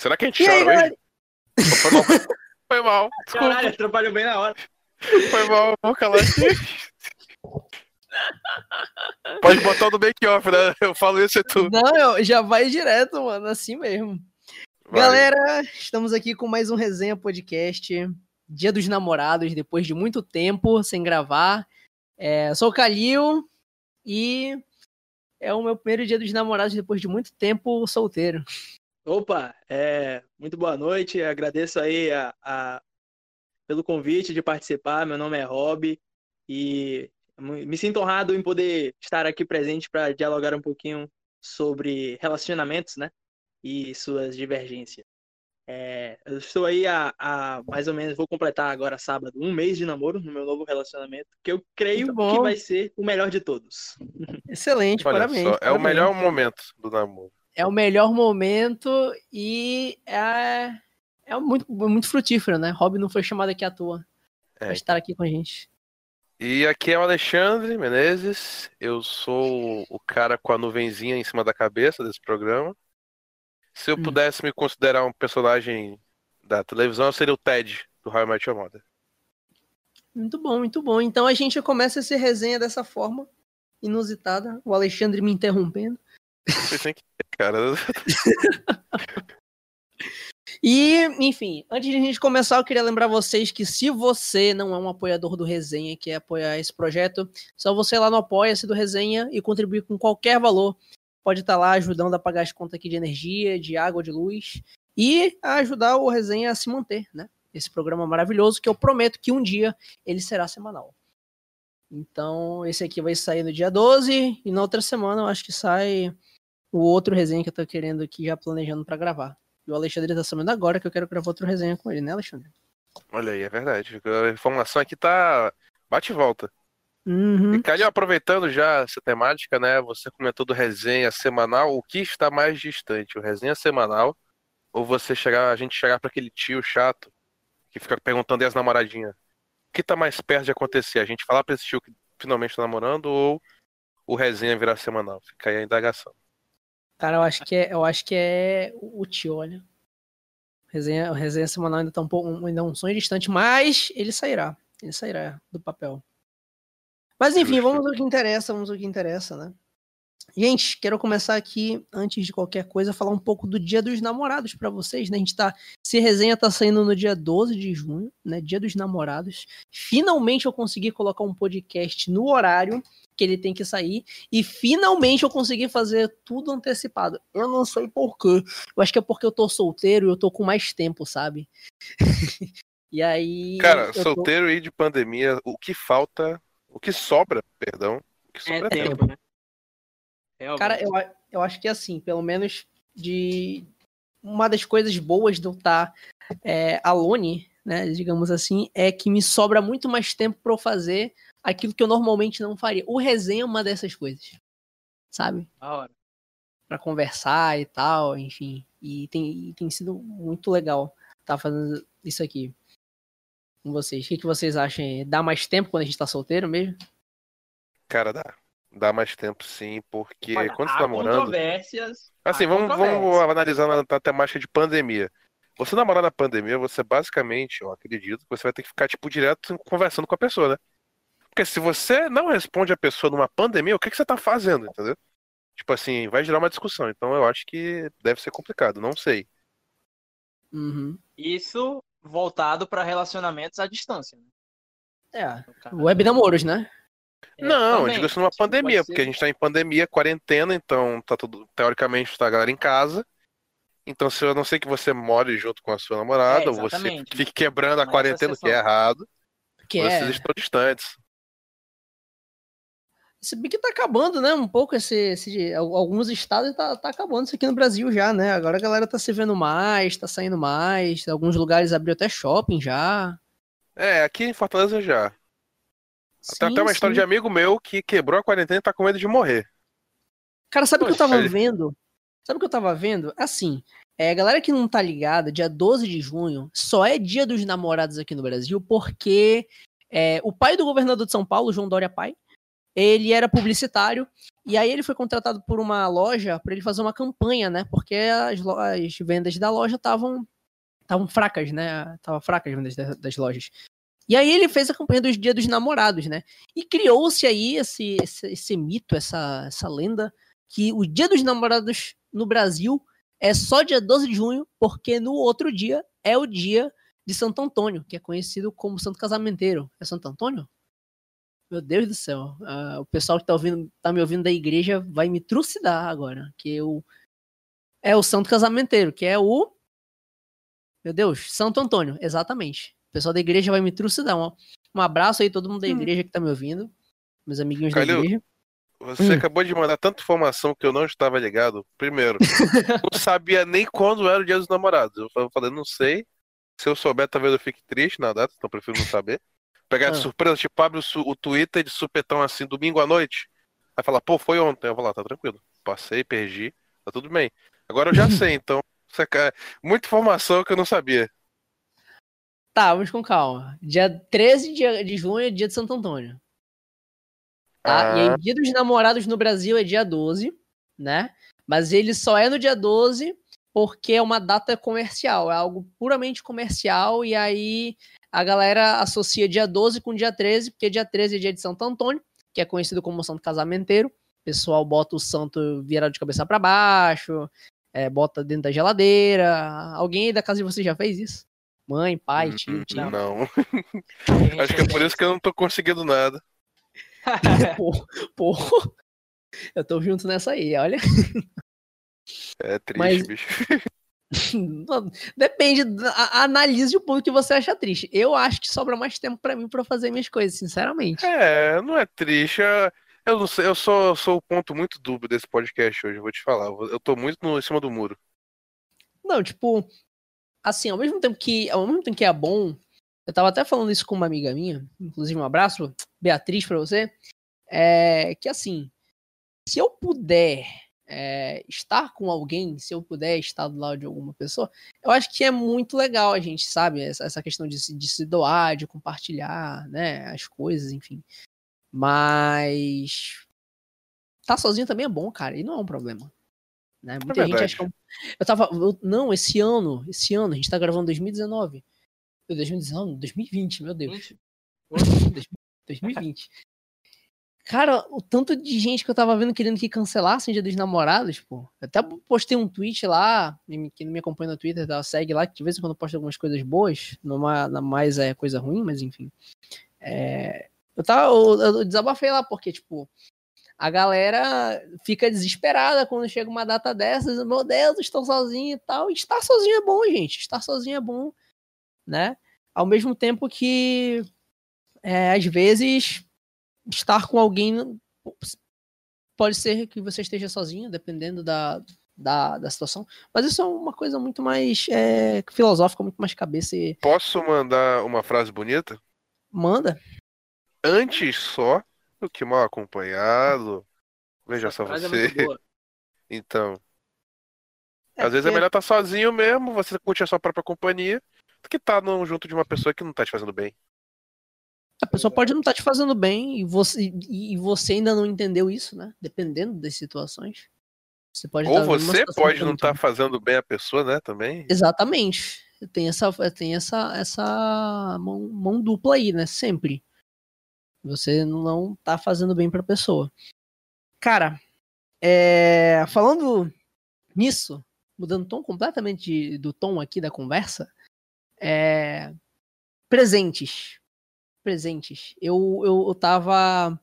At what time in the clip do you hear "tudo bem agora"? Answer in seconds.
356.90-357.90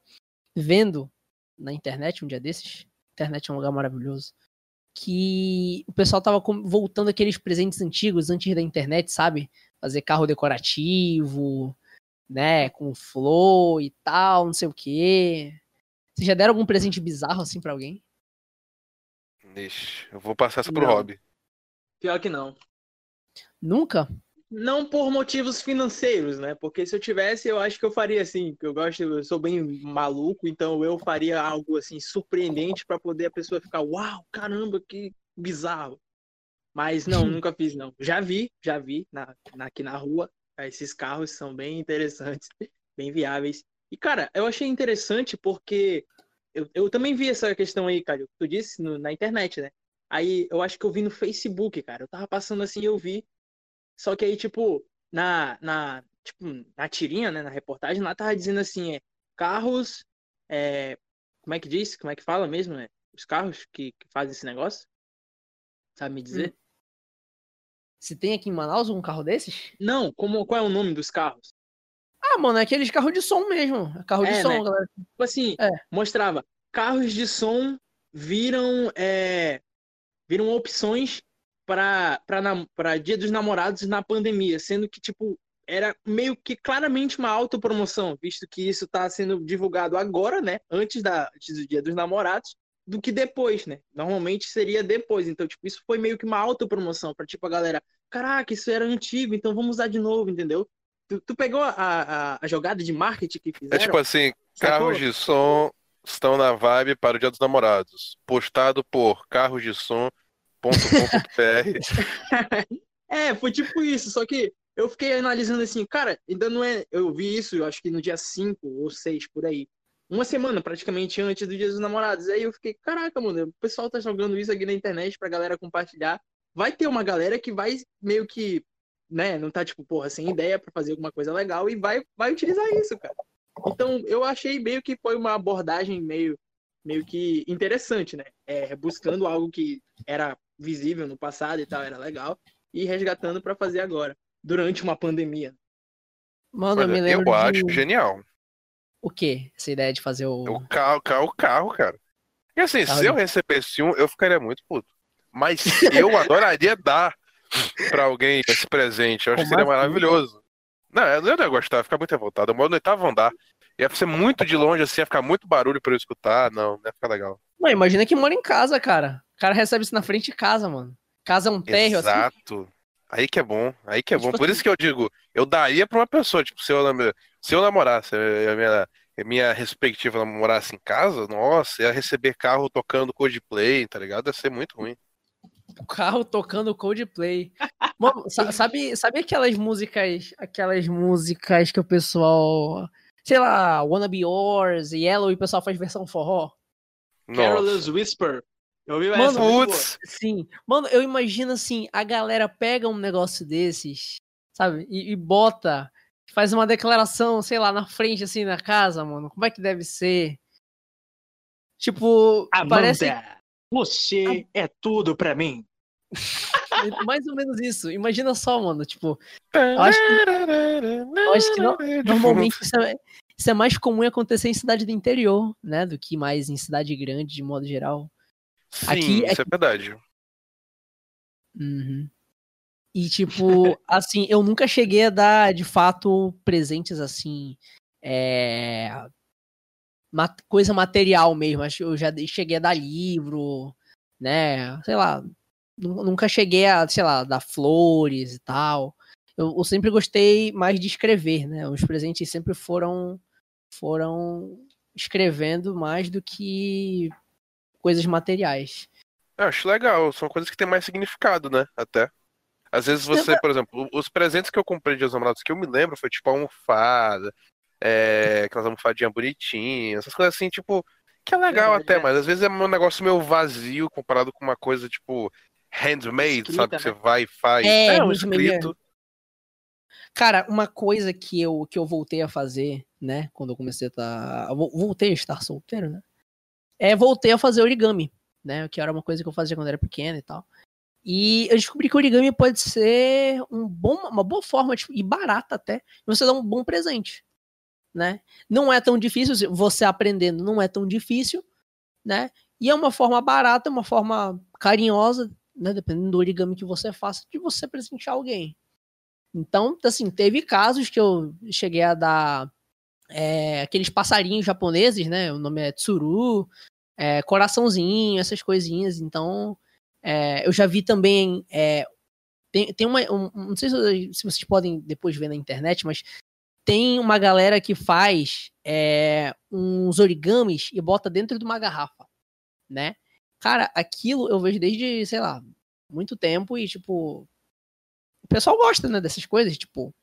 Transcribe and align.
vendo 0.55 1.11
na 1.57 1.73
internet 1.73 2.23
um 2.23 2.27
dia 2.27 2.39
desses, 2.39 2.87
internet 3.13 3.49
é 3.49 3.53
um 3.53 3.57
lugar 3.57 3.71
maravilhoso, 3.71 4.33
que 4.95 5.83
o 5.87 5.93
pessoal 5.93 6.21
tava 6.21 6.41
voltando 6.63 7.09
aqueles 7.09 7.37
presentes 7.37 7.81
antigos 7.81 8.29
antes 8.29 8.53
da 8.55 8.61
internet, 8.61 9.11
sabe? 9.11 9.49
Fazer 9.79 10.01
carro 10.01 10.25
decorativo, 10.25 11.75
né, 12.29 12.69
com 12.69 12.93
flor 12.95 13.81
e 13.81 13.91
tal, 14.03 14.45
não 14.45 14.53
sei 14.53 14.67
o 14.67 14.73
quê. 14.73 15.53
Vocês 16.15 16.27
já 16.27 16.33
deram 16.33 16.53
algum 16.53 16.65
presente 16.65 16.99
bizarro 16.99 17.41
assim 17.41 17.61
para 17.61 17.71
alguém? 17.71 18.03
Ixi, 19.55 20.07
eu 20.11 20.19
vou 20.19 20.35
passar 20.35 20.61
essa 20.61 20.71
pro 20.71 20.81
não. 20.81 20.89
Hobby. 20.89 21.19
Pior 21.99 22.19
que 22.19 22.29
não. 22.29 22.55
Nunca? 23.61 24.07
Não 24.49 24.87
por 24.87 25.11
motivos 25.11 25.61
financeiros, 25.61 26.39
né? 26.39 26.55
Porque 26.55 26.85
se 26.85 26.95
eu 26.95 26.99
tivesse, 26.99 27.47
eu 27.47 27.59
acho 27.59 27.77
que 27.77 27.85
eu 27.85 27.91
faria 27.91 28.21
assim, 28.21 28.55
que 28.55 28.65
eu 28.65 28.73
gosto, 28.73 29.03
eu 29.03 29.23
sou 29.23 29.39
bem 29.39 29.61
maluco, 29.81 30.47
então 30.47 30.83
eu 30.83 30.97
faria 30.97 31.41
algo 31.41 31.77
assim 31.77 31.99
surpreendente 31.99 32.85
para 32.85 32.99
poder 32.99 33.25
a 33.25 33.31
pessoa 33.31 33.61
ficar, 33.61 33.81
uau, 33.81 34.25
caramba, 34.31 34.81
que 34.87 35.13
bizarro. 35.35 35.99
Mas 36.73 37.07
não, 37.07 37.25
nunca 37.27 37.53
fiz 37.53 37.75
não. 37.75 37.93
Já 37.99 38.21
vi, 38.21 38.51
já 38.63 38.79
vi 38.79 39.07
na, 39.11 39.35
na, 39.55 39.65
aqui 39.65 39.83
na 39.83 39.97
rua. 39.97 40.29
Esses 40.59 40.93
carros 40.93 41.31
são 41.31 41.55
bem 41.55 41.79
interessantes, 41.79 42.47
bem 42.97 43.11
viáveis. 43.11 43.63
E, 43.91 43.97
cara, 43.97 44.29
eu 44.33 44.45
achei 44.45 44.67
interessante 44.67 45.37
porque 45.37 46.05
eu, 46.53 46.67
eu 46.73 46.89
também 46.89 47.13
vi 47.13 47.29
essa 47.29 47.53
questão 47.53 47.87
aí, 47.87 48.03
cara, 48.03 48.19
que 48.19 48.27
tu 48.39 48.47
disse 48.47 48.81
no, 48.81 48.97
na 48.97 49.11
internet, 49.11 49.61
né? 49.61 49.71
Aí 50.09 50.47
eu 50.49 50.61
acho 50.61 50.79
que 50.79 50.85
eu 50.85 50.91
vi 50.91 51.01
no 51.01 51.11
Facebook, 51.11 51.81
cara. 51.83 52.03
Eu 52.03 52.07
tava 52.07 52.27
passando 52.27 52.63
assim 52.63 52.83
eu 52.83 52.97
vi. 52.97 53.25
Só 53.97 54.15
que 54.15 54.23
aí, 54.23 54.37
tipo, 54.37 54.85
na, 55.11 55.57
na, 55.59 56.03
tipo, 56.23 56.45
na 56.77 56.87
tirinha, 56.87 57.31
né, 57.31 57.41
na 57.41 57.49
reportagem, 57.49 58.01
lá 58.01 58.13
tava 58.13 58.35
dizendo 58.35 58.59
assim, 58.59 58.95
é 58.95 59.01
carros. 59.35 60.05
É, 60.47 60.97
como 61.41 61.55
é 61.55 61.59
que 61.59 61.67
diz? 61.67 61.97
Como 61.97 62.11
é 62.11 62.15
que 62.15 62.23
fala 62.23 62.47
mesmo, 62.47 62.75
né? 62.75 62.87
Os 63.13 63.25
carros 63.25 63.65
que, 63.71 63.91
que 63.93 64.07
fazem 64.09 64.31
esse 64.31 64.45
negócio? 64.45 64.87
Sabe 65.95 66.13
me 66.13 66.21
dizer? 66.21 66.51
Hum. 66.51 66.57
Se 67.99 68.15
tem 68.15 68.33
aqui 68.33 68.49
em 68.49 68.53
Manaus 68.53 68.89
um 68.89 69.01
carro 69.01 69.23
desses? 69.23 69.73
Não, 69.79 70.13
como, 70.13 70.45
qual 70.45 70.63
é 70.63 70.63
o 70.63 70.69
nome 70.69 70.93
dos 70.93 71.09
carros? 71.09 71.53
Ah, 72.21 72.37
mano, 72.37 72.59
é 72.59 72.61
aqueles 72.61 72.91
carros 72.91 73.11
de 73.11 73.21
som 73.21 73.47
mesmo. 73.47 73.91
É 73.99 74.03
carro 74.03 74.23
de 74.23 74.31
é, 74.31 74.41
som, 74.41 74.49
né? 74.49 74.63
galera. 74.63 74.89
Tipo 74.95 75.23
assim, 75.23 75.55
é. 75.59 75.69
mostrava, 75.91 76.45
carros 76.71 77.13
de 77.13 77.27
som 77.27 77.79
viram, 78.13 78.91
é, 78.95 79.61
viram 80.27 80.49
opções 80.49 81.21
para 81.67 82.97
Dia 82.97 83.17
dos 83.17 83.29
Namorados 83.29 83.83
na 83.83 84.01
pandemia, 84.01 84.57
sendo 84.57 84.87
que, 84.87 85.01
tipo, 85.01 85.37
era 85.67 85.93
meio 86.07 86.35
que 86.35 86.55
claramente 86.55 87.19
uma 87.19 87.29
autopromoção, 87.29 88.17
visto 88.21 88.47
que 88.49 88.67
isso 88.67 88.85
está 88.85 89.09
sendo 89.09 89.43
divulgado 89.43 89.97
agora, 89.97 90.41
né? 90.41 90.59
Antes, 90.71 91.03
da, 91.03 91.29
antes 91.35 91.55
do 91.55 91.67
Dia 91.67 91.81
dos 91.81 91.93
Namorados, 91.93 92.55
do 92.87 93.01
que 93.01 93.11
depois, 93.11 93.65
né? 93.65 93.79
Normalmente 93.93 94.45
seria 94.45 94.81
depois. 94.81 95.27
Então, 95.27 95.45
tipo, 95.45 95.67
isso 95.67 95.83
foi 95.85 95.97
meio 95.97 96.17
que 96.17 96.25
uma 96.25 96.37
autopromoção 96.37 97.13
para 97.13 97.25
tipo 97.25 97.45
a 97.45 97.49
galera, 97.49 97.83
caraca, 98.09 98.53
isso 98.53 98.71
era 98.71 98.85
antigo, 98.85 99.35
então 99.35 99.53
vamos 99.53 99.75
usar 99.75 99.87
de 99.87 99.99
novo, 99.99 100.29
entendeu? 100.29 100.67
Tu, 101.09 101.19
tu 101.21 101.35
pegou 101.35 101.61
a, 101.61 101.69
a, 101.71 102.39
a, 102.41 102.47
jogada 102.47 102.81
de 102.81 102.93
marketing 102.93 103.39
que 103.39 103.51
fizeram? 103.51 103.75
É 103.75 103.85
tipo 103.85 103.97
assim, 103.97 104.31
Sacou? 104.53 104.87
carros 104.87 104.97
de 104.97 105.13
som 105.13 105.69
estão 106.05 106.37
na 106.37 106.53
vibe 106.53 106.95
para 106.95 107.17
o 107.17 107.19
Dia 107.19 107.29
dos 107.29 107.39
Namorados. 107.39 108.17
Postado 108.25 108.83
por 108.85 109.27
carros 109.27 109.61
de 109.61 109.73
som. 109.73 110.09
é, 113.09 113.35
foi 113.35 113.51
tipo 113.51 113.81
isso, 113.81 114.09
só 114.09 114.25
que 114.25 114.51
eu 114.75 114.89
fiquei 114.89 115.13
analisando 115.13 115.61
assim, 115.61 115.85
cara, 115.85 116.19
ainda 116.29 116.49
não 116.49 116.63
é. 116.63 116.85
Eu 116.91 117.13
vi 117.13 117.37
isso, 117.37 117.55
eu 117.55 117.65
acho 117.65 117.81
que 117.81 117.89
no 117.89 118.01
dia 118.01 118.17
5 118.17 118.59
ou 118.63 118.89
6 118.89 119.27
por 119.29 119.45
aí 119.45 119.67
uma 120.09 120.23
semana 120.23 120.61
praticamente 120.61 121.21
antes 121.21 121.47
do 121.47 121.57
Dia 121.57 121.67
dos 121.67 121.79
Namorados. 121.79 122.29
Aí 122.29 122.43
eu 122.43 122.53
fiquei, 122.53 122.73
caraca, 122.81 123.19
mano, 123.19 123.43
o 123.43 123.53
pessoal 123.59 123.89
tá 123.89 123.99
jogando 123.99 124.37
isso 124.37 124.51
aqui 124.51 124.65
na 124.65 124.73
internet 124.73 125.17
pra 125.17 125.29
galera 125.29 125.57
compartilhar. 125.57 126.21
Vai 126.53 126.71
ter 126.71 126.87
uma 126.87 127.03
galera 127.03 127.37
que 127.37 127.51
vai 127.51 127.77
meio 128.01 128.25
que, 128.25 128.63
né, 129.09 129.37
não 129.37 129.51
tá 129.51 129.63
tipo, 129.63 129.83
porra, 129.83 130.09
sem 130.09 130.29
ideia 130.29 130.57
para 130.57 130.71
fazer 130.71 130.91
alguma 130.91 131.11
coisa 131.11 131.33
legal 131.33 131.69
e 131.69 131.75
vai, 131.75 132.01
vai 132.15 132.31
utilizar 132.31 132.65
isso, 132.73 132.97
cara. 132.97 133.15
Então 133.67 133.99
eu 134.07 134.23
achei 134.23 134.59
meio 134.59 134.81
que 134.81 134.97
foi 135.01 135.15
uma 135.15 135.33
abordagem 135.33 136.01
meio, 136.01 136.37
meio 136.85 137.05
que 137.05 137.43
interessante, 137.47 138.15
né? 138.15 138.25
É, 138.45 138.75
buscando 138.75 139.27
algo 139.27 139.49
que 139.49 139.81
era 140.05 140.37
visível 140.57 141.07
no 141.07 141.17
passado 141.17 141.59
e 141.61 141.65
tal, 141.65 141.83
era 141.83 141.97
legal, 141.97 142.39
e 142.73 142.85
resgatando 142.85 143.41
para 143.41 143.55
fazer 143.55 143.79
agora, 143.79 144.17
durante 144.43 144.83
uma 144.83 144.95
pandemia. 144.95 145.53
Mano, 146.51 146.81
eu 146.81 146.87
me 146.87 147.01
lembro. 147.01 147.29
Eu 147.29 147.33
acho 147.33 147.63
de... 147.63 147.73
genial. 147.73 148.19
O 149.01 149.09
quê? 149.09 149.51
Essa 149.55 149.71
ideia 149.71 149.93
de 149.93 150.01
fazer 150.01 150.25
o. 150.25 150.43
O 150.43 150.67
carro, 150.67 151.01
carro, 151.01 151.33
carro, 151.35 151.69
cara. 151.69 151.99
E 152.55 152.61
assim, 152.61 152.85
carro 152.85 152.97
se 152.97 153.01
de... 153.01 153.07
eu 153.07 153.13
recebesse 153.13 153.83
um, 153.83 153.91
eu 153.91 154.07
ficaria 154.07 154.39
muito 154.39 154.63
puto. 154.67 154.87
Mas 155.31 155.61
eu 155.93 156.17
adoraria 156.17 156.75
dar 156.75 157.13
pra 157.89 158.05
alguém 158.05 158.41
esse 158.47 158.65
presente. 158.67 159.27
Eu 159.27 159.33
acho 159.33 159.43
Como 159.43 159.43
que 159.43 159.49
seria 159.49 159.63
assim? 159.63 159.71
maravilhoso. 159.71 160.43
Não, 160.91 161.03
eu 161.03 161.21
não 161.21 161.43
ia 161.43 161.49
gostar, 161.49 161.77
ia 161.77 161.83
ficar 161.83 161.97
muito 161.97 162.11
revoltado. 162.11 162.51
Eu 162.51 162.55
moro 162.55 162.69
no 162.69 162.75
oitavo 162.75 163.07
andar. 163.07 163.31
Ia 163.77 163.89
ser 163.89 164.07
muito 164.07 164.43
de 164.43 164.57
longe, 164.57 164.81
assim, 164.81 165.01
ia 165.01 165.05
ficar 165.05 165.21
muito 165.21 165.47
barulho 165.47 165.79
pra 165.79 165.93
eu 165.93 165.97
escutar. 165.97 166.49
Não, 166.51 166.77
não 166.77 166.81
ia 166.85 166.93
ficar 166.93 167.07
legal. 167.07 167.39
Não, 167.59 167.69
imagina 167.69 168.05
que 168.05 168.15
mora 168.15 168.33
em 168.33 168.41
casa, 168.41 168.79
cara. 168.79 169.21
O 169.37 169.39
cara 169.39 169.53
recebe 169.53 169.83
isso 169.83 169.93
na 169.93 170.01
frente 170.01 170.25
de 170.25 170.35
casa, 170.35 170.67
mano. 170.67 170.97
Casa 171.23 171.49
é 171.49 171.51
um 171.51 171.61
térreo 171.61 171.99
assim. 171.99 172.09
Exato. 172.09 172.67
Aí 173.09 173.27
que 173.27 173.39
é 173.39 173.43
bom, 173.43 173.73
aí 173.85 174.01
que 174.01 174.15
é 174.15 174.17
bom. 174.17 174.31
Tipo 174.31 174.39
Por 174.39 174.49
isso 174.49 174.53
assim 174.53 174.63
que 174.63 174.69
eu 174.69 174.75
digo, 174.75 175.11
eu 175.33 175.45
daria 175.45 175.85
pra 175.87 175.99
uma 175.99 176.07
pessoa, 176.07 176.43
tipo, 176.43 176.61
se 176.61 176.73
eu, 176.73 176.83
se 177.39 177.53
eu 177.55 177.61
namorasse, 177.61 178.15
a 178.15 178.55
minha, 178.55 178.89
a 179.19 179.23
minha 179.23 179.53
respectiva 179.53 180.19
namorasse 180.19 180.75
em 180.75 180.79
casa, 180.83 181.27
nossa, 181.27 181.83
ia 181.83 181.91
receber 181.91 182.35
carro 182.35 182.69
tocando 182.69 183.13
Coldplay, 183.13 183.87
tá 183.87 183.99
ligado? 183.99 184.27
Ia 184.27 184.33
ser 184.33 184.49
muito 184.49 184.75
ruim. 184.75 184.97
O 185.79 185.85
carro 185.85 186.25
tocando 186.25 186.75
Coldplay. 186.75 187.53
Mano, 187.99 188.25
sabe, 188.51 188.95
sabe 188.97 189.19
aquelas 189.19 189.55
músicas, 189.55 190.33
aquelas 190.37 190.87
músicas 190.87 191.71
que 191.71 191.79
o 191.79 191.83
pessoal, 191.83 192.89
sei 193.23 193.37
lá, 193.37 193.83
Wanna 193.83 194.07
Be 194.07 194.19
Yours, 194.19 194.91
Yellow, 194.91 195.29
e 195.29 195.35
o 195.35 195.37
pessoal 195.37 195.61
faz 195.61 195.77
versão 195.77 196.07
forró? 196.07 196.51
Carol's 197.33 197.87
Whisper. 197.87 198.43
Eu 198.87 198.95
ouvi 198.95 199.09
Mano, 199.09 199.37
putz. 199.37 199.99
sim. 200.05 200.47
Mano, 200.65 200.87
eu 200.87 201.03
imagino 201.03 201.51
assim, 201.51 201.89
a 201.91 202.05
galera 202.05 202.47
pega 202.47 202.87
um 202.87 202.97
negócio 202.97 203.45
desses, 203.45 204.15
sabe? 204.53 204.87
E, 204.89 205.11
e, 205.11 205.15
bota, 205.15 205.91
faz 206.31 206.53
uma 206.53 206.65
declaração, 206.65 207.41
sei 207.41 207.59
lá, 207.59 207.73
na 207.73 207.85
frente, 207.85 208.23
assim, 208.23 208.45
na 208.45 208.57
casa, 208.57 209.03
mano. 209.03 209.29
Como 209.29 209.45
é 209.45 209.51
que 209.51 209.61
deve 209.61 209.83
ser? 209.83 210.37
Tipo, 211.77 212.47
Amanda, 212.53 212.75
parece... 212.75 213.13
você 213.69 214.47
é 214.53 214.69
tudo 214.79 215.17
pra 215.17 215.35
mim. 215.35 215.65
Mais 217.05 217.27
ou 217.27 217.35
menos 217.35 217.59
isso. 217.59 217.91
Imagina 217.91 218.33
só, 218.33 218.61
mano. 218.61 218.85
Tipo, 218.85 219.19
eu 219.53 219.81
acho 219.81 219.99
que, 219.99 221.19
eu 221.19 221.33
acho 221.33 221.53
que 221.53 221.61
não, 221.61 221.77
normalmente 222.05 222.55
isso 222.61 222.79
é, 222.79 222.95
isso 223.37 223.49
é 223.49 223.53
mais 223.53 223.77
comum 223.77 224.03
acontecer 224.03 224.47
em 224.47 224.53
cidade 224.53 224.85
do 224.85 224.91
interior, 224.91 225.53
né? 225.61 225.85
Do 225.85 225.99
que 225.99 226.15
mais 226.15 226.49
em 226.49 226.55
cidade 226.55 226.95
grande, 226.95 227.35
de 227.35 227.43
modo 227.43 227.67
geral. 227.67 228.09
Sim, 228.71 228.85
aqui, 228.87 229.25
isso 229.25 229.41
aqui... 229.41 229.41
é 229.41 229.57
verdade. 229.57 229.97
Uhum. 231.55 232.09
E, 232.93 233.09
tipo, 233.09 233.77
assim, 233.87 234.25
eu 234.29 234.41
nunca 234.43 234.67
cheguei 234.67 235.05
a 235.05 235.09
dar, 235.09 235.53
de 235.53 235.63
fato, 235.63 236.33
presentes 236.43 236.99
assim. 236.99 237.57
É... 238.01 238.89
Coisa 240.47 240.73
material 240.73 241.35
mesmo. 241.35 241.63
Eu 241.79 241.97
já 241.97 242.11
cheguei 242.27 242.57
a 242.57 242.61
dar 242.61 242.73
livro, 242.73 243.75
né? 244.19 244.81
Sei 244.83 244.95
lá. 244.95 245.23
Nunca 245.77 246.27
cheguei 246.27 246.65
a, 246.65 246.87
sei 246.87 247.03
lá, 247.03 247.23
dar 247.23 247.39
flores 247.39 248.33
e 248.33 248.39
tal. 248.39 248.95
Eu, 249.37 249.53
eu 249.55 249.63
sempre 249.63 249.91
gostei 249.91 250.51
mais 250.51 250.79
de 250.79 250.87
escrever, 250.87 251.47
né? 251.47 251.69
Os 251.69 251.81
presentes 251.81 252.29
sempre 252.31 252.55
foram 252.55 253.19
foram 253.71 254.59
escrevendo 254.95 255.75
mais 255.75 256.09
do 256.09 256.21
que 256.21 257.09
coisas 257.87 258.05
materiais. 258.05 258.89
Eu 259.37 259.45
acho 259.45 259.65
legal, 259.65 260.11
são 260.11 260.27
coisas 260.27 260.49
que 260.49 260.57
têm 260.57 260.67
mais 260.67 260.83
significado, 260.83 261.49
né? 261.49 261.65
Até. 261.73 262.09
Às 262.69 262.85
vezes 262.85 263.05
você, 263.05 263.39
por 263.39 263.49
exemplo, 263.49 263.87
os 263.93 264.09
presentes 264.09 264.51
que 264.51 264.59
eu 264.59 264.65
comprei 264.65 264.97
de 264.97 265.07
Namorados 265.07 265.41
que 265.41 265.53
eu 265.53 265.55
me 265.55 265.65
lembro 265.65 265.95
foi 265.95 266.09
tipo 266.09 266.29
almofada, 266.29 267.33
é, 267.79 268.43
aquelas 268.51 268.65
almofadinhas 268.65 269.13
bonitinhas, 269.13 269.99
essas 269.99 270.13
coisas 270.13 270.35
assim, 270.35 270.49
tipo, 270.49 270.85
que 271.23 271.33
é 271.33 271.37
legal 271.37 271.75
é, 271.75 271.77
até, 271.77 271.93
é. 271.93 271.99
mas 272.01 272.17
às 272.17 272.25
vezes 272.25 272.43
é 272.43 272.49
um 272.49 272.67
negócio 272.67 273.05
meio 273.05 273.21
vazio 273.21 273.89
comparado 273.89 274.33
com 274.33 274.43
uma 274.43 274.57
coisa 274.57 274.89
tipo 274.89 275.31
handmade, 275.71 276.39
Escrita, 276.39 276.53
sabe? 276.53 276.75
Que 276.75 276.83
você 276.83 276.91
né? 276.91 276.99
vai 277.01 277.23
e 277.23 277.27
faz. 277.27 277.65
É, 277.65 277.95
é 277.95 278.03
um 278.03 278.11
escrito. 278.11 278.77
Cara, 280.13 280.45
uma 280.49 280.67
coisa 280.67 281.13
que 281.13 281.39
eu, 281.39 281.65
que 281.71 281.79
eu 281.79 281.85
voltei 281.85 282.21
a 282.21 282.27
fazer, 282.27 282.85
né, 282.99 283.29
quando 283.31 283.51
eu 283.51 283.55
comecei 283.55 283.87
a 283.87 283.89
estar. 283.89 284.47
Tá... 284.47 284.53
Voltei 284.53 285.11
a 285.11 285.13
estar 285.13 285.41
solteiro, 285.41 285.89
né? 285.89 286.01
É, 286.79 286.95
voltei 286.95 287.31
a 287.31 287.37
fazer 287.37 287.61
origami, 287.61 288.11
né? 288.43 288.67
Que 288.69 288.81
era 288.81 288.91
uma 288.91 289.03
coisa 289.03 289.23
que 289.23 289.29
eu 289.29 289.33
fazia 289.33 289.55
quando 289.55 289.67
era 289.67 289.77
pequeno 289.77 290.17
e 290.17 290.21
tal. 290.21 290.45
E 291.03 291.47
eu 291.49 291.55
descobri 291.55 291.89
que 291.89 291.95
origami 291.95 292.31
pode 292.31 292.59
ser 292.59 293.41
um 293.49 293.67
bom, 293.67 293.95
uma 294.09 294.23
boa 294.23 294.43
forma 294.43 294.75
tipo, 294.75 294.91
e 294.93 295.01
barata 295.01 295.55
até, 295.55 295.81
você 296.05 296.25
dar 296.25 296.33
um 296.33 296.43
bom 296.43 296.63
presente, 296.63 297.23
né? 297.93 298.19
Não 298.49 298.71
é 298.73 298.81
tão 298.81 298.97
difícil, 298.97 299.49
você 299.55 299.85
aprendendo 299.85 300.43
não 300.43 300.61
é 300.61 300.67
tão 300.67 300.85
difícil, 300.85 301.43
né? 302.03 302.29
E 302.59 302.69
é 302.69 302.75
uma 302.75 302.91
forma 302.91 303.21
barata, 303.21 303.69
uma 303.69 303.83
forma 303.83 304.41
carinhosa, 304.59 305.31
né? 305.55 305.73
Dependendo 305.73 306.11
do 306.11 306.17
origami 306.17 306.55
que 306.55 306.65
você 306.65 306.91
faça, 306.91 307.25
de 307.31 307.39
você 307.39 307.67
presentear 307.67 308.15
alguém. 308.15 308.57
Então, 309.33 309.77
assim, 309.83 310.09
teve 310.09 310.41
casos 310.41 310.89
que 310.89 310.99
eu 310.99 311.33
cheguei 311.51 311.83
a 311.83 311.93
dar 311.93 312.51
é, 313.09 313.61
aqueles 313.61 313.89
passarinhos 313.89 314.45
japoneses, 314.45 315.07
né? 315.07 315.31
O 315.31 315.39
nome 315.39 315.61
é 315.61 315.71
Tsuru, 315.71 316.47
é, 316.97 317.21
coraçãozinho, 317.21 318.19
essas 318.19 318.41
coisinhas. 318.41 318.99
Então, 318.99 319.57
é, 320.03 320.47
eu 320.47 320.51
já 320.51 320.65
vi 320.65 320.81
também. 320.81 321.45
É, 321.49 321.85
tem, 322.51 322.73
tem 322.73 322.87
uma. 322.87 323.01
Um, 323.11 323.31
não 323.33 323.55
sei 323.55 323.69
se, 323.69 324.23
vocês 324.23 324.43
podem 324.43 324.79
depois 324.81 325.15
ver 325.15 325.29
na 325.29 325.35
internet, 325.35 325.85
mas 325.85 326.03
tem 326.65 326.99
uma 326.99 327.17
galera 327.17 327.61
que 327.61 327.75
faz 327.75 328.51
é, 328.65 329.33
uns 329.51 329.99
origamis 329.99 330.69
e 330.73 330.81
bota 330.81 331.09
dentro 331.09 331.39
de 331.39 331.45
uma 331.45 331.59
garrafa, 331.59 332.05
né? 332.69 332.95
Cara, 333.39 333.71
aquilo 333.75 334.29
eu 334.29 334.39
vejo 334.39 334.59
desde, 334.59 335.05
sei 335.05 335.19
lá, 335.19 335.41
muito 335.89 336.15
tempo 336.17 336.57
e, 336.57 336.67
tipo. 336.67 337.27
O 338.23 338.27
pessoal 338.27 338.57
gosta, 338.57 338.89
né, 338.89 338.99
dessas 338.99 339.25
coisas, 339.25 339.57
tipo, 339.57 339.93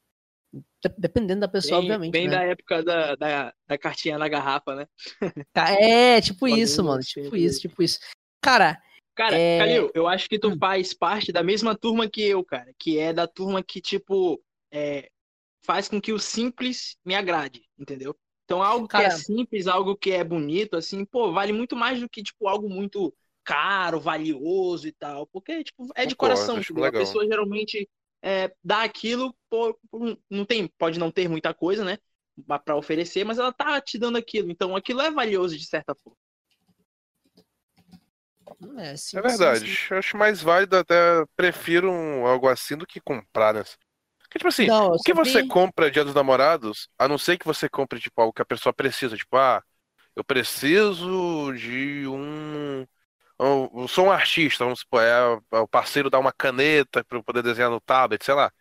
Dependendo 0.98 1.40
da 1.40 1.48
pessoa, 1.48 1.80
bem, 1.80 1.90
obviamente. 1.90 2.12
Bem 2.12 2.28
né? 2.28 2.36
da 2.36 2.42
época 2.44 2.82
da, 2.82 3.14
da, 3.14 3.54
da, 3.66 3.78
cartinha 3.78 4.18
na 4.18 4.28
garrafa, 4.28 4.74
né? 4.74 4.86
É, 5.54 6.20
tipo 6.20 6.46
isso, 6.46 6.84
mano. 6.84 7.02
Tipo 7.02 7.36
isso, 7.36 7.60
tipo 7.60 7.82
isso. 7.82 7.98
Cara. 8.42 8.80
Cara, 9.14 9.38
é... 9.38 9.58
Calil, 9.58 9.90
eu 9.94 10.08
acho 10.08 10.28
que 10.28 10.38
tu 10.38 10.48
hum. 10.48 10.58
faz 10.58 10.92
parte 10.92 11.32
da 11.32 11.42
mesma 11.42 11.76
turma 11.76 12.08
que 12.08 12.22
eu, 12.22 12.44
cara. 12.44 12.72
Que 12.78 12.98
é 12.98 13.12
da 13.12 13.26
turma 13.26 13.62
que, 13.62 13.80
tipo, 13.80 14.42
é, 14.72 15.08
faz 15.62 15.88
com 15.88 16.00
que 16.00 16.12
o 16.12 16.18
simples 16.18 16.96
me 17.04 17.14
agrade, 17.14 17.62
entendeu? 17.78 18.16
Então, 18.44 18.62
algo 18.62 18.86
cara... 18.86 19.08
que 19.08 19.14
é 19.14 19.16
simples, 19.16 19.66
algo 19.66 19.96
que 19.96 20.10
é 20.10 20.22
bonito, 20.22 20.76
assim, 20.76 21.04
pô, 21.04 21.32
vale 21.32 21.52
muito 21.52 21.74
mais 21.74 22.00
do 22.00 22.08
que, 22.08 22.22
tipo, 22.22 22.46
algo 22.46 22.68
muito 22.68 23.14
caro, 23.44 24.00
valioso 24.00 24.88
e 24.88 24.92
tal. 24.92 25.26
Porque, 25.28 25.64
tipo, 25.64 25.88
é 25.94 26.04
de 26.06 26.14
Concordo, 26.14 26.36
coração. 26.36 26.60
Tipo, 26.60 26.84
a 26.84 26.92
pessoa 26.92 27.24
geralmente 27.24 27.88
é, 28.24 28.50
dá 28.64 28.82
aquilo, 28.82 29.36
por, 29.50 29.78
por, 29.90 30.18
não 30.30 30.46
tem, 30.46 30.66
pode 30.66 30.98
não 30.98 31.10
ter 31.10 31.28
muita 31.28 31.52
coisa, 31.52 31.84
né? 31.84 31.98
para 32.64 32.74
oferecer, 32.74 33.22
mas 33.22 33.38
ela 33.38 33.52
tá 33.52 33.80
te 33.80 33.98
dando 33.98 34.18
aquilo. 34.18 34.50
Então 34.50 34.74
aquilo 34.74 35.02
é 35.02 35.10
valioso 35.10 35.56
de 35.56 35.64
certa 35.66 35.94
forma. 35.94 36.18
É, 38.78 38.96
sim, 38.96 39.18
é 39.18 39.22
verdade. 39.22 39.60
Sim, 39.60 39.66
sim. 39.66 39.94
Eu 39.94 39.98
acho 39.98 40.16
mais 40.16 40.40
válido, 40.40 40.76
até 40.76 41.24
prefiro 41.36 41.90
um, 41.92 42.26
algo 42.26 42.48
assim 42.48 42.76
do 42.76 42.86
que 42.86 43.00
comprar, 43.00 43.54
né? 43.54 43.62
Porque, 44.18 44.38
tipo 44.38 44.48
assim, 44.48 44.66
não, 44.66 44.92
o 44.92 44.98
que 44.98 45.14
você 45.14 45.46
compra 45.46 45.90
dia 45.90 46.04
dos 46.04 46.14
namorados, 46.14 46.88
a 46.98 47.06
não 47.06 47.18
ser 47.18 47.38
que 47.38 47.46
você 47.46 47.68
compre, 47.68 48.00
tipo, 48.00 48.20
algo 48.20 48.32
que 48.32 48.42
a 48.42 48.46
pessoa 48.46 48.72
precisa, 48.72 49.16
tipo, 49.16 49.36
ah, 49.36 49.62
eu 50.16 50.24
preciso 50.24 51.52
de 51.52 52.06
um 52.08 52.84
eu 53.74 53.88
sou 53.88 54.06
um 54.06 54.10
artista, 54.10 54.64
vamos 54.64 54.80
supor, 54.80 55.02
é, 55.02 55.40
é 55.52 55.58
o 55.58 55.68
parceiro 55.68 56.10
dá 56.10 56.18
uma 56.18 56.32
caneta 56.32 57.04
para 57.04 57.18
eu 57.18 57.24
poder 57.24 57.42
desenhar 57.42 57.70
no 57.70 57.80
tablet, 57.80 58.24
sei 58.24 58.34
lá. 58.34 58.52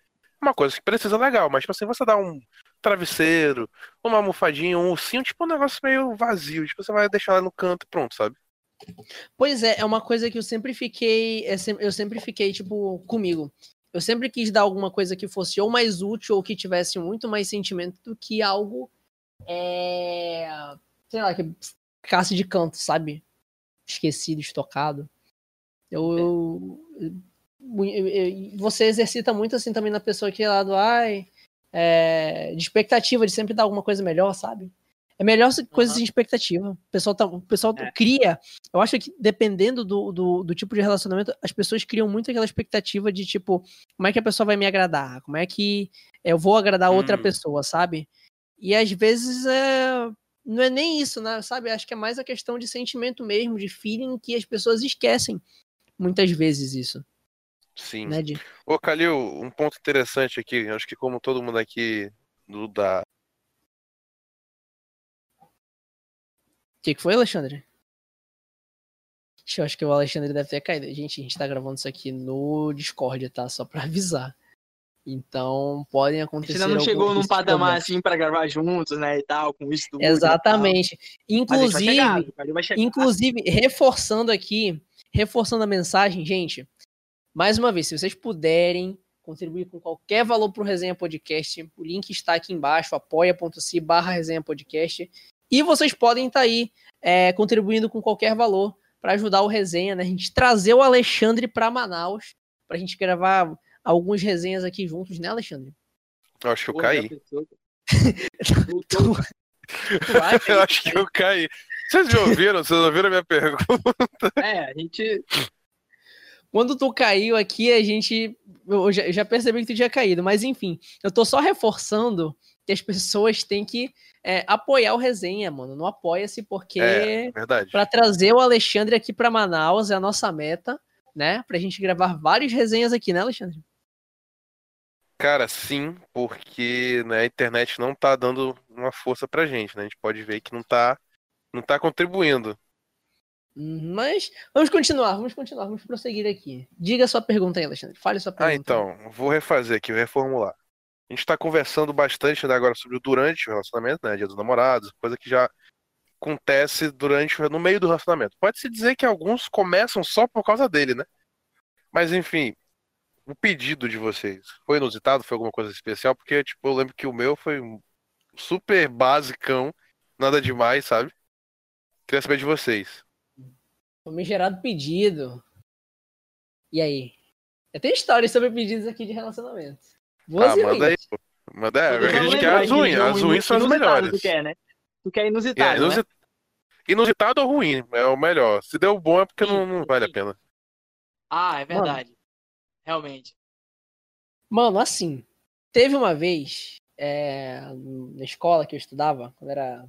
Uma 0.42 0.54
coisa 0.54 0.76
que 0.76 0.82
precisa 0.82 1.18
legal, 1.18 1.50
mas 1.50 1.62
tipo 1.62 1.72
assim, 1.72 1.86
você 1.86 2.06
dá 2.06 2.18
um 2.18 2.40
travesseiro, 2.82 3.70
uma 4.04 4.18
almofadinha, 4.18 4.78
um 4.78 4.92
ursinho, 4.92 5.24
tipo 5.24 5.44
um 5.46 5.48
negócio 5.48 5.80
meio 5.84 6.16
vazio, 6.16 6.66
tipo, 6.68 6.84
você 6.84 6.92
vai 6.92 7.08
deixar 7.10 7.34
lá 7.34 7.42
no 7.42 7.52
canto 7.52 7.84
e 7.86 7.88
pronto, 7.88 8.14
sabe? 8.14 8.36
Pois 9.38 9.64
é, 9.64 9.80
é 9.80 9.86
uma 9.86 10.02
coisa 10.02 10.30
que 10.30 10.38
eu 10.38 10.44
sempre 10.44 10.74
fiquei, 10.74 11.46
é 11.46 11.56
eu 11.80 11.92
sempre 11.92 12.20
fiquei, 12.20 12.52
tipo, 12.52 13.00
comigo. 13.08 13.52
Eu 13.94 14.02
sempre 14.02 14.30
quis 14.30 14.52
dar 14.52 14.62
alguma 14.62 14.92
coisa 14.92 15.16
que 15.16 15.28
fosse 15.28 15.62
ou 15.62 15.70
mais 15.70 16.02
útil 16.02 16.36
ou 16.36 16.44
que 16.44 16.56
tivesse 16.56 17.00
muito 17.00 17.28
mais 17.30 17.48
sentimento 17.48 18.00
do 18.04 18.16
que 18.16 18.42
algo, 18.42 18.92
é... 19.48 20.48
sei 21.10 21.22
lá, 21.22 21.34
que 21.34 21.50
ficasse 22.04 22.36
de 22.36 22.44
canto, 22.44 22.76
sabe? 22.78 23.24
Esquecido, 23.86 24.40
estocado. 24.40 25.10
Eu, 25.90 26.18
eu, 26.18 26.80
eu, 27.00 28.58
você 28.58 28.86
exercita 28.86 29.34
muito 29.34 29.56
assim 29.56 29.72
também 29.72 29.92
na 29.92 30.00
pessoa 30.00 30.32
que 30.32 30.44
é 30.44 30.50
lá 30.50 30.64
do 30.64 30.76
ai, 30.76 31.28
é, 31.72 32.54
de 32.56 32.62
expectativa 32.62 33.26
de 33.26 33.32
sempre 33.32 33.54
dar 33.54 33.64
alguma 33.64 33.84
coisa 33.84 34.04
melhor, 34.04 34.34
sabe? 34.34 34.72
É 35.18 35.24
melhor 35.24 35.52
coisas 35.72 35.96
uhum. 35.96 36.00
de 36.00 36.04
expectativa. 36.04 36.72
O 36.72 36.78
pessoal, 36.92 37.16
tá, 37.16 37.26
o 37.26 37.42
pessoal 37.42 37.74
é. 37.78 37.92
cria. 37.92 38.40
Eu 38.74 38.82
acho 38.82 38.98
que 39.00 39.14
dependendo 39.20 39.86
do, 39.86 40.12
do, 40.12 40.44
do, 40.44 40.56
tipo 40.56 40.76
de 40.76 40.82
relacionamento, 40.82 41.34
as 41.42 41.52
pessoas 41.52 41.84
criam 41.84 42.08
muito 42.08 42.30
aquela 42.30 42.46
expectativa 42.46 43.12
de 43.12 43.26
tipo, 43.26 43.64
como 43.96 44.08
é 44.08 44.14
que 44.14 44.20
a 44.20 44.24
pessoa 44.24 44.46
vai 44.46 44.58
me 44.58 44.66
agradar? 44.66 45.22
Como 45.22 45.38
é 45.38 45.46
que 45.46 45.92
eu 46.24 46.38
vou 46.38 46.58
agradar 46.58 46.92
hum. 46.92 46.96
outra 46.96 47.18
pessoa, 47.18 47.64
sabe? 47.64 48.08
E 48.60 48.76
às 48.76 48.92
vezes 48.92 49.46
é, 49.46 50.10
não 50.46 50.64
é 50.64 50.70
nem 50.70 51.00
isso, 51.00 51.22
né? 51.22 51.42
Sabe? 51.42 51.70
Acho 51.70 51.88
que 51.88 51.94
é 51.94 51.98
mais 51.98 52.20
a 52.20 52.24
questão 52.24 52.60
de 52.60 52.68
sentimento 52.68 53.24
mesmo, 53.24 53.58
de 53.58 53.70
feeling 53.70 54.18
que 54.20 54.36
as 54.36 54.46
pessoas 54.46 54.82
esquecem 54.82 55.42
muitas 55.98 56.30
vezes 56.32 56.74
isso. 56.74 57.04
Sim. 57.76 58.08
Né, 58.08 58.22
de... 58.22 58.40
Ô, 58.66 58.78
Calil, 58.78 59.16
um 59.16 59.50
ponto 59.50 59.78
interessante 59.78 60.40
aqui, 60.40 60.68
acho 60.70 60.86
que 60.86 60.96
como 60.96 61.20
todo 61.20 61.42
mundo 61.42 61.58
aqui 61.58 62.12
do 62.48 62.68
da. 62.68 63.02
O 65.42 65.48
que, 66.84 66.94
que 66.94 67.02
foi, 67.02 67.14
Alexandre? 67.14 67.66
Eu 69.58 69.66
acho 69.66 69.78
que 69.78 69.86
o 69.86 69.92
Alexandre 69.92 70.34
deve 70.34 70.50
ter 70.50 70.62
caído. 70.62 70.86
Gente, 70.94 71.20
a 71.20 71.24
gente 71.24 71.38
tá 71.38 71.48
gravando 71.48 71.76
isso 71.76 71.88
aqui 71.88 72.12
no 72.12 72.74
Discord, 72.74 73.30
tá? 73.30 73.48
Só 73.50 73.66
pra 73.66 73.84
avisar. 73.84 74.36
Então, 75.06 75.86
podem 75.92 76.22
acontecer. 76.22 76.54
Ainda 76.54 76.76
não 76.76 76.80
chegou 76.80 77.14
num 77.14 77.28
patamar 77.28 77.78
assim 77.78 78.02
para 78.02 78.16
gravar 78.16 78.48
juntos, 78.48 78.98
né? 78.98 79.20
E 79.20 79.24
tal, 79.24 79.54
com 79.54 79.72
isso 79.72 79.88
tudo. 79.92 80.02
Exatamente. 80.02 80.98
Inclusive, 81.28 81.86
chegar, 81.86 82.24
inclusive, 82.78 83.44
reforçando 83.46 84.32
aqui, 84.32 84.82
reforçando 85.14 85.64
a 85.64 85.68
mensagem, 85.68 86.26
gente. 86.26 86.68
Mais 87.34 87.58
uma 87.58 87.72
vez, 87.72 87.88
se 87.88 87.98
vocês 87.98 88.14
puderem 88.14 88.98
contribuir 89.22 89.66
com 89.66 89.80
qualquer 89.80 90.24
valor 90.24 90.52
para 90.52 90.62
o 90.62 90.66
Resenha 90.66 90.96
Podcast, 90.96 91.70
o 91.76 91.84
link 91.84 92.10
está 92.10 92.36
aqui 92.36 92.54
embaixo, 92.54 92.96
apoia.se 92.96 93.80
barra 93.80 94.12
Resenha 94.12 94.42
Podcast. 94.42 95.10
E 95.52 95.64
vocês 95.64 95.94
podem 95.94 96.28
estar 96.28 96.42
tá 96.42 96.46
aí 96.46 96.72
é, 97.02 97.34
contribuindo 97.34 97.90
com 97.90 98.02
qualquer 98.02 98.36
valor 98.36 98.76
para 99.02 99.14
ajudar 99.14 99.42
o 99.42 99.48
Resenha, 99.48 99.96
né? 99.96 100.04
A 100.04 100.06
gente 100.06 100.34
trazer 100.34 100.74
o 100.74 100.82
Alexandre 100.82 101.48
para 101.48 101.70
Manaus, 101.70 102.36
para 102.68 102.78
a 102.78 102.80
gente 102.80 102.98
gravar 102.98 103.58
algumas 103.84 104.22
resenhas 104.22 104.64
aqui 104.64 104.88
juntos, 104.88 105.20
né, 105.20 105.28
Alexandre? 105.28 105.74
Eu 106.44 106.52
acho 106.52 106.66
que 106.66 106.72
eu 106.72 106.76
caí. 106.76 107.10
eu 110.48 110.62
acho 110.62 110.84
que 110.84 110.98
eu 110.98 111.08
caí. 111.12 111.50
Vocês 111.90 112.08
me 112.08 112.20
ouviram? 112.20 112.64
Vocês 112.64 112.80
ouviram 112.80 113.08
a 113.08 113.10
minha 113.10 113.24
pergunta? 113.24 113.64
É, 114.38 114.72
a 114.72 114.74
gente. 114.74 115.24
Quando 116.52 116.76
tu 116.76 116.94
caiu 116.94 117.36
aqui, 117.36 117.72
a 117.72 117.84
gente. 117.84 118.38
Eu 118.68 118.92
já, 118.92 119.12
já 119.12 119.26
percebi 119.26 119.62
que 119.62 119.74
tu 119.74 119.76
tinha 119.76 119.90
caído, 119.90 120.24
mas 120.24 120.44
enfim, 120.44 120.80
eu 121.04 121.12
tô 121.12 121.26
só 121.26 121.40
reforçando 121.40 122.36
que 122.66 122.72
as 122.72 122.82
pessoas 122.82 123.44
têm 123.44 123.66
que 123.66 123.94
é, 124.24 124.44
apoiar 124.48 124.94
o 124.94 124.98
resenha, 124.98 125.52
mano. 125.52 125.76
Não 125.76 125.86
apoia-se 125.86 126.44
porque. 126.44 126.80
É, 126.80 127.32
verdade. 127.32 127.72
Pra 127.72 127.86
trazer 127.86 128.34
o 128.34 128.40
Alexandre 128.40 128.96
aqui 128.96 129.12
pra 129.12 129.32
Manaus 129.32 129.92
é 129.92 129.96
a 129.96 130.00
nossa 130.00 130.32
meta, 130.32 130.80
né? 131.16 131.44
Pra 131.48 131.60
gente 131.60 131.82
gravar 131.82 132.14
várias 132.14 132.52
resenhas 132.52 132.94
aqui, 132.94 133.14
né, 133.14 133.20
Alexandre? 133.20 133.60
Cara, 135.24 135.48
sim, 135.48 135.96
porque 136.12 137.02
né, 137.06 137.20
a 137.20 137.26
internet 137.26 137.80
não 137.80 137.96
tá 137.96 138.14
dando 138.14 138.54
uma 138.68 138.92
força 138.92 139.26
pra 139.26 139.46
gente, 139.46 139.74
né? 139.74 139.84
A 139.84 139.86
gente 139.86 139.96
pode 140.02 140.22
ver 140.22 140.42
que 140.42 140.52
não 140.52 140.62
tá, 140.62 141.00
não 141.54 141.62
tá 141.62 141.80
contribuindo. 141.80 142.60
Mas 143.56 144.30
vamos 144.54 144.70
continuar, 144.70 145.16
vamos 145.16 145.34
continuar, 145.34 145.64
vamos 145.64 145.86
prosseguir 145.86 146.28
aqui. 146.28 146.68
Diga 146.78 147.06
a 147.06 147.08
sua 147.08 147.22
pergunta 147.22 147.58
aí, 147.58 147.66
Alexandre. 147.66 147.98
Fale 147.98 148.20
sua 148.20 148.34
pergunta. 148.34 148.52
Ah, 148.52 148.54
então, 148.54 149.12
vou 149.12 149.30
refazer 149.30 149.78
aqui, 149.78 149.94
vou 149.94 150.02
reformular. 150.02 150.54
A 151.10 151.14
gente 151.14 151.26
tá 151.26 151.38
conversando 151.38 151.94
bastante 151.94 152.46
né, 152.46 152.54
agora 152.54 152.76
sobre 152.76 152.98
o 152.98 153.00
durante 153.00 153.48
o 153.48 153.52
relacionamento, 153.52 154.06
né? 154.06 154.18
Dia 154.18 154.28
dos 154.28 154.36
namorados, 154.36 154.92
coisa 155.00 155.16
que 155.16 155.30
já 155.30 155.50
acontece 156.20 156.92
durante, 156.92 157.42
no 157.44 157.62
meio 157.62 157.80
do 157.80 157.88
relacionamento. 157.88 158.36
Pode-se 158.42 158.70
dizer 158.70 158.98
que 158.98 159.06
alguns 159.06 159.48
começam 159.48 160.04
só 160.04 160.28
por 160.28 160.44
causa 160.44 160.68
dele, 160.68 160.94
né? 160.94 161.06
Mas 161.94 162.12
enfim, 162.12 162.54
o 163.26 163.36
pedido 163.36 163.88
de 163.88 163.98
vocês 163.98 164.46
foi 164.66 164.78
inusitado? 164.78 165.24
Foi 165.24 165.36
alguma 165.36 165.52
coisa 165.52 165.72
especial? 165.72 166.16
Porque, 166.16 166.44
tipo, 166.44 166.68
eu 166.68 166.74
lembro 166.74 166.94
que 166.96 167.08
o 167.08 167.14
meu 167.14 167.36
foi 167.36 167.60
super 168.36 168.88
basicão, 168.88 169.74
nada 170.18 170.42
demais, 170.42 170.86
sabe? 170.86 171.14
Queria 172.08 172.22
saber 172.22 172.38
de 172.38 172.46
vocês. 172.46 173.04
Foi 174.04 174.24
gerado 174.24 174.62
pedido. 174.62 175.44
E 176.72 176.82
aí? 176.82 177.14
Eu 177.72 177.80
tenho 177.80 177.94
histórias 177.94 178.32
sobre 178.32 178.52
pedidos 178.52 178.88
aqui 178.88 179.06
de 179.06 179.14
relacionamento. 179.14 179.82
Boas 180.28 180.52
ah, 180.52 180.58
manda 180.58 180.88
aí, 180.88 180.96
pô. 181.10 181.20
Manda 181.54 181.90
aí. 181.90 182.06
A 182.06 182.24
gente 182.24 182.40
quer 182.40 182.54
as 182.54 182.70
ruins. 182.70 183.00
As 183.00 183.22
ruins 183.22 183.46
são 183.46 183.58
as 183.58 183.68
melhores. 183.68 184.12
Tu 184.12 184.20
quer, 184.20 184.44
né? 184.44 184.56
Tu 185.04 185.12
quer 185.12 185.28
inusitado, 185.28 185.74
é, 185.74 185.78
inusit... 185.78 186.08
né? 186.08 186.24
Inusitado 186.88 187.42
ou 187.42 187.48
ruim, 187.48 187.84
é 187.94 188.06
o 188.06 188.18
melhor. 188.18 188.62
Se 188.64 188.78
deu 188.78 189.00
bom 189.00 189.22
é 189.22 189.26
porque 189.26 189.46
não, 189.46 189.66
não 189.66 189.86
vale 189.86 190.06
a 190.06 190.12
pena. 190.12 190.38
Ah, 191.30 191.62
é 191.62 191.66
verdade. 191.66 192.10
Mano, 192.10 192.23
realmente. 192.84 193.36
Mano, 194.50 194.80
assim, 194.80 195.26
teve 195.72 195.96
uma 195.96 196.14
vez 196.14 196.78
é, 196.98 197.62
na 198.16 198.24
escola 198.24 198.66
que 198.66 198.76
eu 198.76 198.78
estudava, 198.78 199.34
quando 199.38 199.52
era. 199.52 199.88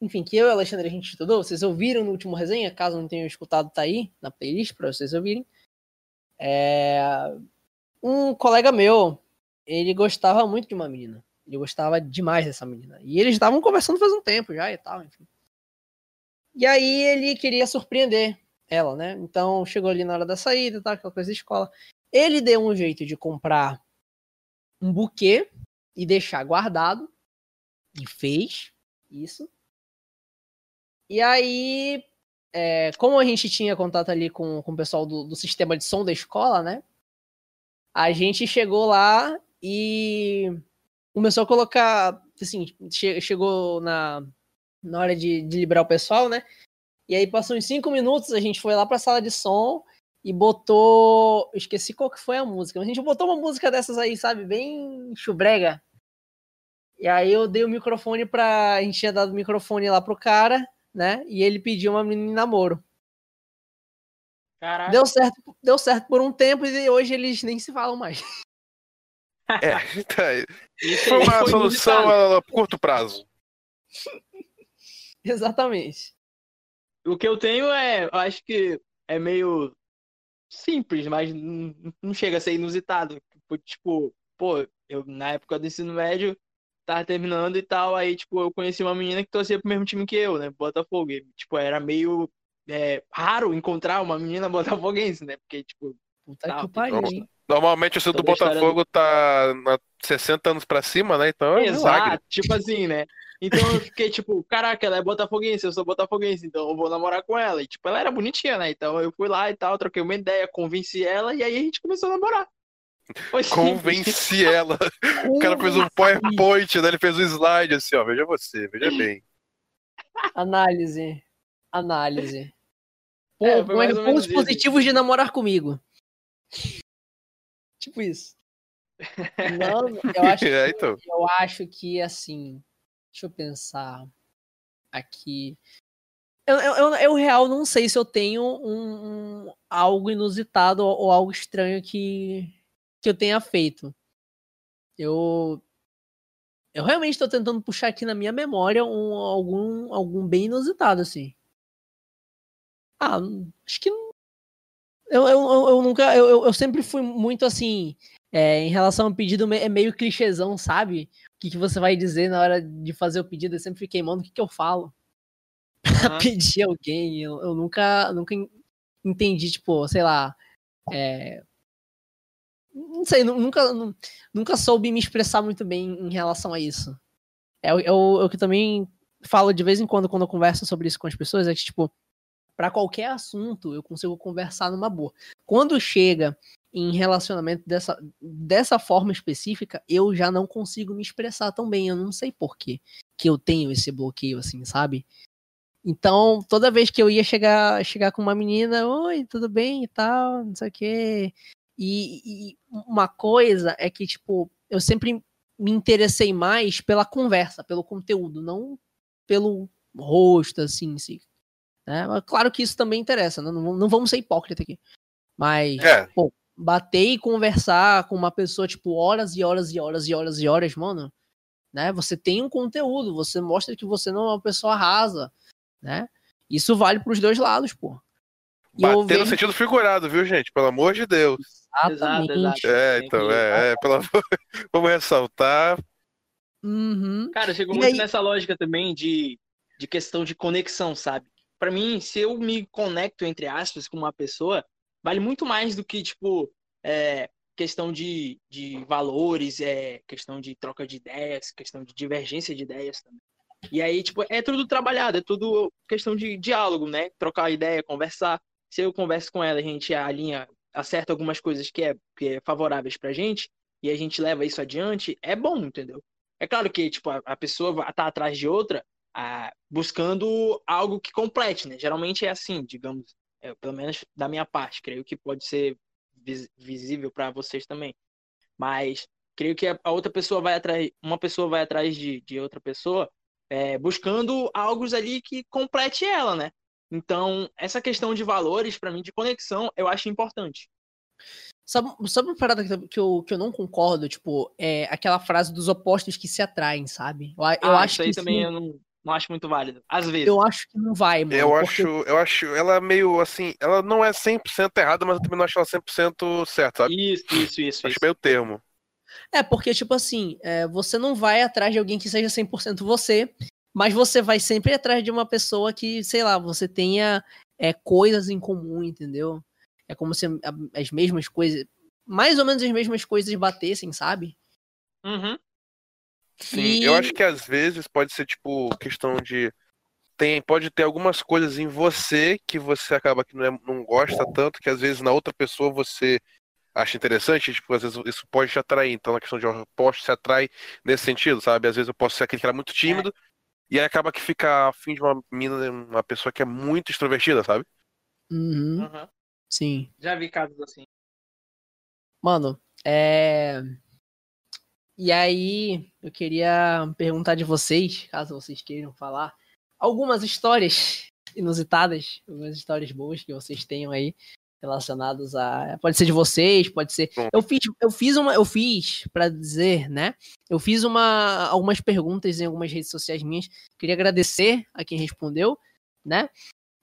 Enfim, 0.00 0.22
que 0.22 0.36
eu 0.36 0.46
e 0.46 0.50
a 0.50 0.52
Alexandre 0.52 0.88
a 0.88 0.90
gente 0.90 1.10
estudou, 1.10 1.42
vocês 1.42 1.62
ouviram 1.62 2.04
no 2.04 2.10
último 2.10 2.36
resenha, 2.36 2.70
caso 2.70 3.00
não 3.00 3.08
tenham 3.08 3.26
escutado, 3.26 3.70
tá 3.70 3.82
aí 3.82 4.12
na 4.20 4.30
playlist 4.30 4.74
pra 4.74 4.92
vocês 4.92 5.14
ouvirem. 5.14 5.46
É, 6.38 7.00
um 8.02 8.34
colega 8.34 8.70
meu, 8.70 9.18
ele 9.66 9.94
gostava 9.94 10.46
muito 10.46 10.68
de 10.68 10.74
uma 10.74 10.88
menina. 10.88 11.24
Ele 11.46 11.56
gostava 11.56 12.00
demais 12.00 12.44
dessa 12.44 12.66
menina. 12.66 12.98
E 13.02 13.20
eles 13.20 13.34
estavam 13.34 13.60
conversando 13.60 13.98
faz 13.98 14.12
um 14.12 14.20
tempo 14.20 14.54
já 14.54 14.70
e 14.70 14.76
tal, 14.76 15.02
enfim. 15.02 15.26
E 16.54 16.66
aí 16.66 17.02
ele 17.02 17.36
queria 17.36 17.66
surpreender 17.66 18.38
ela, 18.68 18.96
né? 18.96 19.12
Então 19.20 19.64
chegou 19.64 19.90
ali 19.90 20.04
na 20.04 20.14
hora 20.14 20.26
da 20.26 20.36
saída, 20.36 20.82
tá, 20.82 20.92
aquela 20.92 21.12
coisa 21.12 21.30
de 21.30 21.36
escola. 21.36 21.70
Ele 22.16 22.40
deu 22.40 22.64
um 22.64 22.74
jeito 22.74 23.04
de 23.04 23.14
comprar 23.14 23.78
um 24.80 24.90
buquê 24.90 25.50
e 25.94 26.06
deixar 26.06 26.42
guardado. 26.44 27.10
E 28.00 28.06
fez 28.06 28.72
isso. 29.10 29.46
E 31.10 31.20
aí, 31.20 32.02
é, 32.54 32.90
como 32.96 33.18
a 33.18 33.24
gente 33.24 33.50
tinha 33.50 33.76
contato 33.76 34.08
ali 34.08 34.30
com, 34.30 34.62
com 34.62 34.72
o 34.72 34.76
pessoal 34.76 35.04
do, 35.04 35.24
do 35.24 35.36
sistema 35.36 35.76
de 35.76 35.84
som 35.84 36.04
da 36.04 36.12
escola, 36.12 36.62
né? 36.62 36.82
A 37.94 38.10
gente 38.12 38.46
chegou 38.46 38.86
lá 38.86 39.38
e 39.62 40.58
começou 41.14 41.44
a 41.44 41.46
colocar, 41.46 42.22
assim, 42.40 42.66
che 42.90 43.20
chegou 43.20 43.80
na, 43.82 44.26
na 44.82 45.00
hora 45.00 45.14
de, 45.14 45.42
de 45.42 45.58
liberar 45.58 45.82
o 45.82 45.86
pessoal, 45.86 46.30
né? 46.30 46.42
E 47.08 47.14
aí 47.14 47.26
passou 47.26 47.56
uns 47.56 47.66
cinco 47.66 47.90
minutos, 47.90 48.32
a 48.32 48.40
gente 48.40 48.60
foi 48.60 48.74
lá 48.74 48.86
pra 48.86 48.98
sala 48.98 49.20
de 49.20 49.30
som 49.30 49.84
e 50.26 50.32
botou. 50.32 51.48
Eu 51.54 51.58
esqueci 51.58 51.94
qual 51.94 52.10
que 52.10 52.18
foi 52.18 52.36
a 52.36 52.44
música, 52.44 52.80
mas 52.80 52.86
a 52.88 52.92
gente 52.92 53.00
botou 53.00 53.28
uma 53.28 53.40
música 53.40 53.70
dessas 53.70 53.96
aí, 53.96 54.16
sabe? 54.16 54.44
Bem 54.44 55.14
chubrega. 55.14 55.80
E 56.98 57.06
aí 57.06 57.32
eu 57.32 57.46
dei 57.46 57.62
o 57.64 57.68
microfone 57.68 58.26
pra. 58.26 58.74
A 58.74 58.82
gente 58.82 58.98
tinha 58.98 59.12
dado 59.12 59.30
o 59.30 59.34
microfone 59.34 59.88
lá 59.88 60.02
pro 60.02 60.16
cara, 60.16 60.66
né? 60.92 61.24
E 61.28 61.44
ele 61.44 61.60
pediu 61.60 61.92
uma 61.92 62.02
menina 62.02 62.32
em 62.32 62.34
namoro. 62.34 62.82
Caraca. 64.60 64.90
Deu 64.90 65.06
certo, 65.06 65.56
deu 65.62 65.78
certo 65.78 66.08
por 66.08 66.20
um 66.20 66.32
tempo 66.32 66.66
e 66.66 66.90
hoje 66.90 67.14
eles 67.14 67.44
nem 67.44 67.60
se 67.60 67.72
falam 67.72 67.96
mais. 67.96 68.20
É, 69.62 70.02
tá 70.02 70.26
aí. 70.26 70.44
Isso 70.82 71.08
Foi 71.08 71.18
uma 71.22 71.38
foi 71.38 71.50
solução 71.50 72.02
inusitado. 72.02 72.34
a 72.34 72.42
curto 72.42 72.76
prazo. 72.76 73.24
Exatamente. 75.22 76.16
O 77.06 77.16
que 77.16 77.28
eu 77.28 77.38
tenho 77.38 77.66
é, 77.66 78.06
eu 78.06 78.18
acho 78.18 78.42
que 78.42 78.80
é 79.06 79.20
meio 79.20 79.72
simples, 80.48 81.06
mas 81.06 81.32
não 82.02 82.14
chega 82.14 82.38
a 82.38 82.40
ser 82.40 82.54
inusitado. 82.54 83.20
Tipo, 83.32 83.58
Tipo, 83.58 84.14
pô, 84.36 84.66
eu 84.88 85.04
na 85.06 85.32
época 85.32 85.58
do 85.58 85.66
ensino 85.66 85.92
médio 85.94 86.36
tava 86.84 87.04
terminando 87.04 87.56
e 87.56 87.62
tal, 87.62 87.96
aí 87.96 88.14
tipo, 88.16 88.40
eu 88.40 88.52
conheci 88.52 88.82
uma 88.82 88.94
menina 88.94 89.22
que 89.24 89.30
torcia 89.30 89.60
pro 89.60 89.68
mesmo 89.68 89.84
time 89.84 90.06
que 90.06 90.16
eu, 90.16 90.38
né, 90.38 90.50
Botafogo. 90.50 91.10
E, 91.12 91.24
tipo, 91.36 91.58
era 91.58 91.80
meio 91.80 92.30
é, 92.68 93.02
raro 93.12 93.54
encontrar 93.54 94.02
uma 94.02 94.18
menina 94.18 94.48
botafoguense, 94.50 95.24
né? 95.24 95.36
Porque 95.38 95.64
tipo, 95.64 95.96
Puta 96.24 96.48
Tá, 96.48 96.60
que 96.60 96.68
pariu, 96.68 97.04
hein? 97.06 97.28
Normalmente 97.48 97.98
o 97.98 98.00
seu 98.00 98.12
do 98.12 98.22
Botafogo 98.22 98.84
tá 98.84 99.54
na 99.62 99.78
60 100.02 100.50
anos 100.50 100.64
pra 100.64 100.82
cima, 100.82 101.16
né? 101.16 101.28
Então 101.28 101.48
é 101.48 101.50
um 101.58 101.60
milagre. 101.60 102.08
Exato, 102.08 102.24
tipo 102.28 102.54
assim, 102.54 102.86
né? 102.86 103.06
Então 103.40 103.60
eu 103.72 103.80
fiquei 103.80 104.10
tipo, 104.10 104.42
caraca, 104.44 104.86
ela 104.86 104.96
é 104.96 105.02
botafoguense, 105.02 105.64
eu 105.64 105.72
sou 105.72 105.84
botafoguense, 105.84 106.46
então 106.46 106.68
eu 106.68 106.76
vou 106.76 106.88
namorar 106.88 107.22
com 107.22 107.38
ela. 107.38 107.62
E 107.62 107.66
tipo, 107.66 107.86
ela 107.88 108.00
era 108.00 108.10
bonitinha, 108.10 108.58
né? 108.58 108.70
Então 108.70 109.00
eu 109.00 109.12
fui 109.12 109.28
lá 109.28 109.50
e 109.50 109.56
tal, 109.56 109.78
troquei 109.78 110.02
uma 110.02 110.14
ideia, 110.14 110.48
convenci 110.48 111.04
ela 111.04 111.34
e 111.34 111.42
aí 111.42 111.56
a 111.56 111.60
gente 111.60 111.80
começou 111.80 112.08
a 112.08 112.12
namorar. 112.12 112.48
Foi 113.30 113.42
simples. 113.44 113.70
Convenci 113.72 114.44
ela. 114.44 114.78
O 115.28 115.38
cara 115.38 115.56
fez 115.58 115.76
um 115.76 115.86
PowerPoint, 115.94 116.80
né? 116.80 116.88
Ele 116.88 116.98
fez 116.98 117.16
um 117.16 117.22
slide 117.22 117.74
assim, 117.74 117.94
ó. 117.94 118.04
Veja 118.04 118.24
você, 118.24 118.66
veja 118.68 118.90
bem. 118.90 119.22
Análise. 120.34 121.22
Análise. 121.70 122.52
Pô, 123.38 123.46
É, 123.46 123.62
como 123.62 123.82
é 123.82 123.94
pontos 123.94 124.24
isso. 124.24 124.34
positivos 124.34 124.82
de 124.82 124.92
namorar 124.92 125.30
comigo. 125.30 125.78
Tipo 127.86 128.02
isso. 128.02 128.34
Não, 129.60 129.88
eu 130.14 130.24
acho, 130.24 130.44
que, 130.44 130.50
É, 130.50 130.70
então. 130.70 130.96
eu 131.06 131.28
acho 131.38 131.66
que 131.68 132.00
assim. 132.00 132.60
Deixa 133.12 133.26
eu 133.26 133.30
pensar 133.30 134.04
aqui. 134.90 135.56
Eu, 136.48 136.56
eu, 136.56 136.74
eu, 136.74 136.94
eu, 136.96 137.14
real 137.14 137.46
não 137.48 137.64
sei 137.64 137.88
se 137.88 137.96
eu 137.96 138.04
tenho 138.04 138.42
um, 138.42 139.46
um- 139.48 139.54
algo 139.70 140.10
inusitado 140.10 140.84
ou, 140.84 140.96
ou 141.02 141.12
algo 141.12 141.30
estranho 141.30 141.80
que, 141.82 142.52
que 143.00 143.08
eu 143.08 143.16
tenha 143.16 143.40
feito. 143.40 143.94
Eu 144.98 145.62
eu 146.74 146.84
realmente 146.84 147.12
estou 147.12 147.28
tentando 147.28 147.62
puxar 147.62 147.88
aqui 147.88 148.04
na 148.04 148.14
minha 148.14 148.32
memória 148.32 148.84
um, 148.84 149.14
algum 149.14 149.94
algum 149.94 150.26
bem 150.26 150.44
inusitado 150.46 151.00
assim. 151.02 151.34
Ah, 153.00 153.18
acho 153.66 153.80
que 153.80 153.90
não- 153.90 154.05
eu, 155.08 155.28
eu, 155.28 155.68
eu, 155.68 155.82
nunca 155.82 156.14
eu, 156.16 156.44
eu- 156.46 156.52
sempre 156.52 156.82
fui 156.82 157.00
muito 157.02 157.44
assim 157.44 157.96
é, 158.32 158.64
em 158.64 158.70
relação 158.70 159.06
ao 159.06 159.14
pedido 159.14 159.52
é 159.54 159.68
meio 159.68 159.94
clichêzão, 159.94 160.58
sabe? 160.58 161.08
O 161.36 161.38
que, 161.40 161.50
que 161.50 161.56
você 161.58 161.78
vai 161.80 161.96
dizer 161.96 162.28
na 162.28 162.40
hora 162.40 162.60
de 162.60 162.92
fazer 162.92 163.20
o 163.20 163.24
pedido? 163.24 163.54
Eu 163.54 163.60
sempre 163.60 163.78
fiquei, 163.78 164.02
mano, 164.02 164.20
o 164.20 164.24
que, 164.24 164.30
que 164.30 164.40
eu 164.40 164.48
falo? 164.48 164.92
Aham. 166.12 166.18
pedir 166.18 166.62
alguém. 166.62 167.22
Eu, 167.22 167.40
eu 167.42 167.54
nunca, 167.54 168.12
nunca 168.12 168.34
en- 168.34 168.50
entendi, 169.04 169.50
tipo, 169.50 169.86
sei 169.88 170.02
lá. 170.02 170.34
é, 170.92 171.42
Não 172.74 173.04
sei, 173.04 173.24
nu- 173.24 173.38
nunca, 173.40 173.72
nu- 173.72 173.94
nunca 174.34 174.56
soube 174.56 174.92
me 174.92 174.98
expressar 175.00 175.40
muito 175.40 175.64
bem 175.64 175.88
em 175.98 176.12
relação 176.12 176.52
a 176.52 176.60
isso. 176.60 176.94
É, 177.62 177.72
o- 177.74 177.80
é 177.80 177.84
é 177.86 177.92
o 177.92 178.28
que 178.28 178.36
também 178.36 178.86
falo 179.24 179.52
de 179.52 179.62
vez 179.62 179.80
em 179.80 179.86
quando 179.86 180.08
quando 180.08 180.22
eu 180.22 180.28
converso 180.28 180.66
sobre 180.66 180.86
isso 180.88 180.98
com 180.98 181.06
as 181.06 181.14
pessoas, 181.16 181.48
é 181.48 181.54
que, 181.54 181.64
tipo, 181.64 181.90
pra 182.56 182.70
qualquer 182.70 183.10
assunto 183.10 183.74
eu 183.74 183.82
consigo 183.82 184.16
conversar 184.16 184.70
numa 184.70 184.88
boa. 184.88 185.12
Quando 185.44 185.78
chega 185.80 186.36
em 186.72 186.92
relacionamento 186.92 187.62
dessa, 187.66 187.98
dessa 188.20 188.78
forma 188.78 189.12
específica, 189.12 189.82
eu 189.88 190.14
já 190.14 190.30
não 190.30 190.46
consigo 190.46 190.94
me 190.94 191.02
expressar 191.02 191.52
tão 191.52 191.68
bem. 191.68 191.88
Eu 191.88 191.96
não 191.96 192.12
sei 192.12 192.32
por 192.32 192.56
quê 192.56 192.80
que 193.16 193.28
eu 193.28 193.38
tenho 193.38 193.70
esse 193.70 193.90
bloqueio, 193.90 194.38
assim, 194.38 194.64
sabe? 194.64 195.06
Então, 195.84 196.42
toda 196.48 196.70
vez 196.70 196.90
que 196.90 197.00
eu 197.00 197.08
ia 197.08 197.22
chegar, 197.22 197.84
chegar 197.84 198.10
com 198.10 198.20
uma 198.20 198.34
menina, 198.34 198.86
oi, 198.86 199.24
tudo 199.24 199.48
bem 199.48 199.84
e 199.84 199.88
tal, 199.88 200.44
não 200.44 200.54
sei 200.54 200.68
o 200.68 200.72
quê. 200.72 201.32
E, 201.78 202.50
e 202.50 202.58
uma 202.68 203.06
coisa 203.06 203.76
é 203.78 203.88
que, 203.88 204.06
tipo, 204.06 204.50
eu 204.68 204.80
sempre 204.80 205.22
me 205.58 205.70
interessei 205.70 206.32
mais 206.32 206.80
pela 206.80 207.04
conversa, 207.04 207.62
pelo 207.62 207.84
conteúdo, 207.84 208.42
não 208.42 208.78
pelo 209.26 209.68
rosto, 209.96 210.60
assim, 210.60 210.98
si. 210.98 211.22
Né? 211.86 212.06
Mas 212.06 212.22
claro 212.26 212.50
que 212.50 212.62
isso 212.62 212.76
também 212.76 213.00
interessa, 213.00 213.40
né? 213.40 213.50
não, 213.52 213.74
não 213.76 213.88
vamos 213.88 214.10
ser 214.10 214.16
hipócrita 214.18 214.62
aqui. 214.62 214.78
Mas, 215.36 215.78
É. 215.82 216.06
pô, 216.08 216.32
bater 216.56 217.06
e 217.12 217.18
conversar 217.18 218.08
com 218.08 218.16
uma 218.16 218.30
pessoa, 218.30 218.66
tipo, 218.66 218.94
horas 218.94 219.36
e 219.36 219.44
horas 219.44 219.72
e 219.72 219.78
horas 219.78 220.08
e 220.08 220.14
horas 220.14 220.38
e 220.38 220.48
horas, 220.48 220.74
mano, 220.74 221.12
né? 221.72 221.92
Você 221.92 222.16
tem 222.16 222.42
um 222.42 222.48
conteúdo, 222.48 223.14
você 223.14 223.40
mostra 223.40 223.76
que 223.76 223.84
você 223.84 224.10
não 224.10 224.24
é 224.24 224.28
uma 224.32 224.40
pessoa 224.40 224.74
rasa, 224.74 225.30
né? 225.82 226.08
Isso 226.48 226.74
vale 226.74 227.00
pros 227.00 227.20
dois 227.20 227.38
lados, 227.38 227.72
pô. 227.74 228.00
E 228.78 228.82
Bater 228.82 228.96
no 228.96 229.06
vejo- 229.06 229.26
sentido 229.26 229.52
figurado, 229.52 230.08
viu, 230.08 230.24
gente? 230.24 230.50
Pelo 230.52 230.66
amor 230.66 230.92
de 230.94 231.06
Deus. 231.06 231.38
Exatamente. 231.90 232.32
Exato, 232.32 232.32
exato. 232.32 232.66
É, 232.66 232.98
então, 233.04 233.30
é, 233.30 233.72
é 233.72 233.74
pelo 233.80 233.94
amor... 233.94 234.08
Vamos 234.72 234.90
ressaltar. 234.90 235.78
Uhum. 236.62 237.30
Cara, 237.32 237.54
chegou 237.54 237.74
muito 237.74 237.86
aí- 237.86 237.92
nessa 237.96 238.20
lógica 238.20 238.56
também 238.56 238.94
de, 238.94 239.38
de 239.78 239.86
questão 239.86 240.24
de 240.24 240.34
conexão, 240.34 240.94
sabe? 240.94 241.26
Pra 241.58 241.70
mim, 241.70 242.00
se 242.00 242.20
eu 242.20 242.38
me 242.38 242.66
conecto, 242.66 243.24
entre 243.24 243.46
aspas, 243.46 243.88
com 243.88 243.96
uma 243.96 244.12
pessoa, 244.12 244.64
vale 245.02 245.20
muito 245.20 245.46
mais 245.46 245.74
do 245.74 245.84
que, 245.84 246.02
tipo, 246.02 246.52
é, 246.84 247.30
questão 247.56 247.90
de, 247.90 248.38
de 248.48 248.84
valores, 248.84 249.60
é, 249.60 250.00
questão 250.06 250.40
de 250.40 250.54
troca 250.54 250.86
de 250.86 250.96
ideias, 250.96 251.50
questão 251.50 251.82
de 251.82 251.94
divergência 251.94 252.54
de 252.54 252.62
ideias 252.62 253.00
também. 253.02 253.20
E 253.72 253.80
aí, 253.82 254.02
tipo, 254.02 254.24
é 254.28 254.42
tudo 254.42 254.66
trabalhado, 254.66 255.18
é 255.18 255.22
tudo 255.22 255.72
questão 255.88 256.14
de 256.14 256.36
diálogo, 256.36 256.86
né? 256.86 257.10
Trocar 257.18 257.50
ideia, 257.50 257.82
conversar. 257.82 258.40
Se 258.70 258.82
eu 258.82 258.92
converso 258.92 259.32
com 259.32 259.42
ela, 259.42 259.58
a 259.58 259.62
gente 259.62 259.94
alinha, 259.94 260.46
acerta 260.72 261.12
algumas 261.12 261.40
coisas 261.40 261.70
que 261.70 261.82
é, 261.82 261.94
que 262.16 262.28
é 262.28 262.40
favoráveis 262.44 262.96
pra 262.96 263.12
gente, 263.12 263.50
e 263.82 263.90
a 263.90 263.96
gente 263.96 264.20
leva 264.20 264.44
isso 264.44 264.60
adiante, 264.60 265.16
é 265.22 265.34
bom, 265.34 265.56
entendeu? 265.58 266.02
É 266.38 266.46
claro 266.46 266.70
que, 266.70 266.90
tipo, 266.90 267.08
a, 267.10 267.22
a 267.24 267.36
pessoa 267.36 267.88
estar 267.88 268.06
atrás 268.06 268.36
de 268.36 268.46
outra 268.46 268.84
ah, 269.16 269.52
buscando 269.70 270.62
algo 270.68 271.00
que 271.00 271.12
complete, 271.12 271.68
né? 271.68 271.78
Geralmente 271.80 272.26
é 272.26 272.30
assim, 272.30 272.64
digamos, 272.64 273.16
é, 273.42 273.54
pelo 273.56 273.74
menos 273.74 274.04
da 274.16 274.28
minha 274.28 274.46
parte. 274.46 274.82
Creio 274.82 275.04
que 275.04 275.16
pode 275.16 275.46
ser 275.46 275.78
vis- 276.16 276.50
visível 276.58 277.12
para 277.12 277.32
vocês 277.32 277.66
também. 277.66 277.96
Mas 278.58 279.06
creio 279.36 279.54
que 279.56 279.66
a, 279.68 279.78
outra 279.86 280.10
pessoa 280.12 280.40
vai 280.40 280.54
atrás, 280.54 280.90
uma 281.02 281.18
pessoa 281.18 281.48
vai 281.48 281.62
atrás 281.62 281.96
de, 281.96 282.20
de 282.22 282.40
outra 282.40 282.60
pessoa 282.60 283.10
é, 283.50 283.78
buscando 283.78 284.50
algo 284.54 284.84
ali 284.94 285.22
que 285.22 285.44
complete 285.50 286.04
ela, 286.04 286.34
né? 286.36 286.50
Então, 286.90 287.50
essa 287.58 287.80
questão 287.82 288.14
de 288.14 288.22
valores, 288.24 288.78
para 288.78 288.90
mim, 288.92 289.02
de 289.02 289.12
conexão, 289.12 289.70
eu 289.76 289.88
acho 289.88 290.08
importante. 290.08 290.68
Sabe, 291.64 291.88
sabe 292.08 292.28
uma 292.28 292.36
parada 292.36 292.64
que, 292.88 292.98
eu, 293.00 293.22
que 293.24 293.34
eu 293.34 293.38
não 293.38 293.50
concordo? 293.50 294.08
Tipo, 294.08 294.54
é 294.56 294.84
aquela 294.84 295.18
frase 295.18 295.52
dos 295.52 295.68
opostos 295.68 296.16
que 296.16 296.28
se 296.28 296.40
atraem, 296.40 296.86
sabe? 296.86 297.34
Eu, 297.36 297.44
Ah, 297.62 297.78
acho 297.78 298.00
isso 298.00 298.02
aí 298.02 298.10
que 298.10 298.14
também 298.14 298.42
isso 298.42 298.44
eu 298.44 298.50
não, 298.52 298.80
não 299.06 299.12
acho 299.14 299.26
muito 299.30 299.48
válido. 299.48 299.82
Às 299.88 300.10
vezes. 300.10 300.26
eu 300.26 300.42
acho 300.42 300.68
que 300.68 300.76
não 300.76 300.92
vai, 300.92 301.24
mano. 301.24 301.36
Eu 301.36 301.48
porque- 301.50 301.64
acho, 301.64 301.82
eu 301.86 302.18
acho 302.18 302.46
ela 302.46 302.80
meio 302.80 303.20
assim, 303.20 303.54
ela 303.60 303.80
não 303.80 304.04
é 304.04 304.12
100% 304.12 304.76
errada, 304.78 305.06
mas 305.06 305.16
eu 305.16 305.22
também 305.22 305.38
não 305.38 305.44
acho 305.44 305.56
ela 305.58 305.64
100% 305.64 306.44
certa, 306.44 306.82
sabe? 306.82 307.12
Isso, 307.12 307.24
isso, 307.32 307.60
isso. 307.60 307.86
Acho 307.86 307.92
isso. 307.94 307.98
meio 308.02 308.14
termo. 308.14 308.60
É, 309.32 309.42
porque, 309.42 309.72
tipo 309.72 309.94
assim, 309.94 310.36
é, 310.42 310.66
você 310.66 310.98
não 310.98 311.14
vai 311.14 311.42
atrás 311.42 311.72
de 311.72 311.78
alguém 311.78 311.98
que 311.98 312.08
seja 312.10 312.28
100% 312.28 312.84
você, 312.84 313.32
mas 313.72 313.94
você 313.94 314.20
vai 314.20 314.40
sempre 314.40 314.74
atrás 314.74 315.02
de 315.04 315.10
uma 315.10 315.24
pessoa 315.24 315.72
que, 315.72 316.02
sei 316.02 316.24
lá, 316.24 316.36
você 316.36 316.66
tenha 316.66 317.24
é, 317.58 317.72
coisas 317.72 318.28
em 318.28 318.40
comum, 318.40 318.82
entendeu? 318.82 319.40
É 319.88 319.94
como 319.94 320.12
se 320.14 320.26
as 320.74 320.90
mesmas 320.90 321.28
coisas, 321.28 321.64
mais 322.04 322.38
ou 322.40 322.44
menos 322.44 322.60
as 322.62 322.72
mesmas 322.72 323.04
coisas 323.04 323.32
batessem, 323.36 323.92
sabe? 323.92 324.36
Uhum. 325.04 325.38
Sim, 326.38 326.78
E- 326.78 326.78
eu 326.80 326.94
acho 326.94 327.12
que 327.12 327.22
às 327.22 327.46
vezes 327.46 327.86
pode 327.88 328.12
ser 328.12 328.26
tipo 328.26 328.74
questão 328.78 329.16
de 329.20 329.52
tem 330.16 330.42
pode 330.42 330.70
ter 330.70 330.84
algumas 330.84 331.22
coisas 331.22 331.58
em 331.58 331.68
você 331.68 332.38
que 332.46 332.58
você 332.58 332.94
acaba 332.94 333.24
que 333.24 333.36
não, 333.36 333.44
é- 333.46 333.58
não 333.66 333.84
gosta 333.84 334.26
tanto 334.26 334.60
que 334.60 334.70
às 334.70 334.80
vezes 334.80 335.02
na 335.02 335.12
outra 335.12 335.34
pessoa 335.34 335.72
você 335.72 336.20
acha 336.74 336.96
interessante, 336.96 337.54
tipo, 337.54 337.74
às 337.74 337.82
vezes 337.82 337.98
isso 338.06 338.26
pode 338.30 338.52
te 338.52 338.58
atrair. 338.58 338.92
Então, 338.92 339.12
na 339.14 339.20
questão 339.20 339.38
de 339.38 339.46
oposto 339.46 340.04
se 340.04 340.12
atrai 340.12 340.48
nesse 340.84 341.04
sentido, 341.04 341.40
sabe? 341.40 341.68
Às 341.68 341.76
vezes 341.76 341.88
eu 341.88 341.94
posso 341.94 342.16
ser 342.16 342.24
aquele 342.24 342.42
cara 342.42 342.54
muito 342.54 342.72
tímido 342.74 343.14
e 343.70 343.78
aí 343.80 343.84
acaba 343.86 344.12
que 344.12 344.20
fica 344.22 344.68
afim 344.68 344.94
de 344.94 345.02
uma 345.02 345.22
mina, 345.32 345.70
uma 345.70 346.02
pessoa 346.04 346.32
que 346.32 346.42
é 346.42 346.46
muito 346.46 346.90
extrovertida, 346.92 347.44
sabe? 347.44 347.64
Uhum, 348.30 348.80
Aham. 348.84 349.08
sim. 349.50 349.92
Já 349.98 350.14
vi 350.16 350.30
casos 350.30 350.60
assim. 350.60 350.84
Mano, 352.22 352.60
é. 352.84 353.62
E 354.98 355.12
aí, 355.12 355.86
eu 356.02 356.10
queria 356.10 356.92
perguntar 356.96 357.34
de 357.34 357.44
vocês, 357.44 358.08
caso 358.10 358.34
vocês 358.34 358.62
queiram 358.62 358.94
falar, 358.94 359.34
algumas 359.78 360.22
histórias 360.22 361.10
inusitadas, 361.36 362.22
algumas 362.26 362.56
histórias 362.56 362.90
boas 362.92 363.22
que 363.22 363.34
vocês 363.34 363.64
tenham 363.66 363.92
aí 363.92 364.14
relacionadas 364.62 365.34
a. 365.34 365.78
Pode 365.82 365.98
ser 365.98 366.06
de 366.06 366.12
vocês, 366.12 366.70
pode 366.70 366.94
ser. 366.94 367.10
Eu 367.30 367.42
fiz, 367.42 367.60
eu 367.80 367.90
fiz 367.90 368.16
uma, 368.16 368.34
eu 368.34 368.44
fiz 368.44 369.06
para 369.12 369.28
dizer, 369.28 369.88
né? 369.90 370.14
Eu 370.48 370.58
fiz 370.58 370.82
uma, 370.82 371.46
algumas 371.48 371.80
perguntas 371.80 372.40
em 372.40 372.46
algumas 372.46 372.72
redes 372.72 372.88
sociais 372.88 373.22
minhas. 373.22 373.48
Queria 373.78 373.94
agradecer 373.94 374.64
a 374.72 374.82
quem 374.82 374.98
respondeu, 374.98 375.58
né? 376.02 376.28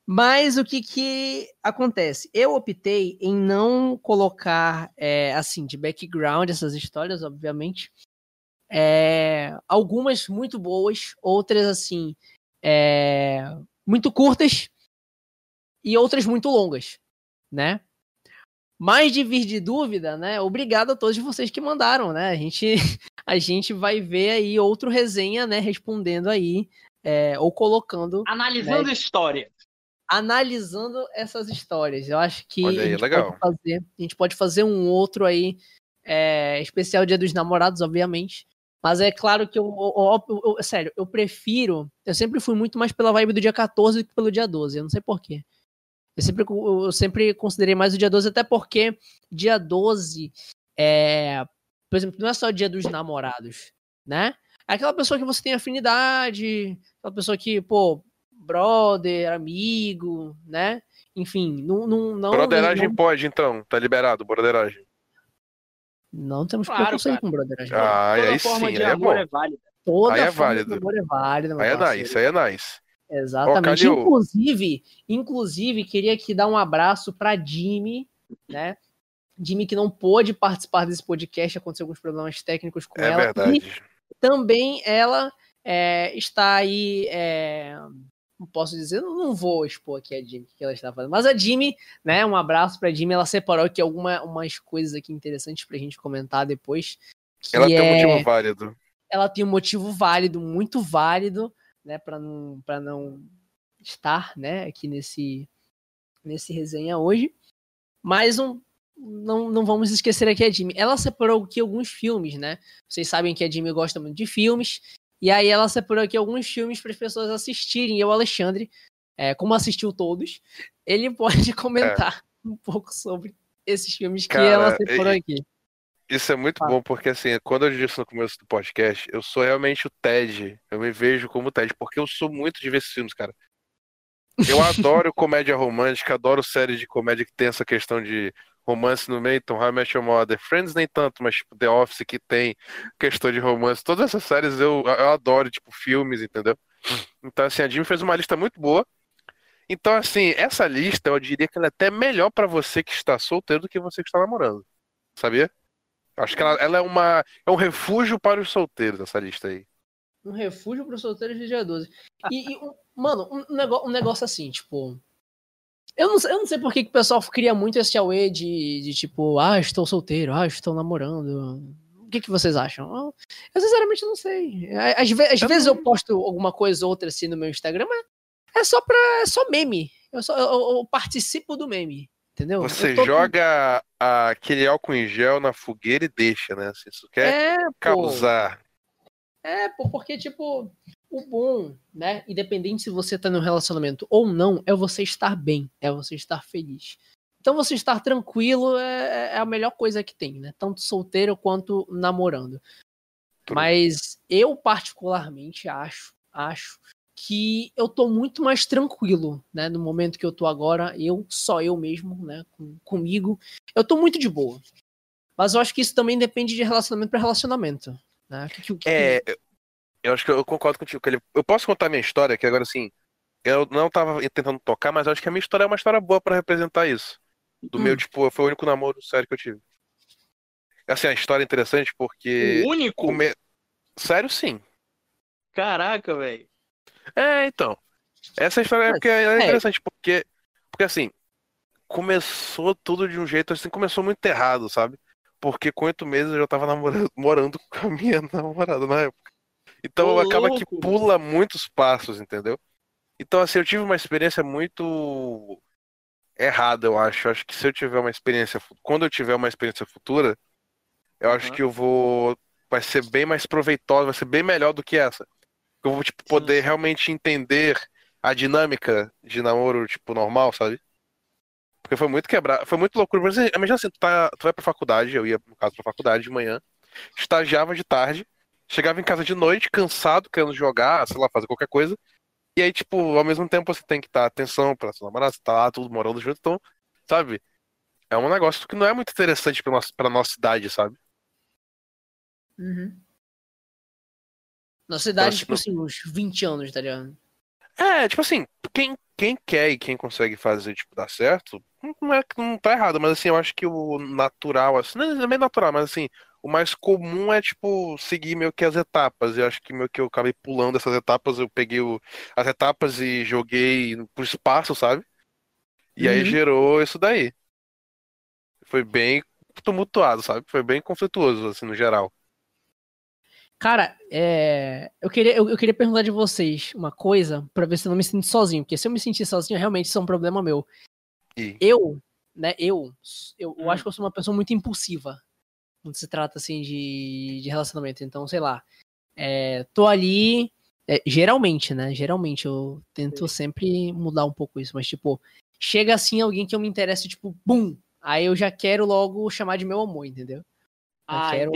Mas 0.06 0.58
o 0.58 0.66
que 0.66 0.82
que 0.82 1.50
acontece? 1.63 2.30
Eu 2.34 2.56
optei 2.56 3.18
em 3.22 3.34
não 3.34 3.98
colocar, 3.98 4.92
é, 4.98 5.34
assim, 5.34 5.66
de 5.66 5.78
background 5.78 6.50
essas 6.50 6.74
histórias, 6.74 7.24
obviamente. 7.24 7.92
É, 8.70 9.58
algumas 9.68 10.28
muito 10.28 10.60
boas, 10.60 11.16
outras, 11.22 11.66
assim, 11.66 12.16
é, 12.62 13.44
muito 13.86 14.12
curtas 14.12 14.70
e 15.84 15.98
outras 15.98 16.26
muito 16.26 16.50
longas, 16.50 17.00
né? 17.52 17.80
Mas 18.78 19.13
de 19.13 19.24
vir 19.24 19.46
de 19.46 19.62
dúvida, 19.62 20.18
né? 20.18 20.42
Obrigado 20.42 20.92
a 20.92 20.96
todos 20.96 21.18
vocês 21.18 21.50
que 21.50 21.62
mandaram, 21.62 22.12
né? 22.12 22.30
A 22.30 22.36
gente, 22.36 22.76
a 23.26 23.38
gente 23.39 23.72
vai 23.72 24.02
ver 24.02 24.32
aí 24.32 24.60
outro 24.60 24.89
resenha, 24.89 25.48
né? 25.48 25.60
Respondendo 25.60 26.30
aí, 26.30 26.68
é, 27.04 27.38
ou 27.39 27.52
colocando 27.52 28.24
Analisando 28.28 28.84
Né? 28.84 28.89
a 28.89 28.94
história. 28.94 29.52
Analisando 30.08 31.06
essas 31.13 31.48
histórias. 31.50 32.08
Eu 32.10 32.20
acho 32.20 32.46
que 32.48 32.66
aí, 32.66 32.80
a, 32.80 32.84
gente 32.84 33.02
legal. 33.02 33.38
Pode 33.38 33.39
fazer, 33.39 33.84
a 33.98 34.02
gente 34.02 34.16
pode 34.16 34.36
fazer 34.36 34.63
um 34.63 34.88
outro 34.89 35.26
aí, 35.26 35.58
é, 36.04 36.62
especial 36.62 37.06
Dia 37.06 37.18
dos 37.18 37.34
Namorados, 37.34 37.82
obviamente. 37.82 38.46
Mas 38.82 39.00
é 39.00 39.12
claro 39.12 39.48
que 39.48 39.58
eu, 39.58 39.63
eu- 39.66 40.24
eu- 40.28 40.56
eu- 40.58 40.63
sério, 40.63 40.92
eu 40.98 41.06
prefiro. 41.06 41.89
Eu 42.06 42.13
sempre 42.13 42.42
fui 42.42 42.54
muito 42.54 42.78
mais 42.78 42.92
pela 42.92 43.13
vibe 43.13 43.32
do 43.34 43.42
dia 43.42 43.54
14 43.54 44.04
do 44.04 44.08
que 44.08 44.13
pelo 44.13 44.30
dia 44.32 44.46
12. 44.46 44.78
Eu 44.78 44.84
não 44.84 44.89
sei 44.89 45.00
porquê. 45.00 45.42
Eu 46.16 46.22
sempre, 46.22 46.46
eu 46.48 46.92
sempre 46.92 47.34
considerei 47.34 47.76
mais 47.76 47.94
o 47.94 47.98
dia 47.98 48.10
12, 48.10 48.28
até 48.28 48.44
porque 48.44 48.98
dia 49.32 49.58
12 49.58 50.32
é. 50.78 51.46
Por 51.89 51.98
exemplo, 51.98 52.18
não 52.20 52.28
é 52.28 52.34
só 52.34 52.48
o 52.48 52.52
dia 52.52 52.70
dos 52.70 52.84
namorados, 52.86 53.72
né? 54.06 54.36
É 54.68 54.74
aquela 54.74 54.94
pessoa 54.94 55.18
que 55.18 55.26
você 55.26 55.42
tem 55.42 55.54
afinidade, 55.54 56.78
aquela 57.00 57.13
pessoa 57.16 57.38
que, 57.38 57.62
pô, 57.62 58.04
brother, 58.43 59.32
amigo, 59.32 60.36
né? 60.45 60.82
Enfim, 61.15 61.62
não. 61.63 61.88
não, 61.88 62.15
não 62.15 62.32
Broderagem 62.32 62.88
não, 62.88 62.95
pode, 62.95 63.25
então. 63.25 63.63
Tá 63.69 63.77
liberado, 63.79 64.25
broderagem. 64.25 64.86
não 66.12 66.45
temos 66.45 66.67
Claro, 66.67 66.84
preconceito 66.84 67.15
cara. 67.15 67.21
com 67.21 67.32
brotheragem. 67.32 67.73
Ah, 67.75 68.15
Toda 68.17 68.29
aí 68.32 68.39
forma 68.39 68.67
sim, 68.67 68.73
de 68.73 68.84
aí 68.84 68.89
é 68.89 68.93
amor 68.93 69.15
bom. 69.15 69.19
é 69.21 69.25
válida. 69.25 69.62
Toda 69.86 70.13
aí 70.15 70.21
é 70.21 70.32
forma 70.32 70.53
válido. 70.53 70.71
de 70.71 70.77
amor 70.77 70.97
é 70.97 71.01
válida, 71.03 71.53
Aí 71.62 71.69
é 71.69 71.77
parceiro. 71.77 72.01
nice, 72.03 72.17
aí 72.17 72.25
é 72.25 72.32
nice. 72.51 72.82
Exatamente. 73.10 73.86
Inclusive, 73.88 74.84
inclusive, 75.08 75.84
queria 75.84 76.13
aqui 76.13 76.34
dar 76.34 76.47
um 76.47 76.58
abraço 76.58 77.13
pra 77.13 77.36
Jimmy, 77.36 78.10
né? 78.49 78.75
Jimmy 79.38 79.65
que 79.67 79.75
não 79.75 79.89
pôde 79.89 80.34
participar 80.34 80.86
desse 80.86 81.06
podcast, 81.06 81.58
aconteceu 81.58 81.84
alguns 81.86 81.99
problemas 81.99 82.41
técnicos 82.41 82.86
com 82.86 82.99
É 83.01 83.06
ela. 83.12 83.21
E 83.21 83.25
verdade. 83.25 83.84
também 84.19 84.82
ela 84.86 85.32
é, 85.63 86.15
está 86.17 86.56
aí. 86.56 87.08
é, 87.10 87.77
posso 88.47 88.75
dizer, 88.75 89.01
não, 89.01 89.34
vou 89.36 89.65
expor 89.65 89.99
aqui 89.99 90.15
a 90.15 90.23
Jimmy 90.23 90.45
o 90.45 90.56
que 90.56 90.63
ela 90.63 90.73
está 90.73 90.91
fazendo. 90.91 91.12
Mas 91.12 91.25
a 91.25 91.36
Jimmy, 91.36 91.75
né? 92.03 92.25
Um 92.25 92.36
abraço 92.36 92.79
pra 92.79 92.91
Jimmy. 92.91 93.13
Ela 93.13 93.25
separou 93.25 93.65
aqui 93.65 93.82
algumas 93.82 94.60
coisas 94.60 94.93
aqui 94.93 95.12
interessantes 95.13 95.65
pra 95.65 95.77
gente 95.77 95.97
comentar 95.97 96.45
depois. 96.45 96.97
Ela 97.51 97.67
tem 97.67 97.79
um 97.79 97.84
é- 97.84 98.06
motivo 98.06 98.23
válido. 98.23 98.75
ela 99.10 99.29
tem 99.29 99.43
um 99.43 99.49
motivo 99.49 99.91
válido, 99.91 100.39
muito 100.39 100.82
válido, 100.82 101.53
né, 101.84 101.97
para 101.97 102.17
não 102.17 102.62
para 102.65 102.79
não 102.79 103.21
estar, 103.82 104.32
né, 104.38 104.65
aqui 104.65 104.88
nesse 104.88 105.47
nesse 106.23 106.53
resenha 106.53 106.97
hoje. 106.97 107.34
Mas 108.01 108.39
um, 108.39 108.62
não, 108.97 109.49
não 109.49 109.65
vamos 109.65 109.91
esquecer 109.91 110.27
aqui 110.27 110.43
a 110.43 110.49
Jimmy. 110.49 110.73
Ela 110.77 110.97
separou 110.97 111.43
aqui 111.43 111.60
alguns 111.60 111.89
filmes, 111.89 112.38
né? 112.38 112.58
Vocês 112.88 113.08
sabem 113.08 113.36
que 113.36 113.43
a 113.43 113.51
Jimmy 113.51 113.71
gosta 113.71 113.99
muito 113.99 114.15
de 114.15 114.25
filmes. 114.25 114.82
E 115.24 115.32
aí 115.32 115.48
ela 115.48 115.70
separou 115.70 116.04
aqui 116.04 116.18
alguns 116.18 116.46
filmes 116.50 116.82
para 116.82 116.92
as 116.92 116.98
pessoas 116.98 117.30
assistirem. 117.30 117.98
E 117.98 118.04
o 118.04 118.12
Alexandre, 118.12 118.70
é, 119.18 119.34
como 119.34 119.54
assistiu 119.54 119.94
todos, 119.94 120.42
ele 120.86 121.10
pode 121.50 121.54
comentar 121.54 122.22
um 122.44 122.58
pouco 122.58 122.94
sobre 122.94 123.34
esses 123.66 123.96
filmes 123.96 124.24
que 124.24 124.34
Cara, 124.34 124.46
ela 124.46 124.76
separou 124.76 125.14
e- 125.14 125.18
aqui. 125.20 125.36
Isso 126.10 126.30
é 126.34 126.36
muito 126.36 126.62
Ah. 126.62 126.68
bom, 126.68 126.84
porque 126.84 127.08
assim, 127.08 127.30
quando 127.42 127.66
eu 127.66 127.72
disse 127.72 127.98
no 127.98 128.06
começo 128.06 128.38
do 128.38 128.46
podcast, 128.46 129.08
eu 129.14 129.24
sou 129.24 129.44
realmente 129.44 129.88
o 129.88 129.92
Ted. 130.02 130.60
Eu 130.70 130.78
me 130.82 130.92
vejo 130.92 131.30
como 131.30 131.48
o 131.48 131.52
Ted, 131.54 131.74
porque 131.80 132.02
eu 132.02 132.06
sou 132.06 132.30
muito 132.30 132.60
de 132.60 132.70
ver 132.70 132.80
esses 132.80 132.92
filmes, 132.92 133.14
cara. 133.14 133.34
Eu 134.50 134.62
adoro 134.62 135.14
comédia 135.14 135.56
romântica, 135.56 136.16
adoro 136.16 136.44
séries 136.44 136.80
de 136.82 136.86
comédia 136.86 137.24
que 137.26 137.32
tem 137.34 137.48
essa 137.48 137.64
questão 137.64 138.04
de 138.04 138.34
romance 138.67 139.10
no 139.10 139.19
meio. 139.21 139.38
Então, 139.38 139.58
How 139.58 139.69
I 139.69 139.71
Met 139.71 139.97
Mother, 139.97 140.39
Friends 140.39 140.73
nem 140.73 140.88
tanto, 140.88 141.21
mas 141.23 141.36
tipo 141.36 141.56
The 141.58 141.69
Office 141.69 142.06
que 142.08 142.19
tem 142.19 142.56
questão 142.99 143.32
de 143.32 143.39
romance. 143.39 143.84
Todas 143.84 144.06
essas 144.06 144.23
séries 144.23 144.60
eu, 144.60 144.84
eu 144.86 145.10
adoro, 145.10 145.49
tipo 145.49 145.71
filmes, 145.71 146.21
entendeu? 146.21 146.58
Então, 147.23 147.45
assim, 147.45 147.62
a 147.62 147.67
Jimmy 147.67 147.86
fez 147.86 148.02
uma 148.02 148.15
lista 148.15 148.36
muito 148.36 148.60
boa. 148.60 148.86
Então, 149.69 149.95
assim, 149.95 150.32
essa 150.36 150.67
lista 150.67 151.10
eu 151.10 151.19
diria 151.19 151.47
que 151.47 151.58
ela 151.58 151.67
é 151.67 151.69
até 151.69 151.89
melhor 151.89 152.30
pra 152.30 152.45
você 152.45 152.84
que 152.84 152.91
está 152.91 153.17
solteiro 153.17 153.62
do 153.63 153.69
que 153.69 153.80
você 153.80 154.04
que 154.04 154.10
está 154.10 154.19
namorando. 154.19 154.65
Sabia? 155.15 155.49
Acho 156.17 156.36
que 156.36 156.41
ela, 156.43 156.54
ela 156.56 156.78
é 156.78 156.82
uma 156.82 157.23
é 157.45 157.52
um 157.52 157.56
refúgio 157.56 158.19
para 158.19 158.39
os 158.39 158.49
solteiros, 158.49 158.99
essa 158.99 159.19
lista 159.19 159.47
aí. 159.47 159.65
Um 160.23 160.32
refúgio 160.32 160.86
para 160.86 160.95
os 160.95 161.02
solteiros 161.02 161.38
de 161.38 161.47
dia 161.47 161.65
12. 161.65 161.89
E, 162.32 162.54
e, 162.54 162.58
um- 162.58 162.73
mano, 162.95 163.28
um 163.32 163.56
negócio, 163.56 163.88
um 163.88 163.91
negócio 163.91 164.23
assim, 164.26 164.52
tipo. 164.52 164.99
Eu 165.95 166.08
não, 166.08 166.19
sei- 166.19 166.32
eu 166.32 166.38
não 166.39 166.45
sei 166.47 166.58
por 166.58 166.73
que, 166.73 166.84
que 166.84 166.89
o 166.89 166.93
pessoal 166.93 167.21
cria 167.21 167.53
muito 167.53 167.77
esse 167.77 167.97
away 167.97 168.29
de, 168.29 168.82
de 168.84 168.93
tipo, 168.93 169.38
ah, 169.39 169.60
estou 169.60 169.86
solteiro, 169.86 170.34
ah, 170.34 170.47
estou 170.47 170.73
namorando. 170.73 171.62
O 171.99 172.10
que, 172.10 172.19
que 172.21 172.29
vocês 172.32 172.56
acham? 172.56 172.86
Eu, 172.95 173.15
eu 173.56 173.62
sinceramente 173.62 174.06
não 174.06 174.15
sei. 174.15 174.69
Às, 174.97 175.10
ve- 175.12 175.27
às 175.27 175.41
Eu 175.41 175.47
vezes 175.47 175.67
não- 175.67 175.75
eu 175.75 175.84
posto 175.84 176.13
alguma 176.15 176.51
coisa 176.51 176.86
ou 176.86 176.89
outra 176.89 177.08
assim 177.10 177.27
no 177.27 177.38
meu 177.38 177.49
Instagram, 177.49 177.86
mas 177.88 178.06
é 178.56 178.63
só 178.63 178.82
pra. 178.82 178.95
É 179.21 179.25
só 179.25 179.47
meme. 179.49 179.91
Eu, 180.12 180.21
só, 180.23 180.38
eu, 180.38 180.77
eu 180.77 180.88
participo 180.91 181.56
do 181.56 181.67
meme. 181.67 182.10
Entendeu? 182.36 182.63
Você 182.63 182.95
joga 182.95 183.84
aquele 183.99 184.65
álcool 184.65 184.95
em 184.95 185.08
gel 185.08 185.39
na 185.39 185.53
fogueira 185.53 186.06
e 186.06 186.10
deixa, 186.10 186.56
né? 186.56 186.71
Se 186.73 186.89
isso 186.89 187.08
quer 187.12 187.27
É, 187.32 187.58
pô. 187.58 187.73
causar. 187.79 188.60
É, 189.43 189.69
pô, 189.69 189.88
porque, 189.89 190.17
tipo, 190.17 190.71
o 191.13 191.26
bom, 191.28 191.78
né? 191.93 192.23
Independente 192.28 192.82
se 192.84 192.89
você 192.89 193.19
tá 193.19 193.30
num 193.30 193.39
relacionamento 193.39 194.08
ou 194.10 194.26
não, 194.28 194.63
é 194.65 194.73
você 194.73 195.04
estar 195.04 195.36
bem, 195.36 195.69
é 195.80 195.91
você 195.91 196.15
estar 196.15 196.43
feliz. 196.43 196.97
Então, 197.39 197.54
você 197.54 197.76
estar 197.76 197.99
tranquilo 197.99 198.78
é, 198.78 199.34
é 199.34 199.38
a 199.38 199.45
melhor 199.45 199.71
coisa 199.71 200.04
que 200.04 200.15
tem, 200.15 200.39
né? 200.39 200.54
Tanto 200.58 200.82
solteiro 200.82 201.38
quanto 201.38 201.86
namorando. 201.91 202.60
Mas 203.52 204.19
eu, 204.28 204.56
particularmente, 204.56 205.67
acho, 205.69 206.13
acho 206.32 206.80
que 207.15 207.71
eu 207.76 207.88
tô 207.88 208.08
muito 208.08 208.41
mais 208.41 208.65
tranquilo, 208.65 209.43
né? 209.54 209.69
No 209.69 209.80
momento 209.80 210.17
que 210.17 210.26
eu 210.26 210.32
tô 210.32 210.47
agora, 210.47 210.95
eu, 210.97 211.26
só 211.30 211.62
eu 211.62 211.78
mesmo, 211.78 212.26
né? 212.26 212.43
Com, 212.54 212.78
comigo. 212.84 213.39
Eu 213.76 213.84
tô 213.84 213.97
muito 213.97 214.17
de 214.17 214.28
boa. 214.30 214.60
Mas 215.38 215.54
eu 215.54 215.62
acho 215.62 215.76
que 215.76 215.82
isso 215.82 215.93
também 215.93 216.17
depende 216.17 216.56
de 216.56 216.63
relacionamento 216.63 217.12
para 217.12 217.19
relacionamento. 217.19 217.95
Né? 218.28 218.47
Que, 218.49 218.62
que- 218.62 218.76
que- 218.76 218.89
É, 218.89 219.21
eu- 220.04 220.13
acho 220.13 220.26
que 220.26 220.32
eu 220.32 220.46
concordo 220.46 220.80
contigo. 220.80 221.02
Que 221.02 221.10
ele, 221.10 221.22
eu 221.36 221.44
posso 221.44 221.66
contar 221.68 221.89
minha 221.89 222.02
história, 222.02 222.38
que 222.38 222.46
agora 222.48 222.63
assim, 222.63 222.92
eu 223.46 223.68
não 223.72 223.89
tava 223.89 224.22
tentando 224.32 224.60
tocar, 224.62 224.92
mas 224.94 225.08
eu 225.08 225.13
acho 225.13 225.22
que 225.24 225.30
a 225.30 225.32
minha 225.32 225.39
história 225.42 225.63
é 225.66 225.68
uma 225.68 225.78
história 225.78 226.02
boa 226.02 226.22
pra 226.22 226.36
representar 226.36 226.88
isso. 226.88 227.20
Do 227.72 227.80
meu, 227.80 227.96
Hum. 227.96 227.98
tipo, 227.98 228.30
foi 228.32 228.46
o 228.46 228.48
único 228.50 228.66
namoro 228.68 229.02
sério 229.04 229.28
que 229.28 229.34
eu 229.36 229.39
tive. 229.39 229.62
Assim, 230.88 231.08
a 231.08 231.13
história 231.13 231.44
é 231.44 231.46
interessante 231.46 231.94
porque. 231.98 232.68
O 232.68 232.70
único? 232.70 233.08
come- 233.08 233.34
Sério, 234.00 234.30
sim. 234.30 234.62
Caraca, 235.54 236.16
velho. 236.16 236.48
É, 237.16 237.46
então. 237.48 237.78
Essa 238.38 238.62
história 238.62 238.86
é 238.86 238.92
Mas, 238.92 238.94
porque 238.94 239.10
é 239.10 239.38
é. 239.39 239.39
interessante, 239.39 239.80
porque, 239.82 240.26
porque 240.72 240.84
assim, 240.84 241.10
começou 241.88 242.76
tudo 242.76 243.10
de 243.10 243.20
um 243.20 243.28
jeito 243.28 243.54
assim, 243.54 243.70
começou 243.70 244.04
muito 244.06 244.26
errado, 244.26 244.70
sabe? 244.70 245.00
Porque 245.42 245.72
com 245.74 245.88
oito 245.88 246.06
meses 246.08 246.34
eu 246.34 246.39
já 246.42 246.48
tava 246.48 246.68
namorando, 246.68 247.12
morando 247.18 247.60
com 247.72 247.88
a 247.89 247.92
minha 247.92 248.22
namorada 248.34 248.88
na 248.88 249.02
época. 249.04 249.33
Então 249.84 250.17
Ô, 250.17 250.19
acaba 250.19 250.52
que 250.52 250.65
louco. 250.69 250.78
pula 250.80 251.17
muitos 251.19 251.67
passos, 251.67 252.19
entendeu? 252.22 252.60
Então, 253.19 253.41
assim, 253.41 253.60
eu 253.60 253.65
tive 253.65 253.84
uma 253.84 253.96
experiência 253.96 254.43
muito 254.43 255.62
errada, 256.38 256.88
eu 256.88 256.98
acho. 256.98 257.28
Eu 257.28 257.32
acho 257.32 257.46
que 257.46 257.56
se 257.56 257.67
eu 257.67 257.74
tiver 257.74 258.00
uma 258.00 258.10
experiência, 258.12 258.62
quando 258.84 259.06
eu 259.06 259.10
tiver 259.10 259.36
uma 259.36 259.48
experiência 259.48 259.86
futura, 259.86 260.38
eu 261.19 261.32
acho 261.32 261.52
Uhum. 261.52 261.54
que 261.54 261.63
eu 261.63 261.72
vou. 261.72 262.38
Vai 262.69 262.82
ser 262.82 263.04
bem 263.04 263.26
mais 263.26 263.46
proveitosa, 263.46 264.06
vai 264.06 264.13
ser 264.15 264.26
bem 264.26 264.43
melhor 264.43 264.74
do 264.74 264.84
que 264.84 264.98
essa. 264.98 265.28
Eu 265.84 265.93
vou, 265.93 266.04
tipo, 266.04 266.24
poder 266.28 266.62
sim. 266.62 266.63
realmente 266.63 267.12
entender 267.12 267.80
a 268.24 268.34
dinâmica 268.34 269.13
de 269.24 269.41
namoro, 269.41 269.88
tipo, 269.88 270.13
normal, 270.15 270.54
sabe? 270.54 270.80
Porque 271.82 271.98
foi 271.98 272.08
muito 272.08 272.28
quebrado, 272.30 272.65
foi 272.65 272.78
muito 272.78 272.96
loucura. 272.98 273.22
Mas 273.24 273.36
imagina 273.38 273.76
assim, 273.76 273.89
tu, 273.89 274.00
tá, 274.00 274.30
tu 274.32 274.43
vai 274.43 274.54
pra 274.54 274.63
faculdade, 274.63 275.15
eu 275.15 275.26
ia, 275.28 275.39
no 275.46 275.56
caso, 275.56 275.76
pra 275.76 275.84
faculdade 275.84 276.24
de 276.24 276.30
manhã, 276.30 276.60
estagiava 277.17 277.76
de 277.76 277.84
tarde, 277.84 278.28
chegava 278.74 279.00
em 279.02 279.04
casa 279.06 279.24
de 279.26 279.36
noite, 279.36 279.70
cansado, 279.72 280.30
querendo 280.32 280.54
jogar, 280.54 281.08
sei 281.08 281.18
lá, 281.20 281.30
fazer 281.34 281.48
qualquer 281.48 281.68
coisa. 281.70 281.98
E 282.58 282.62
aí, 282.64 282.74
tipo, 282.74 282.98
ao 283.18 283.24
mesmo 283.26 283.50
tempo 283.50 283.74
você 283.74 283.84
tem 283.88 284.02
que 284.02 284.10
dar 284.14 284.26
atenção 284.28 284.76
pra 284.76 284.94
sua 284.94 285.08
namorada, 285.10 285.34
você 285.34 285.40
tá 285.44 285.54
lá, 285.54 285.72
tudo 285.72 285.94
morando 285.94 286.22
junto, 286.22 286.38
então, 286.40 286.62
sabe? 287.10 287.42
É 288.10 288.18
um 288.18 288.30
negócio 288.30 288.68
que 288.68 288.76
não 288.76 288.86
é 288.88 288.94
muito 288.94 289.12
interessante 289.12 289.64
pra 289.64 289.74
nossa, 289.74 289.90
pra 289.98 290.10
nossa 290.10 290.36
idade, 290.38 290.70
sabe? 290.70 290.98
Uhum. 292.58 293.04
Nossa 294.88 295.10
idade, 295.10 295.36
Então, 295.36 295.40
tipo 295.40 295.54
assim, 295.54 295.72
assim, 295.72 295.78
uns 295.78 296.02
20 296.06 296.46
anos, 296.46 296.72
tá 296.72 296.80
ligado? 296.80 297.18
É, 297.78 298.08
tipo 298.08 298.22
assim, 298.22 298.46
quem, 298.74 298.96
quem 299.18 299.38
quer 299.46 299.70
e 299.72 299.78
quem 299.78 299.98
consegue 299.98 300.38
fazer, 300.38 300.76
tipo, 300.76 300.96
dar 300.96 301.10
certo, 301.10 301.64
não 302.02 302.14
é 302.14 302.22
que 302.24 302.38
não 302.38 302.58
tá 302.58 302.72
errado, 302.74 303.00
mas 303.00 303.12
assim, 303.14 303.30
eu 303.30 303.36
acho 303.36 303.54
que 303.56 303.66
o 303.66 303.98
natural, 304.00 304.78
assim, 304.78 304.98
não 305.00 305.24
é 305.24 305.28
meio 305.28 305.40
natural, 305.40 305.72
mas 305.74 305.86
assim, 305.86 306.08
o 306.43 306.49
mais 306.49 306.75
comum 306.75 307.34
é, 307.34 307.41
tipo, 307.41 307.97
seguir 307.99 308.36
meio 308.38 308.53
que 308.53 308.65
as 308.65 308.75
etapas. 308.77 309.38
Eu 309.39 309.47
acho 309.47 309.62
que 309.63 309.73
meio 309.73 309.89
que 309.89 310.01
eu 310.01 310.08
acabei 310.08 310.34
pulando 310.43 310.77
essas 310.77 310.95
etapas, 310.95 311.39
eu 311.39 311.49
peguei 311.49 311.82
o- 311.82 312.01
as 312.38 312.47
etapas 312.47 312.99
e 313.01 313.25
joguei 313.25 313.97
pro 314.15 314.25
espaço, 314.25 314.75
sabe? 314.75 315.06
E 315.97 316.08
aí 316.10 316.23
Uhum. 316.23 316.25
gerou 316.25 316.82
isso 316.84 316.99
daí. 316.99 317.34
Foi 318.65 318.84
bem 318.84 319.23
tumultuado, 319.63 320.21
sabe? 320.21 320.45
Foi 320.49 320.62
bem 320.63 320.82
conflituoso, 320.82 321.47
assim, 321.47 321.65
no 321.65 321.75
geral. 321.75 322.12
Cara, 323.60 323.95
é, 324.12 324.91
eu, 325.01 325.10
queria, 325.10 325.36
eu, 325.36 325.49
eu 325.49 325.58
queria 325.58 325.73
perguntar 325.73 326.01
de 326.01 326.12
vocês 326.12 326.73
uma 326.75 326.91
coisa 326.91 327.49
pra 327.53 327.65
ver 327.65 327.77
se 327.77 327.88
eu 327.88 327.89
não 327.91 327.97
me 327.97 328.03
sinto 328.03 328.25
sozinho. 328.27 328.63
Porque 328.63 328.77
se 328.77 328.88
eu 328.88 328.91
me 328.91 328.99
sentir 328.99 329.25
sozinho, 329.25 329.58
realmente 329.60 329.86
isso 329.86 329.97
é 329.97 330.01
um 330.01 330.06
problema 330.06 330.43
meu. 330.43 330.67
E 331.38 331.60
Eu, 331.60 332.01
né, 332.36 332.53
eu, 332.60 332.93
eu, 333.39 333.56
eu 333.60 333.69
Hum. 333.69 333.69
acho 333.71 333.84
que 333.84 333.88
eu 333.89 333.93
sou 333.93 334.06
uma 334.06 334.12
pessoa 334.12 334.36
muito 334.36 334.53
impulsiva 334.53 335.17
quando 335.84 335.96
se 335.96 336.08
trata, 336.08 336.39
assim, 336.39 336.62
de, 336.62 337.41
de 337.43 337.50
relacionamento. 337.50 338.04
Então, 338.04 338.26
sei 338.26 338.39
lá, 338.39 338.63
é, 339.15 339.65
tô 339.74 339.86
ali, 339.86 340.52
é, 340.88 341.02
geralmente, 341.06 341.74
né, 341.76 341.93
geralmente 341.93 342.46
eu 342.46 342.82
tento 342.93 343.28
sempre 343.28 343.91
mudar 343.91 344.26
um 344.26 344.34
pouco 344.34 344.60
isso, 344.60 344.72
mas, 344.74 344.88
tipo, 344.88 345.22
chega 345.60 345.93
assim 345.93 346.22
alguém 346.22 346.48
que 346.48 346.56
eu 346.56 346.60
me 346.60 346.67
interesse, 346.67 347.08
tipo, 347.08 347.38
bum, 347.46 347.78
aí 348.02 348.26
eu 348.26 348.36
já 348.36 348.50
quero 348.50 348.86
logo 348.86 349.30
chamar 349.30 349.58
de 349.58 349.65
meu 349.65 349.82
amor, 349.82 350.06
entendeu? 350.06 350.38
Eu 350.39 350.43
Ah, 351.08 351.32
quero-. 351.32 351.56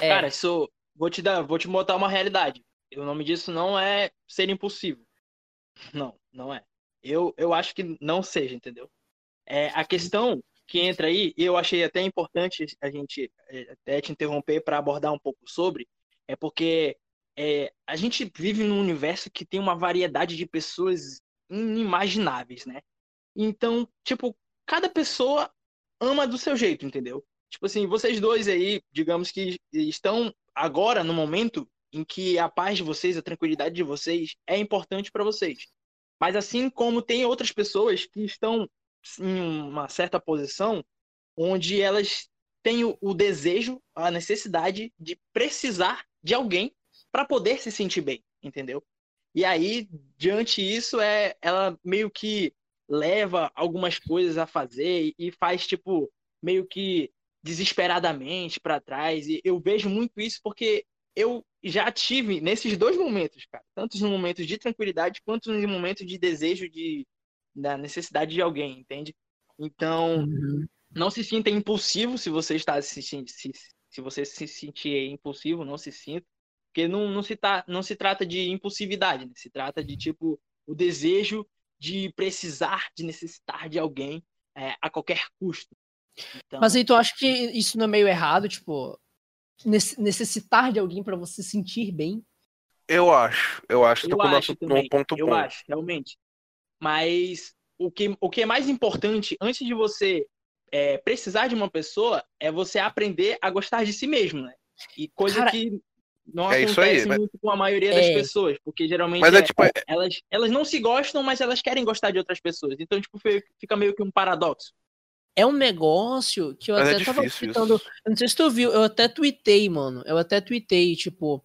É, 0.00 0.08
Cara, 0.08 0.28
isso. 0.28 0.70
Vou 0.94 1.08
te 1.08 1.22
dar, 1.22 1.42
vou 1.42 1.58
te 1.58 1.66
botar 1.66 1.96
uma 1.96 2.08
realidade. 2.08 2.62
O 2.94 3.04
nome 3.04 3.24
disso 3.24 3.50
não 3.50 3.78
é 3.78 4.10
ser 4.28 4.50
impulsivo. 4.50 5.00
Não, 5.94 6.14
não 6.32 6.52
é. 6.52 6.62
Eu, 7.02 7.32
eu 7.38 7.54
acho 7.54 7.74
que 7.74 7.96
não 8.00 8.22
seja, 8.22 8.54
entendeu? 8.54 8.90
É, 9.46 9.68
a 9.68 9.84
questão 9.84 10.42
que 10.70 10.78
entra 10.78 11.08
aí, 11.08 11.34
e 11.36 11.44
eu 11.44 11.56
achei 11.56 11.82
até 11.82 12.00
importante 12.00 12.64
a 12.80 12.88
gente 12.88 13.30
é, 13.48 13.72
até 13.72 14.00
te 14.00 14.12
interromper 14.12 14.62
para 14.62 14.78
abordar 14.78 15.12
um 15.12 15.18
pouco 15.18 15.40
sobre, 15.44 15.88
é 16.28 16.36
porque 16.36 16.96
é, 17.36 17.72
a 17.84 17.96
gente 17.96 18.30
vive 18.36 18.62
num 18.62 18.80
universo 18.80 19.28
que 19.32 19.44
tem 19.44 19.58
uma 19.58 19.74
variedade 19.74 20.36
de 20.36 20.46
pessoas 20.46 21.20
inimagináveis, 21.50 22.66
né? 22.66 22.82
Então, 23.34 23.88
tipo, 24.04 24.36
cada 24.64 24.88
pessoa 24.88 25.50
ama 26.00 26.24
do 26.24 26.38
seu 26.38 26.56
jeito, 26.56 26.86
entendeu? 26.86 27.26
Tipo 27.50 27.66
assim, 27.66 27.88
vocês 27.88 28.20
dois 28.20 28.46
aí, 28.46 28.80
digamos 28.92 29.32
que 29.32 29.58
estão 29.72 30.32
agora 30.54 31.02
no 31.02 31.12
momento 31.12 31.68
em 31.92 32.04
que 32.04 32.38
a 32.38 32.48
paz 32.48 32.76
de 32.76 32.84
vocês, 32.84 33.16
a 33.16 33.22
tranquilidade 33.22 33.74
de 33.74 33.82
vocês 33.82 34.36
é 34.46 34.56
importante 34.56 35.10
para 35.10 35.24
vocês. 35.24 35.66
Mas 36.20 36.36
assim 36.36 36.70
como 36.70 37.02
tem 37.02 37.24
outras 37.24 37.50
pessoas 37.50 38.06
que 38.06 38.20
estão 38.24 38.70
em 39.18 39.40
uma 39.40 39.88
certa 39.88 40.20
posição 40.20 40.84
onde 41.36 41.80
elas 41.80 42.28
têm 42.62 42.84
o, 42.84 42.96
o 43.00 43.14
desejo, 43.14 43.82
a 43.94 44.10
necessidade 44.10 44.92
de 44.98 45.18
precisar 45.32 46.04
de 46.22 46.34
alguém 46.34 46.74
para 47.10 47.24
poder 47.24 47.58
se 47.60 47.70
sentir 47.70 48.02
bem, 48.02 48.22
entendeu? 48.42 48.84
E 49.34 49.44
aí, 49.44 49.88
diante 50.16 50.60
disso, 50.60 51.00
é 51.00 51.34
ela 51.40 51.78
meio 51.84 52.10
que 52.10 52.52
leva 52.88 53.50
algumas 53.54 53.98
coisas 53.98 54.36
a 54.36 54.46
fazer 54.46 55.14
e 55.16 55.30
faz 55.30 55.66
tipo 55.66 56.10
meio 56.42 56.66
que 56.66 57.10
desesperadamente 57.42 58.60
para 58.60 58.80
trás. 58.80 59.28
E 59.28 59.40
eu 59.44 59.60
vejo 59.60 59.88
muito 59.88 60.20
isso 60.20 60.40
porque 60.42 60.84
eu 61.14 61.44
já 61.62 61.90
tive 61.92 62.40
nesses 62.40 62.76
dois 62.76 62.96
momentos, 62.96 63.46
cara, 63.46 63.64
tanto 63.74 63.98
no 63.98 64.10
momento 64.10 64.44
de 64.44 64.58
tranquilidade 64.58 65.20
quanto 65.22 65.52
no 65.52 65.68
momento 65.68 66.04
de 66.04 66.18
desejo 66.18 66.68
de 66.68 67.06
da 67.54 67.76
necessidade 67.76 68.34
de 68.34 68.42
alguém, 68.42 68.80
entende? 68.80 69.14
Então, 69.58 70.20
uhum. 70.20 70.66
não 70.90 71.10
se 71.10 71.22
sinta 71.22 71.50
impulsivo 71.50 72.16
se 72.16 72.30
você 72.30 72.54
está 72.54 72.80
se, 72.80 73.02
se, 73.02 73.24
se 73.26 74.00
você 74.00 74.24
se 74.24 74.46
sentir 74.46 75.10
impulsivo, 75.10 75.64
não 75.64 75.76
se 75.76 75.92
sinta, 75.92 76.26
porque 76.68 76.86
não, 76.86 77.08
não, 77.10 77.22
se, 77.22 77.36
tá, 77.36 77.64
não 77.66 77.82
se 77.82 77.96
trata 77.96 78.24
de 78.24 78.48
impulsividade, 78.48 79.26
né? 79.26 79.32
se 79.34 79.50
trata 79.50 79.82
de 79.84 79.96
tipo 79.96 80.40
o 80.66 80.74
desejo 80.74 81.46
de 81.78 82.12
precisar, 82.14 82.88
de 82.96 83.04
necessitar 83.04 83.68
de 83.68 83.78
alguém 83.78 84.22
é, 84.56 84.74
a 84.80 84.88
qualquer 84.88 85.24
custo. 85.38 85.74
Então, 86.46 86.60
Mas 86.60 86.76
aí 86.76 86.84
tu 86.84 86.94
acha 86.94 87.14
que 87.16 87.26
isso 87.26 87.76
não 87.78 87.84
é 87.84 87.88
meio 87.88 88.06
errado, 88.06 88.48
tipo, 88.48 88.98
necessitar 89.64 90.72
de 90.72 90.78
alguém 90.78 91.02
para 91.02 91.16
você 91.16 91.42
se 91.42 91.50
sentir 91.50 91.90
bem? 91.90 92.24
Eu 92.86 93.12
acho, 93.12 93.62
eu 93.68 93.84
acho 93.84 94.02
que 94.02 94.12
eu 94.12 94.16
tô 94.16 94.22
com 94.22 94.28
acho 94.28 94.34
nosso, 94.34 94.56
também, 94.56 94.88
ponto 94.88 95.16
eu 95.16 95.26
bom. 95.26 95.34
acho, 95.34 95.64
realmente. 95.66 96.18
Mas 96.80 97.52
o 97.78 97.90
que, 97.90 98.16
o 98.20 98.30
que 98.30 98.42
é 98.42 98.46
mais 98.46 98.68
importante, 98.68 99.36
antes 99.40 99.66
de 99.66 99.74
você 99.74 100.26
é, 100.72 100.98
precisar 100.98 101.46
de 101.48 101.54
uma 101.54 101.68
pessoa, 101.70 102.24
é 102.38 102.50
você 102.50 102.78
aprender 102.78 103.36
a 103.42 103.50
gostar 103.50 103.84
de 103.84 103.92
si 103.92 104.06
mesmo, 104.06 104.42
né? 104.42 104.54
E 104.96 105.08
coisa 105.08 105.36
Cara, 105.40 105.50
que 105.50 105.78
não 106.32 106.50
é 106.50 106.62
isso 106.62 106.72
acontece 106.80 107.00
aí, 107.02 107.06
mas- 107.08 107.18
muito 107.18 107.38
com 107.40 107.50
a 107.50 107.56
maioria 107.56 107.92
das 107.92 108.06
É. 108.06 108.14
pessoas, 108.14 108.56
porque 108.64 108.86
geralmente 108.88 109.20
Mas 109.20 109.34
é 109.34 109.38
é- 109.38 109.42
tipo, 109.42 109.62
é- 109.64 109.70
elas, 109.86 110.20
elas 110.30 110.50
não 110.50 110.64
se 110.64 110.78
gostam, 110.78 111.22
mas 111.22 111.40
elas 111.40 111.60
querem 111.60 111.84
gostar 111.84 112.12
de 112.12 112.18
outras 112.18 112.40
pessoas. 112.40 112.76
Então, 112.78 113.00
tipo, 113.00 113.18
fica 113.58 113.76
meio 113.76 113.94
que 113.94 114.02
um 114.02 114.10
paradoxo. 114.10 114.72
É 115.36 115.44
um 115.44 115.52
negócio 115.52 116.56
que 116.56 116.70
eu 116.70 116.76
mas 116.76 116.88
é 116.88 116.94
até 116.96 117.04
tava 117.04 117.22
difícil 117.22 117.48
citando. 117.48 117.74
isso. 117.76 117.84
Não 118.06 118.16
sei 118.16 118.28
se 118.28 118.36
tu 118.36 118.50
viu, 118.50 118.72
eu 118.72 118.82
até 118.84 119.08
tuitei, 119.08 119.68
mano. 119.68 120.02
Eu 120.06 120.18
até 120.18 120.40
tuitei, 120.40 120.94
tipo. 120.96 121.44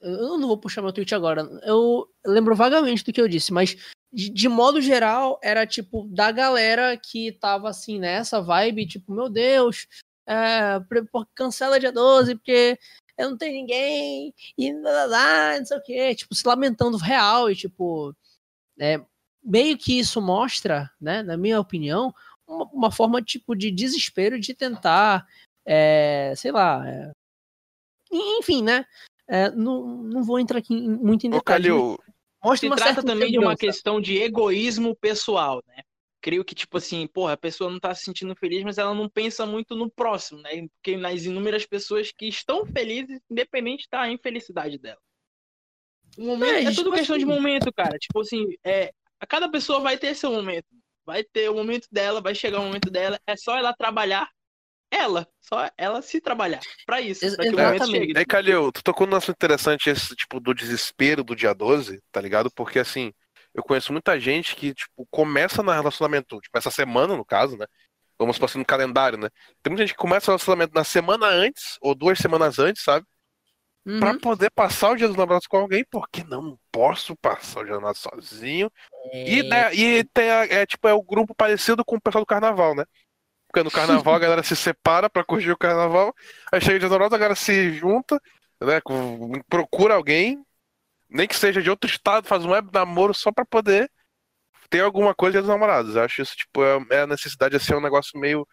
Eu 0.00 0.38
não 0.38 0.48
vou 0.48 0.58
puxar 0.58 0.82
meu 0.82 0.92
tweet 0.92 1.14
agora. 1.14 1.42
Eu 1.62 2.08
lembro 2.24 2.54
vagamente 2.54 3.04
do 3.04 3.12
que 3.12 3.20
eu 3.20 3.28
disse, 3.28 3.52
mas 3.52 3.76
de, 4.12 4.30
de 4.30 4.48
modo 4.48 4.80
geral, 4.80 5.38
era 5.42 5.66
tipo 5.66 6.06
da 6.08 6.30
galera 6.30 6.96
que 6.96 7.32
tava 7.32 7.68
assim 7.68 7.98
nessa 7.98 8.40
vibe, 8.40 8.86
tipo, 8.86 9.12
meu 9.12 9.28
Deus, 9.28 9.86
é, 10.26 10.80
cancela 11.34 11.80
dia 11.80 11.92
12, 11.92 12.34
porque 12.36 12.78
eu 13.18 13.30
não 13.30 13.36
tenho 13.36 13.52
ninguém, 13.52 14.34
e 14.56 14.72
não 14.72 15.64
sei 15.64 15.76
o 15.76 15.82
quê, 15.82 16.14
tipo, 16.14 16.34
se 16.34 16.46
lamentando 16.46 16.96
real, 16.96 17.50
e 17.50 17.56
tipo, 17.56 18.14
é, 18.78 19.00
meio 19.42 19.76
que 19.78 19.98
isso 19.98 20.20
mostra, 20.20 20.90
né, 21.00 21.22
na 21.22 21.36
minha 21.36 21.60
opinião, 21.60 22.14
uma, 22.46 22.64
uma 22.72 22.90
forma 22.90 23.22
tipo 23.22 23.54
de 23.54 23.70
desespero 23.70 24.38
de 24.40 24.54
tentar, 24.54 25.26
é, 25.64 26.34
sei 26.36 26.52
lá, 26.52 26.88
é, 26.88 27.10
enfim, 28.12 28.62
né? 28.62 28.86
É, 29.28 29.50
não, 29.50 29.84
não 30.02 30.22
vou 30.22 30.38
entrar 30.38 30.58
aqui 30.58 30.74
em- 30.74 30.88
muito 30.96 31.26
em 31.26 31.30
Ô, 31.30 31.32
detalhes. 31.38 31.66
Calil, 31.68 31.98
Mostra 32.44 32.68
Se 32.70 32.76
trata 32.76 33.02
também 33.02 33.30
de 33.32 33.38
uma 33.38 33.56
questão 33.56 34.00
de 34.00 34.16
egoísmo 34.18 34.94
pessoal, 34.96 35.62
né? 35.66 35.82
Creio 36.20 36.44
que, 36.44 36.54
tipo 36.54 36.76
assim, 36.76 37.06
porra, 37.08 37.32
a 37.32 37.36
pessoa 37.36 37.70
não 37.70 37.78
tá 37.80 37.92
se 37.94 38.04
sentindo 38.04 38.34
feliz, 38.36 38.62
mas 38.62 38.78
ela 38.78 38.94
não 38.94 39.08
pensa 39.08 39.44
muito 39.46 39.74
no 39.74 39.90
próximo, 39.90 40.40
né? 40.42 40.66
Porque 40.74 40.96
nas 40.96 41.24
inúmeras 41.24 41.66
pessoas 41.66 42.12
que 42.12 42.26
estão 42.26 42.64
felizes, 42.66 43.20
independente 43.30 43.86
da 43.90 44.08
infelicidade 44.10 44.78
dela. 44.78 44.98
O 46.16 46.24
momento, 46.24 46.52
É, 46.52 46.62
é, 46.62 46.70
tipo 46.70 46.74
tudo 46.76 46.92
questão 46.92 47.16
de 47.18 47.24
assim- 47.24 47.32
momento, 47.32 47.72
cara. 47.72 47.98
Tipo 47.98 48.20
assim, 48.20 48.46
é, 48.64 48.92
a 49.20 49.26
cada 49.26 49.48
pessoa 49.50 49.80
vai 49.80 49.98
ter 49.98 50.14
seu 50.14 50.30
momento. 50.30 50.66
Vai 51.04 51.22
ter 51.24 51.48
o 51.50 51.54
momento 51.54 51.86
dela, 51.90 52.20
vai 52.20 52.34
chegar 52.34 52.60
o 52.60 52.64
momento 52.64 52.90
dela. 52.90 53.18
É 53.26 53.36
só 53.36 53.56
ela 53.56 53.72
trabalhar 53.74 54.28
ela. 54.90 55.26
Só 55.40 55.70
ela 55.76 56.02
se 56.02 56.20
trabalhar. 56.20 56.60
Pra 56.84 57.00
isso. 57.00 57.24
Ex- 57.24 57.36
Pra 57.36 57.44
que 57.44 57.54
o 57.54 57.58
momento 57.58 57.74
exatamente. 57.76 58.06
chegue. 58.06 58.18
Aí, 58.18 58.24
Calil, 58.24 58.72
tu 58.72 58.82
tocou 58.82 59.06
num 59.06 59.16
assunto 59.16 59.36
interessante 59.36 59.90
esse 59.90 60.14
tipo 60.14 60.40
do 60.40 60.54
desespero 60.54 61.22
do 61.24 61.36
dia 61.36 61.54
12, 61.54 62.00
tá 62.10 62.20
ligado? 62.20 62.50
Porque 62.50 62.78
assim, 62.78 63.12
eu 63.54 63.62
conheço 63.62 63.92
muita 63.92 64.18
gente 64.18 64.54
que, 64.56 64.74
tipo, 64.74 65.06
começa 65.10 65.62
no 65.62 65.72
relacionamento, 65.72 66.40
tipo, 66.40 66.56
essa 66.56 66.70
semana, 66.70 67.16
no 67.16 67.24
caso, 67.24 67.56
né? 67.56 67.66
Vamos 68.18 68.38
passar 68.38 68.58
no 68.58 68.64
calendário, 68.64 69.18
né? 69.18 69.28
Tem 69.62 69.70
muita 69.70 69.86
gente 69.86 69.94
que 69.94 70.00
começa 70.00 70.30
o 70.30 70.32
relacionamento 70.32 70.72
na 70.74 70.84
semana 70.84 71.26
antes, 71.26 71.76
ou 71.80 71.94
duas 71.94 72.18
semanas 72.18 72.58
antes, 72.58 72.82
sabe? 72.82 73.06
uhum. 73.86 74.00
para 74.00 74.18
poder 74.18 74.50
passar 74.50 74.90
o 74.90 74.96
dia 74.96 75.06
dos 75.06 75.16
namorados 75.16 75.46
com 75.46 75.56
alguém, 75.56 75.84
porque 75.88 76.24
não 76.24 76.58
posso 76.72 77.16
passar 77.16 77.60
o 77.60 77.64
dia 77.64 77.72
dos 77.74 77.80
namorados 77.80 78.00
sozinho. 78.02 78.70
É... 79.12 79.32
E, 79.32 79.42
né, 79.44 79.74
e 79.74 80.04
tem 80.04 80.28
a, 80.30 80.44
é, 80.44 80.66
tipo, 80.66 80.88
é 80.88 80.92
o 80.92 81.02
grupo 81.02 81.34
parecido 81.34 81.84
com 81.84 81.96
o 81.96 82.00
pessoal 82.00 82.24
do 82.24 82.26
carnaval, 82.26 82.74
né? 82.74 82.84
No 83.64 83.70
carnaval 83.70 84.14
a 84.14 84.18
galera 84.18 84.42
se 84.42 84.56
separa 84.56 85.08
para 85.08 85.24
curtir 85.24 85.50
o 85.50 85.56
carnaval, 85.56 86.14
aí 86.52 86.60
chega 86.60 86.78
dos 86.80 86.90
namorados, 86.90 87.14
a 87.14 87.18
galera 87.18 87.34
se 87.34 87.72
junta, 87.72 88.20
né? 88.60 88.80
Procura 89.48 89.94
alguém, 89.94 90.44
nem 91.08 91.26
que 91.26 91.36
seja 91.36 91.62
de 91.62 91.70
outro 91.70 91.88
estado, 91.88 92.26
faz 92.26 92.44
um 92.44 92.50
web 92.50 92.68
namoro 92.72 93.14
só 93.14 93.32
para 93.32 93.44
poder 93.44 93.90
ter 94.68 94.80
alguma 94.80 95.14
coisa 95.14 95.40
dos 95.40 95.48
namorados. 95.48 95.94
Eu 95.94 96.02
acho 96.02 96.22
isso, 96.22 96.36
tipo, 96.36 96.62
é, 96.62 96.86
é 96.90 97.00
a 97.02 97.06
necessidade 97.06 97.56
de 97.58 97.64
ser 97.64 97.76
um 97.76 97.80
negócio 97.80 98.18
meio. 98.18 98.46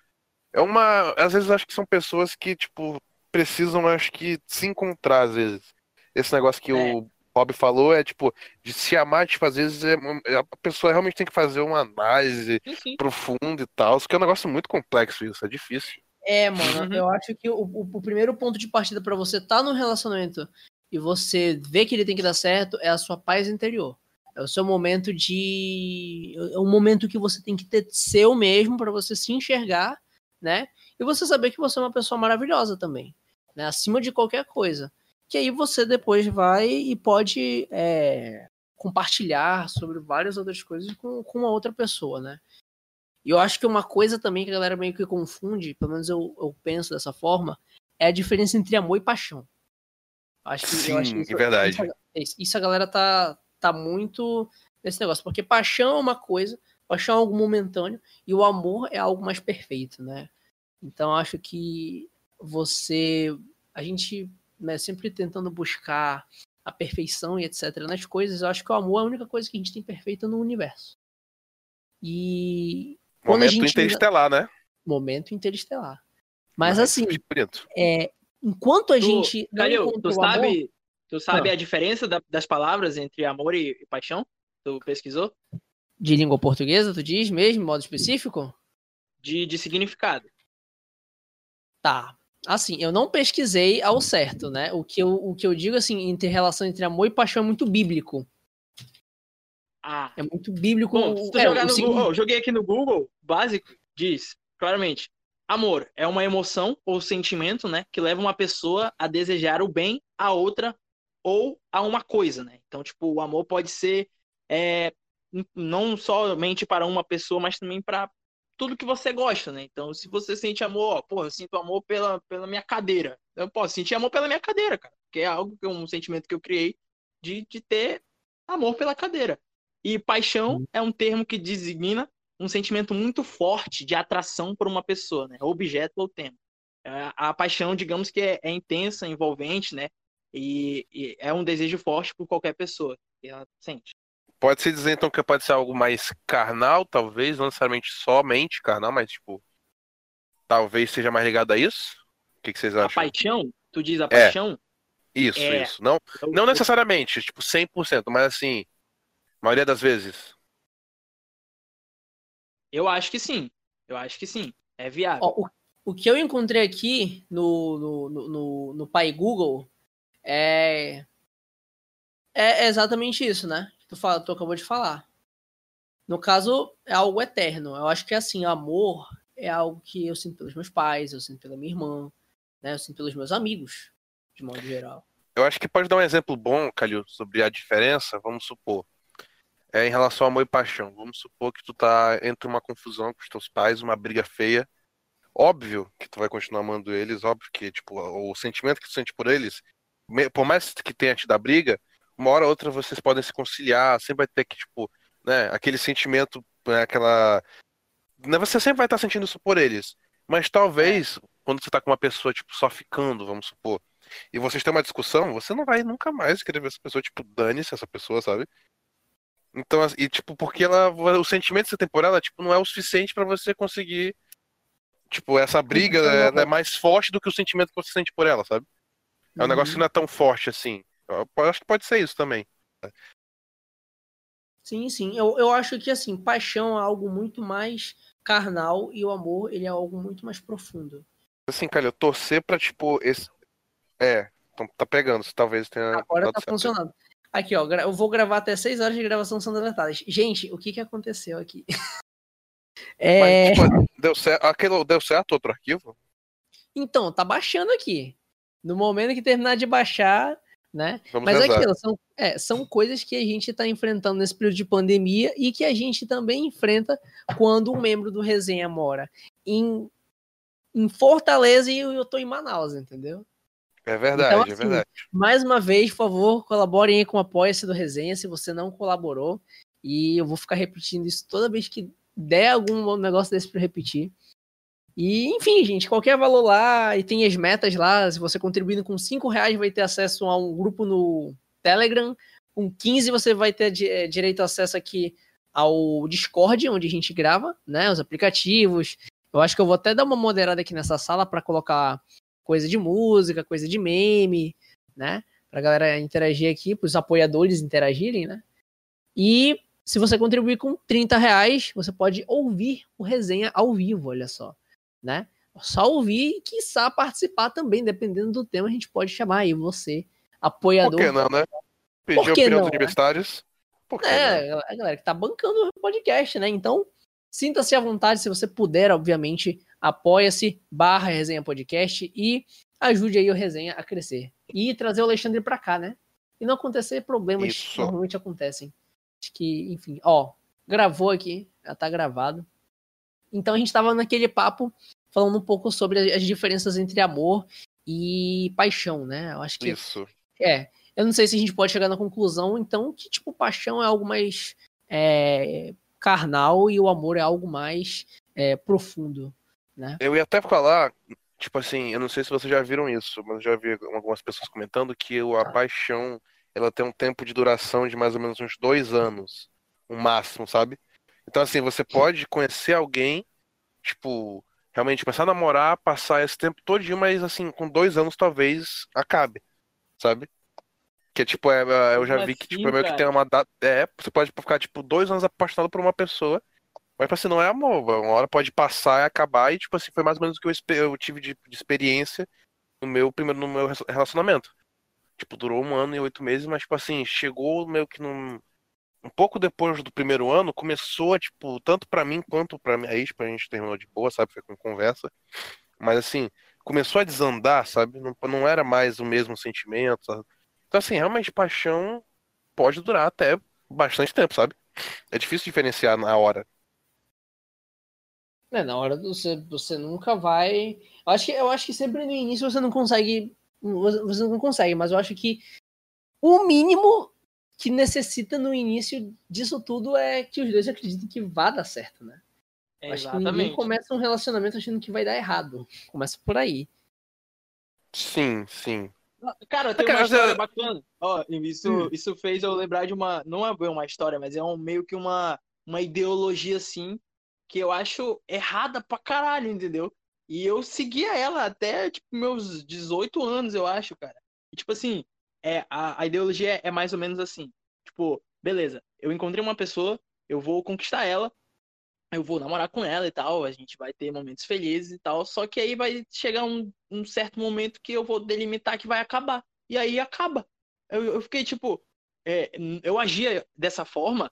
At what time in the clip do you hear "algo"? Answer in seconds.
57.17-57.35, 58.99-59.25, 125.25-125.57, 145.53-145.73, 176.93-177.21, 179.49-179.81, 236.81-237.09, 239.69-240.01, 353.85-354.05, 357.21-357.47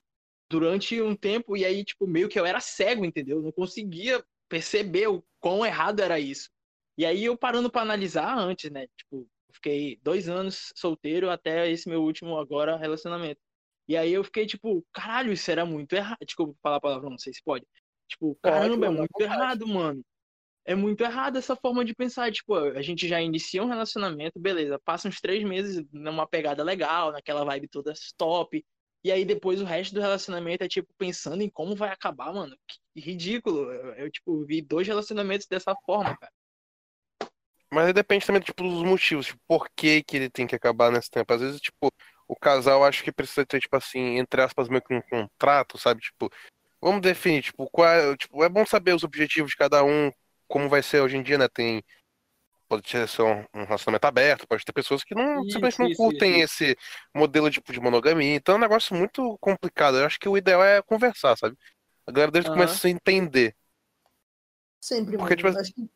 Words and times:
durante 0.49 1.01
um 1.01 1.15
tempo, 1.15 1.55
e 1.55 1.65
aí, 1.65 1.83
tipo, 1.83 2.05
meio 2.05 2.29
que 2.29 2.39
eu 2.39 2.45
era 2.45 2.59
cego, 2.59 3.05
entendeu? 3.05 3.37
Eu 3.37 3.43
não 3.43 3.51
conseguia 3.51 4.23
perceber 4.49 5.07
o 5.07 5.23
quão 5.39 5.65
errado 5.65 6.01
era 6.01 6.19
isso. 6.19 6.49
E 6.97 7.05
aí 7.05 7.23
eu 7.25 7.37
parando 7.37 7.71
pra 7.71 7.81
analisar 7.81 8.37
antes, 8.37 8.69
né? 8.69 8.87
Tipo, 8.97 9.27
fiquei 9.51 9.99
dois 10.01 10.29
anos 10.29 10.71
solteiro 10.75 11.29
até 11.29 11.69
esse 11.69 11.87
meu 11.89 12.01
último 12.01 12.37
agora 12.37 12.77
relacionamento. 12.77 13.39
E 13.87 13.97
aí 13.97 14.13
eu 14.13 14.23
fiquei 14.23 14.45
tipo, 14.45 14.85
caralho, 14.93 15.33
isso 15.33 15.49
era 15.51 15.65
muito 15.65 15.93
errado. 15.93 16.17
Desculpa 16.25 16.57
falar 16.61 16.77
a 16.77 16.81
palavra, 16.81 17.09
não 17.09 17.17
sei 17.17 17.33
se 17.33 17.43
pode. 17.43 17.65
Tipo, 18.07 18.37
caramba, 18.41 18.87
é 18.87 18.89
muito 18.89 19.19
errado, 19.19 19.67
mano. 19.67 20.03
É 20.63 20.75
muito 20.75 21.01
errado 21.01 21.37
essa 21.37 21.55
forma 21.55 21.83
de 21.83 21.93
pensar. 21.95 22.31
Tipo, 22.31 22.55
a 22.55 22.81
gente 22.81 23.07
já 23.07 23.21
inicia 23.21 23.63
um 23.63 23.67
relacionamento, 23.67 24.39
beleza, 24.39 24.79
passa 24.79 25.07
uns 25.07 25.19
três 25.19 25.43
meses 25.43 25.83
numa 25.91 26.27
pegada 26.27 26.63
legal, 26.63 27.11
naquela 27.11 27.43
vibe 27.43 27.67
toda 27.67 27.93
top. 28.17 28.63
E 29.03 29.11
aí 29.11 29.25
depois 29.25 29.59
o 29.61 29.65
resto 29.65 29.95
do 29.95 30.01
relacionamento 30.01 30.63
é, 30.63 30.67
tipo, 30.67 30.87
pensando 30.97 31.41
em 31.41 31.49
como 31.49 31.75
vai 31.75 31.89
acabar, 31.89 32.33
mano. 32.33 32.55
Que 32.93 33.01
ridículo. 33.01 33.71
Eu, 33.71 33.93
eu, 33.95 34.11
tipo, 34.11 34.45
vi 34.45 34.61
dois 34.61 34.87
relacionamentos 34.87 35.47
dessa 35.47 35.75
forma, 35.85 36.15
cara. 36.17 36.31
Mas 37.73 37.87
aí 37.87 37.93
depende 37.93 38.25
também, 38.25 38.41
tipo, 38.41 38.63
dos 38.63 38.83
motivos, 38.83 39.27
tipo, 39.27 39.39
por 39.47 39.69
que 39.75 40.03
que 40.03 40.17
ele 40.17 40.29
tem 40.29 40.45
que 40.47 40.55
acabar 40.55 40.91
nesse 40.91 41.09
tempo. 41.09 41.33
Às 41.33 41.41
vezes, 41.41 41.61
tipo, 41.61 41.89
o 42.27 42.35
casal 42.35 42.83
acho 42.83 43.03
que 43.03 43.11
precisa 43.11 43.45
ter, 43.45 43.59
tipo 43.61 43.75
assim, 43.77 44.17
entre 44.17 44.41
aspas, 44.41 44.67
meio 44.69 44.81
que 44.81 44.93
um 44.93 45.01
contrato, 45.01 45.77
sabe? 45.77 46.01
Tipo, 46.01 46.29
vamos 46.81 47.01
definir, 47.01 47.43
tipo, 47.43 47.69
qual, 47.71 47.87
é- 47.89 48.17
tipo, 48.17 48.43
é 48.43 48.49
bom 48.49 48.65
saber 48.65 48.93
os 48.95 49.03
objetivos 49.03 49.51
de 49.51 49.57
cada 49.57 49.83
um, 49.83 50.11
como 50.47 50.67
vai 50.69 50.83
ser 50.83 51.01
hoje 51.01 51.17
em 51.17 51.23
dia, 51.23 51.37
né? 51.37 51.47
Tem, 51.47 51.83
pode 52.69 52.89
ser 52.89 53.07
só 53.07 53.25
um 53.53 53.63
relacionamento 53.65 54.05
aberto, 54.07 54.47
pode 54.47 54.65
ter 54.65 54.73
pessoas 54.73 55.03
que 55.03 55.15
não, 55.15 55.41
Isso, 55.43 55.53
simplesmente 55.53 55.79
não 55.79 55.89
isso, 55.89 55.97
curtem 55.97 56.41
esse 56.41 56.77
modelo, 57.15 57.49
tipo, 57.51 57.71
de 57.73 57.79
monogamia. 57.81 58.35
Então 58.35 58.55
é 58.55 58.57
um 58.57 58.61
negócio 58.61 58.95
muito 58.95 59.37
complicado. 59.39 59.97
Eu 59.97 60.05
acho 60.05 60.19
que 60.19 60.29
o 60.29 60.37
ideal 60.37 60.63
é 60.63 60.81
conversar, 60.81 61.37
sabe? 61.37 61.57
A 62.07 62.11
galera 62.11 62.31
desde 62.31 62.49
que 62.49 62.57
Aham. 62.57 62.67
começa 62.67 62.87
a 62.87 62.91
entender. 62.91 63.55
Sempre, 64.79 65.17
Porque, 65.17 65.35
mano. 65.35 65.53
tipo, 65.53 65.59
Acho 65.59 65.73
que, 65.73 65.89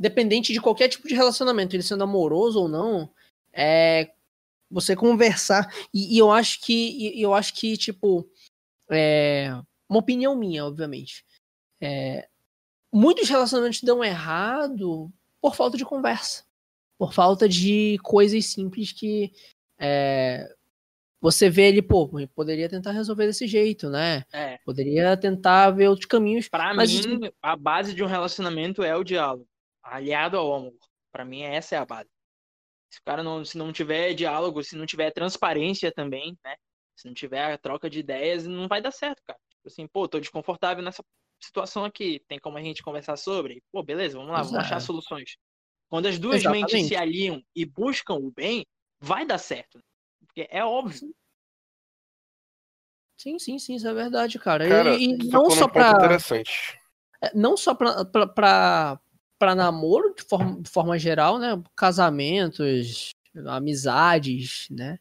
Dependente 0.00 0.52
de 0.52 0.60
qualquer 0.60 0.88
tipo 0.88 1.06
de 1.06 1.14
relacionamento, 1.14 1.76
ele 1.76 1.82
sendo 1.82 2.04
amoroso 2.04 2.58
ou 2.58 2.68
não, 2.68 3.12
é 3.52 4.10
você 4.70 4.96
conversar. 4.96 5.70
E, 5.92 6.16
e 6.16 6.18
eu 6.18 6.32
acho 6.32 6.62
que, 6.62 7.14
e 7.14 7.20
eu 7.20 7.34
acho 7.34 7.52
que, 7.52 7.76
tipo, 7.76 8.26
é, 8.90 9.50
uma 9.86 9.98
opinião 9.98 10.34
minha, 10.34 10.64
obviamente. 10.64 11.22
É, 11.80 12.26
muitos 12.90 13.28
relacionamentos 13.28 13.82
dão 13.82 14.02
errado 14.02 15.12
por 15.40 15.54
falta 15.54 15.76
de 15.76 15.84
conversa. 15.84 16.44
Por 16.98 17.12
falta 17.12 17.46
de 17.46 17.98
coisas 18.02 18.46
simples 18.46 18.92
que 18.92 19.32
é, 19.78 20.54
você 21.20 21.50
vê 21.50 21.68
ele, 21.68 21.82
pô, 21.82 22.08
poderia 22.34 22.68
tentar 22.68 22.92
resolver 22.92 23.26
desse 23.26 23.46
jeito, 23.46 23.90
né? 23.90 24.24
É. 24.32 24.58
Poderia 24.64 25.16
tentar 25.16 25.70
ver 25.70 25.88
outros 25.88 26.06
caminhos. 26.06 26.48
Pra 26.48 26.72
Mas 26.72 27.04
mim, 27.04 27.30
a 27.42 27.56
base 27.56 27.94
de 27.94 28.02
um 28.02 28.06
relacionamento 28.06 28.82
é 28.82 28.96
o 28.96 29.04
diálogo, 29.04 29.46
aliado 29.90 30.36
ao 30.36 30.54
amor. 30.54 30.78
Pra 31.12 31.24
mim, 31.24 31.42
essa 31.42 31.74
é 31.74 31.78
a 31.78 31.84
base. 31.84 32.08
Se 32.90 33.00
o 33.00 33.02
cara 33.04 33.22
não, 33.22 33.44
se 33.44 33.56
não 33.58 33.72
tiver 33.72 34.14
diálogo, 34.14 34.62
se 34.62 34.76
não 34.76 34.86
tiver 34.86 35.10
transparência 35.12 35.92
também, 35.92 36.36
né? 36.44 36.56
Se 36.96 37.06
não 37.06 37.14
tiver 37.14 37.52
a 37.52 37.58
troca 37.58 37.88
de 37.88 38.00
ideias, 38.00 38.46
não 38.46 38.68
vai 38.68 38.80
dar 38.80 38.90
certo, 38.90 39.22
cara. 39.26 39.38
Tipo 39.50 39.68
assim, 39.68 39.86
pô, 39.86 40.08
tô 40.08 40.18
desconfortável 40.18 40.82
nessa 40.82 41.04
situação 41.40 41.84
aqui. 41.84 42.22
Tem 42.28 42.38
como 42.38 42.58
a 42.58 42.62
gente 42.62 42.82
conversar 42.82 43.16
sobre? 43.16 43.62
Pô, 43.72 43.82
beleza, 43.82 44.18
vamos 44.18 44.32
lá, 44.32 44.42
vamos 44.42 44.58
achar 44.58 44.80
soluções. 44.80 45.36
Quando 45.88 46.06
as 46.06 46.18
duas 46.18 46.36
Exatamente. 46.36 46.72
mentes 46.72 46.88
se 46.88 46.96
aliam 46.96 47.42
e 47.54 47.64
buscam 47.64 48.14
o 48.14 48.30
bem, 48.30 48.64
vai 49.00 49.26
dar 49.26 49.38
certo. 49.38 49.80
Porque 50.26 50.46
é 50.50 50.64
óbvio. 50.64 51.12
Sim, 53.16 53.38
sim, 53.38 53.58
sim, 53.58 53.74
isso 53.74 53.86
é 53.86 53.92
verdade, 53.92 54.38
cara. 54.38 54.68
Cara, 54.68 54.94
e, 54.94 55.04
e 55.04 55.16
não 55.28 55.50
só 55.50 55.68
pra, 55.68 55.90
interessante. 55.90 56.78
é, 57.22 57.34
não 57.34 57.56
só 57.56 57.74
pra, 57.74 58.04
pra, 58.04 58.26
pra, 58.26 59.00
pra 59.40 59.54
namoro, 59.54 60.14
de 60.14 60.22
forma, 60.22 60.60
de 60.60 60.70
forma 60.70 60.98
geral, 60.98 61.38
né? 61.38 61.60
Casamentos, 61.74 63.14
amizades, 63.46 64.68
né? 64.70 64.98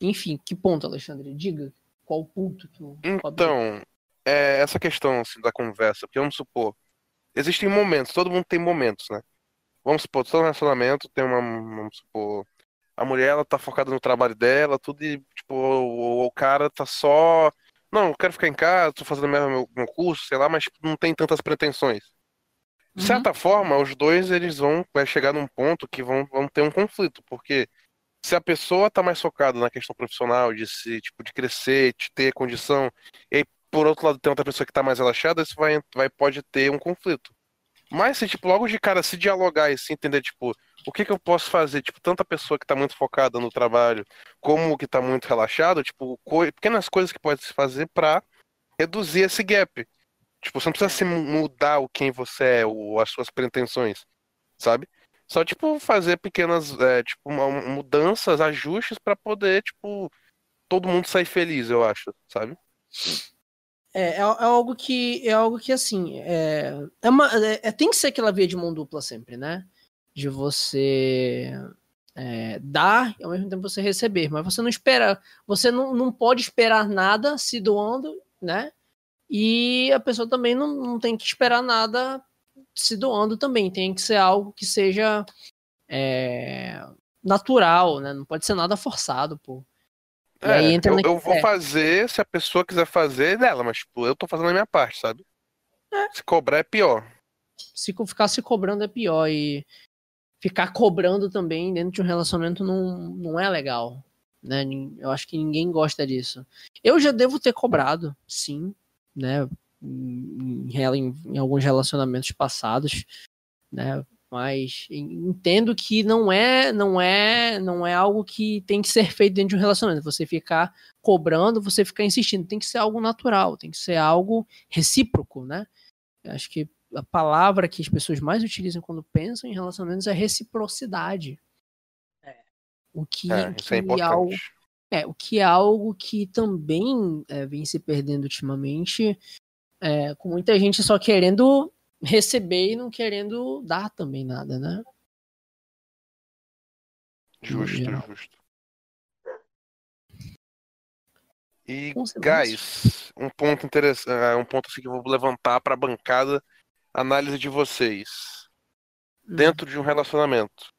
Enfim, 0.00 0.38
que 0.42 0.54
ponto, 0.54 0.86
Alexandre? 0.86 1.34
Diga 1.34 1.72
qual 2.04 2.24
ponto 2.24 2.68
que 2.68 2.80
o 2.80 2.96
Então, 3.02 3.82
é 4.24 4.60
essa 4.60 4.78
questão 4.78 5.20
assim, 5.20 5.40
da 5.40 5.50
conversa, 5.50 6.06
porque 6.06 6.20
vamos 6.20 6.36
supor, 6.36 6.76
existem 7.34 7.68
momentos, 7.68 8.12
todo 8.12 8.30
mundo 8.30 8.44
tem 8.48 8.58
momentos, 8.60 9.06
né? 9.10 9.20
Vamos 9.84 10.02
supor, 10.02 10.24
todo 10.24 10.42
relacionamento 10.42 11.08
tem 11.08 11.24
uma, 11.24 11.40
vamos 11.40 11.96
supor, 11.96 12.46
a 12.96 13.04
mulher 13.04 13.30
ela 13.30 13.44
tá 13.44 13.58
focada 13.58 13.90
no 13.90 13.98
trabalho 13.98 14.36
dela, 14.36 14.78
tudo 14.78 15.02
e, 15.02 15.18
tipo, 15.34 15.54
o, 15.56 16.24
o 16.24 16.30
cara 16.30 16.70
tá 16.70 16.86
só, 16.86 17.50
não, 17.90 18.10
eu 18.10 18.16
quero 18.16 18.32
ficar 18.32 18.46
em 18.46 18.54
casa, 18.54 18.92
tô 18.92 19.04
fazendo 19.04 19.26
meu, 19.26 19.68
meu 19.74 19.86
curso, 19.88 20.24
sei 20.28 20.38
lá, 20.38 20.48
mas 20.48 20.62
tipo, 20.64 20.78
não 20.82 20.96
tem 20.96 21.12
tantas 21.12 21.40
pretensões. 21.40 22.12
De 22.94 23.00
Uhum. 23.02 23.06
certa 23.06 23.32
forma, 23.34 23.76
os 23.78 23.94
dois 23.96 24.30
eles 24.30 24.58
vão 24.58 24.84
vai 24.92 25.06
chegar 25.06 25.32
num 25.32 25.46
ponto 25.46 25.88
que 25.88 26.02
vão, 26.02 26.26
vão 26.26 26.46
ter 26.48 26.62
um 26.62 26.70
conflito, 26.70 27.22
porque 27.24 27.66
se 28.24 28.36
a 28.36 28.40
pessoa 28.40 28.90
tá 28.90 29.02
mais 29.02 29.20
focada 29.20 29.58
na 29.58 29.70
questão 29.70 29.94
profissional, 29.96 30.54
de 30.54 30.66
se, 30.66 31.00
tipo, 31.00 31.22
de 31.24 31.32
crescer, 31.32 31.94
de 31.98 32.10
ter 32.14 32.32
condição, 32.34 32.90
e 33.32 33.44
por 33.70 33.86
outro 33.86 34.06
lado 34.06 34.18
tem 34.20 34.30
outra 34.30 34.44
pessoa 34.44 34.66
que 34.66 34.72
tá 34.72 34.82
mais 34.82 34.98
relaxada, 34.98 35.42
isso 35.42 35.54
vai, 35.56 35.80
vai 35.94 36.10
pode 36.10 36.42
ter 36.44 36.70
um 36.70 36.78
conflito. 36.78 37.32
Mas 37.90 38.18
se, 38.18 38.28
tipo, 38.28 38.48
logo 38.48 38.66
de 38.68 38.78
cara 38.80 39.02
se 39.02 39.16
dialogar 39.16 39.70
e 39.70 39.78
se 39.78 39.92
entender, 39.92 40.22
tipo, 40.22 40.52
o 40.86 40.92
que 40.92 41.04
que 41.04 41.12
eu 41.12 41.18
posso 41.18 41.50
fazer, 41.50 41.82
tipo, 41.82 42.00
tanta 42.00 42.24
pessoa 42.24 42.58
que 42.58 42.66
tá 42.66 42.74
muito 42.74 42.96
focada 42.96 43.38
no 43.38 43.50
trabalho, 43.50 44.04
como 44.40 44.78
que 44.78 44.86
tá 44.88 45.00
muito 45.02 45.26
relaxado, 45.26 45.82
tipo, 45.82 46.18
co- 46.24 46.46
pequenas 46.52 46.88
coisas 46.88 47.12
que 47.12 47.18
pode 47.18 47.42
se 47.44 47.52
fazer 47.52 47.86
pra 47.92 48.22
reduzir 48.80 49.22
esse 49.22 49.42
gap. 49.42 49.86
Tipo, 50.42 50.60
você 50.60 50.68
não 50.68 50.72
precisa 50.72 50.90
se 50.90 51.04
mu- 51.04 51.22
mudar 51.22 51.78
o 51.80 51.88
quem 51.88 52.10
você 52.12 52.44
é, 52.62 52.66
ou 52.66 53.00
as 53.00 53.10
suas 53.10 53.30
pretensões, 53.30 54.04
sabe? 54.58 54.88
Só, 55.28 55.44
tipo, 55.44 55.78
fazer 55.80 56.18
pequenas, 56.18 56.78
é, 56.80 57.02
tipo, 57.04 57.30
mudanças, 57.30 58.40
ajustes 58.40 58.98
pra 58.98 59.16
poder, 59.16 59.62
tipo, 59.62 60.10
todo 60.68 60.88
mundo 60.88 61.06
sair 61.08 61.26
feliz, 61.26 61.70
eu 61.70 61.84
acho, 61.84 62.14
sabe? 62.28 62.56
É, 63.94 64.00
é, 64.02 64.16
é 64.18 64.20
algo 64.22 64.74
que 64.74 65.26
é 65.28 65.32
algo 65.32 65.58
que 65.58 65.72
assim 65.72 66.18
é, 66.20 66.72
é 67.02 67.10
uma 67.10 67.26
é- 67.46 67.60
é- 67.68 67.72
tem 67.72 67.90
que 67.90 67.96
ser 67.96 68.08
aquela 68.08 68.32
via 68.32 68.46
de 68.46 68.56
mão 68.56 68.72
dupla 68.72 69.02
sempre, 69.02 69.36
né? 69.36 69.66
De 70.14 70.28
você 70.28 71.52
é, 72.14 72.58
dar 72.60 73.14
e 73.20 73.24
ao 73.24 73.30
mesmo 73.30 73.48
tempo 73.50 73.62
você 73.62 73.80
receber, 73.82 74.28
mas 74.30 74.44
você 74.44 74.62
não 74.62 74.68
espera, 74.68 75.20
você 75.46 75.70
não, 75.70 75.94
não 75.94 76.12
pode 76.12 76.42
esperar 76.42 76.88
nada 76.88 77.38
se 77.38 77.60
doando, 77.60 78.20
né? 78.40 78.72
E 79.34 79.90
a 79.92 79.98
pessoa 79.98 80.28
também 80.28 80.54
não, 80.54 80.74
não 80.74 80.98
tem 81.00 81.16
que 81.16 81.24
esperar 81.24 81.62
nada 81.62 82.22
se 82.74 82.98
doando 82.98 83.34
também, 83.38 83.70
tem 83.72 83.94
que 83.94 84.02
ser 84.02 84.16
algo 84.16 84.52
que 84.52 84.66
seja 84.66 85.24
é, 85.88 86.84
natural, 87.24 87.98
né? 87.98 88.12
Não 88.12 88.26
pode 88.26 88.44
ser 88.44 88.52
nada 88.54 88.76
forçado, 88.76 89.38
pô. 89.38 89.64
E 90.42 90.50
É, 90.50 90.54
aí 90.56 90.72
entra 90.74 90.90
eu, 90.90 90.96
na- 90.96 91.02
eu 91.02 91.18
vou 91.18 91.32
é. 91.34 91.40
fazer 91.40 92.10
se 92.10 92.20
a 92.20 92.24
pessoa 92.26 92.62
quiser 92.64 92.84
fazer 92.86 93.34
é 93.34 93.36
dela, 93.38 93.64
mas, 93.64 93.78
tipo, 93.78 94.06
eu 94.06 94.14
tô 94.14 94.26
fazendo 94.26 94.50
a 94.50 94.52
minha 94.52 94.66
parte, 94.66 95.00
sabe? 95.00 95.24
Se 96.12 96.22
cobrar 96.22 96.58
é 96.58 96.62
pior. 96.62 97.10
se 97.56 97.94
ficar 98.06 98.28
se 98.28 98.42
cobrando 98.42 98.84
é 98.84 98.88
pior 98.88 99.28
e 99.28 99.64
ficar 100.42 100.72
cobrando 100.74 101.30
também 101.30 101.72
dentro 101.72 101.92
de 101.92 102.02
um 102.02 102.04
relacionamento 102.04 102.62
não, 102.64 102.98
não 103.10 103.40
é 103.40 103.48
legal, 103.48 104.04
né? 104.42 104.62
Eu 104.98 105.10
acho 105.10 105.26
que 105.26 105.38
ninguém 105.38 105.70
gosta 105.70 106.06
disso. 106.06 106.44
Eu 106.84 107.00
já 107.00 107.12
devo 107.12 107.40
ter 107.40 107.52
cobrado, 107.52 108.14
sim, 108.26 108.74
né? 109.14 109.48
Em, 109.82 110.68
em 110.70 111.14
em- 111.26 111.38
alguns 111.38 111.64
relacionamentos 111.64 112.30
passados, 112.32 113.04
né? 113.70 114.04
Mas 114.30 114.86
en- 114.90 115.28
entendo 115.28 115.74
que 115.74 116.02
não 116.02 116.32
é, 116.32 116.72
não 116.72 116.98
é, 117.00 117.58
não 117.58 117.86
é 117.86 117.92
algo 117.94 118.24
que 118.24 118.62
tem 118.62 118.80
que 118.80 118.88
ser 118.88 119.12
feito 119.12 119.34
dentro 119.34 119.50
de 119.50 119.56
um 119.56 119.60
relacionamento. 119.60 120.04
Você 120.04 120.24
ficar 120.24 120.74
cobrando, 121.02 121.60
você 121.60 121.84
ficar 121.84 122.04
insistindo, 122.04 122.46
tem 122.46 122.58
que 122.58 122.64
ser 122.66 122.78
algo 122.78 123.00
natural, 123.00 123.56
tem 123.58 123.70
que 123.70 123.76
ser 123.78 123.96
algo 123.96 124.46
recíproco, 124.70 125.44
né? 125.44 125.66
Acho 126.24 126.48
que 126.48 126.68
a 126.94 127.02
palavra 127.02 127.68
que 127.68 127.82
as 127.82 127.88
pessoas 127.88 128.20
mais 128.20 128.42
utilizam 128.42 128.80
quando 128.80 129.02
pensam 129.02 129.50
em 129.50 129.54
relacionamentos 129.54 130.06
é 130.06 130.12
reciprocidade. 130.12 131.38
O 132.94 133.06
que, 133.06 133.32
É, 133.32 133.52
que 133.54 133.60
isso 133.62 133.74
é 133.74 133.78
é 133.78 133.80
algo, 134.02 134.24
importante. 134.32 134.52
É, 134.92 135.06
o 135.06 135.14
que 135.14 135.38
é 135.38 135.42
algo 135.42 135.94
que 135.94 136.26
também 136.26 137.24
é, 137.26 137.46
vem 137.46 137.64
se 137.64 137.78
perdendo 137.78 138.24
ultimamente, 138.24 139.18
é, 139.80 140.14
com 140.16 140.28
muita 140.28 140.58
gente 140.58 140.82
só 140.82 140.98
querendo 140.98 141.72
receber 142.02 142.72
e 142.72 142.76
não 142.76 142.90
querendo 142.90 143.62
dar 143.62 143.88
também 143.88 144.22
nada, 144.22 144.58
né? 144.58 144.82
Justo, 147.40 147.90
justo. 148.06 148.38
E, 151.66 151.94
guys, 152.18 153.10
um 153.16 153.30
ponto 153.30 153.64
interessante, 153.64 154.36
um 154.36 154.44
ponto 154.44 154.68
assim 154.68 154.82
que 154.82 154.88
eu 154.88 154.92
vou 154.92 155.10
levantar 155.10 155.58
pra 155.62 155.74
bancada, 155.74 156.44
análise 156.92 157.38
de 157.38 157.48
vocês. 157.48 158.46
Hum. 159.26 159.36
Dentro 159.36 159.64
de 159.64 159.78
um 159.78 159.82
relacionamento, 159.82 160.70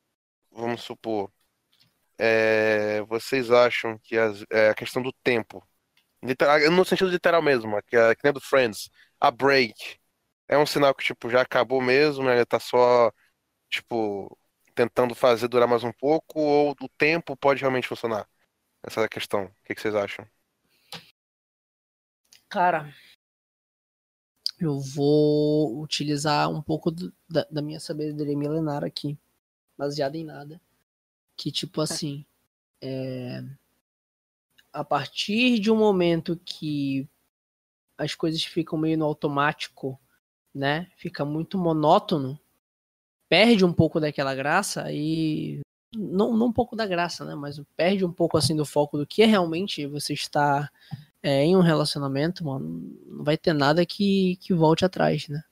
vamos 0.52 0.84
supor, 0.84 1.32
é, 2.18 3.02
vocês 3.04 3.52
acham 3.52 3.98
que 4.00 4.18
as- 4.18 4.44
é, 4.52 4.70
a 4.70 4.76
questão 4.76 5.02
do 5.02 5.12
tempo, 5.24 5.66
literal- 6.24 6.72
no 6.72 6.86
sentido 6.86 7.10
literal 7.10 7.42
mesmo, 7.42 7.82
que, 7.84 7.96
é, 7.96 8.16
que 8.16 8.22
nem 8.24 8.34
do 8.34 8.42
Friends, 8.42 8.90
a 9.20 9.32
break, 9.32 10.00
é 10.48 10.58
um 10.58 10.66
sinal 10.66 10.94
que, 10.96 11.04
tipo, 11.04 11.30
já 11.30 11.42
acabou 11.42 11.82
mesmo, 11.82 12.30
ele 12.30 12.46
tá 12.46 12.60
só, 12.60 13.12
tipo, 13.70 14.38
tentando 14.76 15.16
fazer 15.16 15.48
durar 15.48 15.68
mais 15.68 15.84
um 15.84 15.92
pouco, 15.94 16.40
ou 16.40 16.72
o 16.82 16.90
tempo 16.98 17.38
pode 17.38 17.62
realmente 17.62 17.88
funcionar? 17.88 18.28
Essa 18.84 19.02
é 19.02 19.06
a 19.06 19.10
questão. 19.10 19.46
O 19.46 19.52
que 19.66 19.76
que 19.76 19.82
vocês 19.82 19.96
acham? 19.96 20.28
Cara, 22.50 22.94
eu 24.60 24.80
vou 24.80 25.82
utilizar 25.82 26.50
um 26.50 26.62
pouco 26.62 26.92
do- 26.92 27.14
da, 27.30 27.46
da 27.50 27.62
minha 27.62 27.80
sabedoria 27.80 28.38
milenar 28.38 28.84
aqui, 28.84 29.18
baseada 29.78 30.18
em 30.18 30.24
nada. 30.24 30.62
Que, 31.36 31.52
tipo 31.52 31.82
assim, 31.82 32.26
é, 32.82 33.44
a 34.72 34.84
partir 34.84 35.60
de 35.60 35.72
um 35.72 35.78
momento 35.78 36.40
que 36.44 37.08
as 37.98 38.16
coisas 38.16 38.44
ficam 38.44 38.78
meio 38.78 38.98
no 38.98 39.06
automático, 39.06 40.00
né? 40.54 40.90
Fica 40.98 41.24
muito 41.24 41.58
monótono, 41.58 42.40
perde 43.30 43.64
um 43.64 43.74
pouco 43.74 44.00
daquela 44.00 44.36
graça 44.36 44.92
e. 44.92 45.62
Não, 45.96 46.36
não 46.36 46.48
um 46.48 46.52
pouco 46.52 46.76
da 46.76 46.88
graça, 46.88 47.24
né? 47.24 47.36
Mas 47.36 47.62
perde 47.78 48.04
um 48.04 48.12
pouco 48.12 48.36
assim 48.36 48.56
do 48.56 48.66
foco 48.66 48.98
do 48.98 49.06
que 49.06 49.22
é 49.22 49.28
realmente 49.28 49.86
você 49.86 50.14
está 50.14 50.68
é, 51.22 51.44
em 51.44 51.56
um 51.56 51.62
relacionamento, 51.62 52.44
mano, 52.44 53.00
não 53.06 53.24
vai 53.24 53.38
ter 53.38 53.54
nada 53.54 53.86
que, 53.86 54.38
que 54.38 54.54
volte 54.54 54.84
atrás, 54.84 55.28
né? 55.28 55.44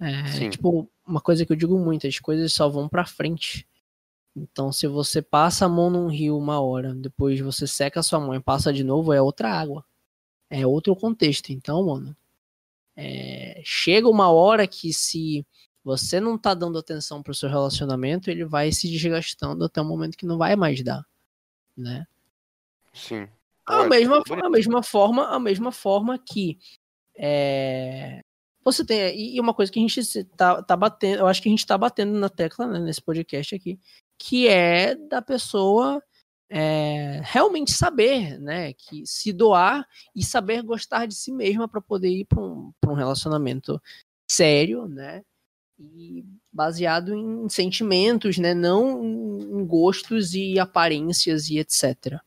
É, 0.00 0.48
tipo, 0.48 0.88
uma 1.06 1.20
coisa 1.20 1.44
que 1.44 1.52
eu 1.52 1.56
digo 1.56 1.78
muito, 1.78 2.06
as 2.06 2.18
coisas 2.18 2.52
só 2.52 2.68
vão 2.68 2.88
pra 2.88 3.04
frente. 3.04 3.66
Então, 4.42 4.72
se 4.72 4.86
você 4.86 5.22
passa 5.22 5.66
a 5.66 5.68
mão 5.68 5.90
num 5.90 6.08
rio 6.08 6.36
uma 6.36 6.60
hora, 6.60 6.94
depois 6.94 7.40
você 7.40 7.66
seca 7.66 8.00
a 8.00 8.02
sua 8.02 8.20
mão 8.20 8.34
e 8.34 8.40
passa 8.40 8.72
de 8.72 8.84
novo, 8.84 9.12
é 9.12 9.20
outra 9.20 9.52
água. 9.52 9.84
É 10.50 10.66
outro 10.66 10.94
contexto. 10.96 11.50
Então, 11.50 11.86
mano, 11.86 12.16
é, 12.96 13.60
chega 13.64 14.08
uma 14.08 14.30
hora 14.30 14.66
que 14.66 14.92
se 14.92 15.46
você 15.84 16.20
não 16.20 16.36
tá 16.36 16.52
dando 16.54 16.78
atenção 16.78 17.22
pro 17.22 17.34
seu 17.34 17.48
relacionamento, 17.48 18.30
ele 18.30 18.44
vai 18.44 18.72
se 18.72 18.90
desgastando 18.90 19.64
até 19.64 19.80
o 19.80 19.84
momento 19.84 20.16
que 20.16 20.26
não 20.26 20.36
vai 20.36 20.56
mais 20.56 20.82
dar, 20.82 21.02
né? 21.76 22.06
Sim. 22.92 23.28
A 23.64 23.80
Olha, 23.80 23.88
mesma, 23.88 24.22
bonito. 24.22 24.46
a 24.46 24.50
mesma 24.50 24.82
forma, 24.82 25.28
a 25.28 25.38
mesma 25.38 25.72
forma 25.72 26.18
que 26.18 26.58
é, 27.16 28.22
você 28.64 28.84
tem 28.84 29.36
e 29.36 29.40
uma 29.40 29.54
coisa 29.54 29.72
que 29.72 29.78
a 29.78 29.82
gente 29.82 30.24
tá, 30.36 30.62
tá 30.62 30.76
batendo, 30.76 31.20
eu 31.20 31.26
acho 31.26 31.40
que 31.40 31.48
a 31.48 31.50
gente 31.50 31.66
tá 31.66 31.78
batendo 31.78 32.12
na 32.18 32.28
tecla 32.28 32.66
né, 32.66 32.78
nesse 32.78 33.00
podcast 33.00 33.54
aqui, 33.54 33.78
que 34.18 34.48
é 34.48 34.94
da 34.94 35.22
pessoa 35.22 36.02
é, 36.50 37.20
realmente 37.24 37.72
saber, 37.72 38.38
né, 38.40 38.72
que 38.72 39.06
se 39.06 39.32
doar 39.32 39.86
e 40.14 40.24
saber 40.24 40.62
gostar 40.62 41.06
de 41.06 41.14
si 41.14 41.32
mesma 41.32 41.68
para 41.68 41.80
poder 41.80 42.08
ir 42.10 42.24
para 42.26 42.40
um, 42.40 42.72
um 42.86 42.94
relacionamento 42.94 43.80
sério, 44.30 44.88
né, 44.88 45.22
e 45.78 46.24
baseado 46.52 47.14
em 47.14 47.48
sentimentos, 47.48 48.36
né? 48.38 48.52
Não 48.54 49.04
em 49.04 49.64
gostos 49.64 50.34
e 50.34 50.58
aparências 50.58 51.48
e 51.50 51.58
etc. 51.58 52.20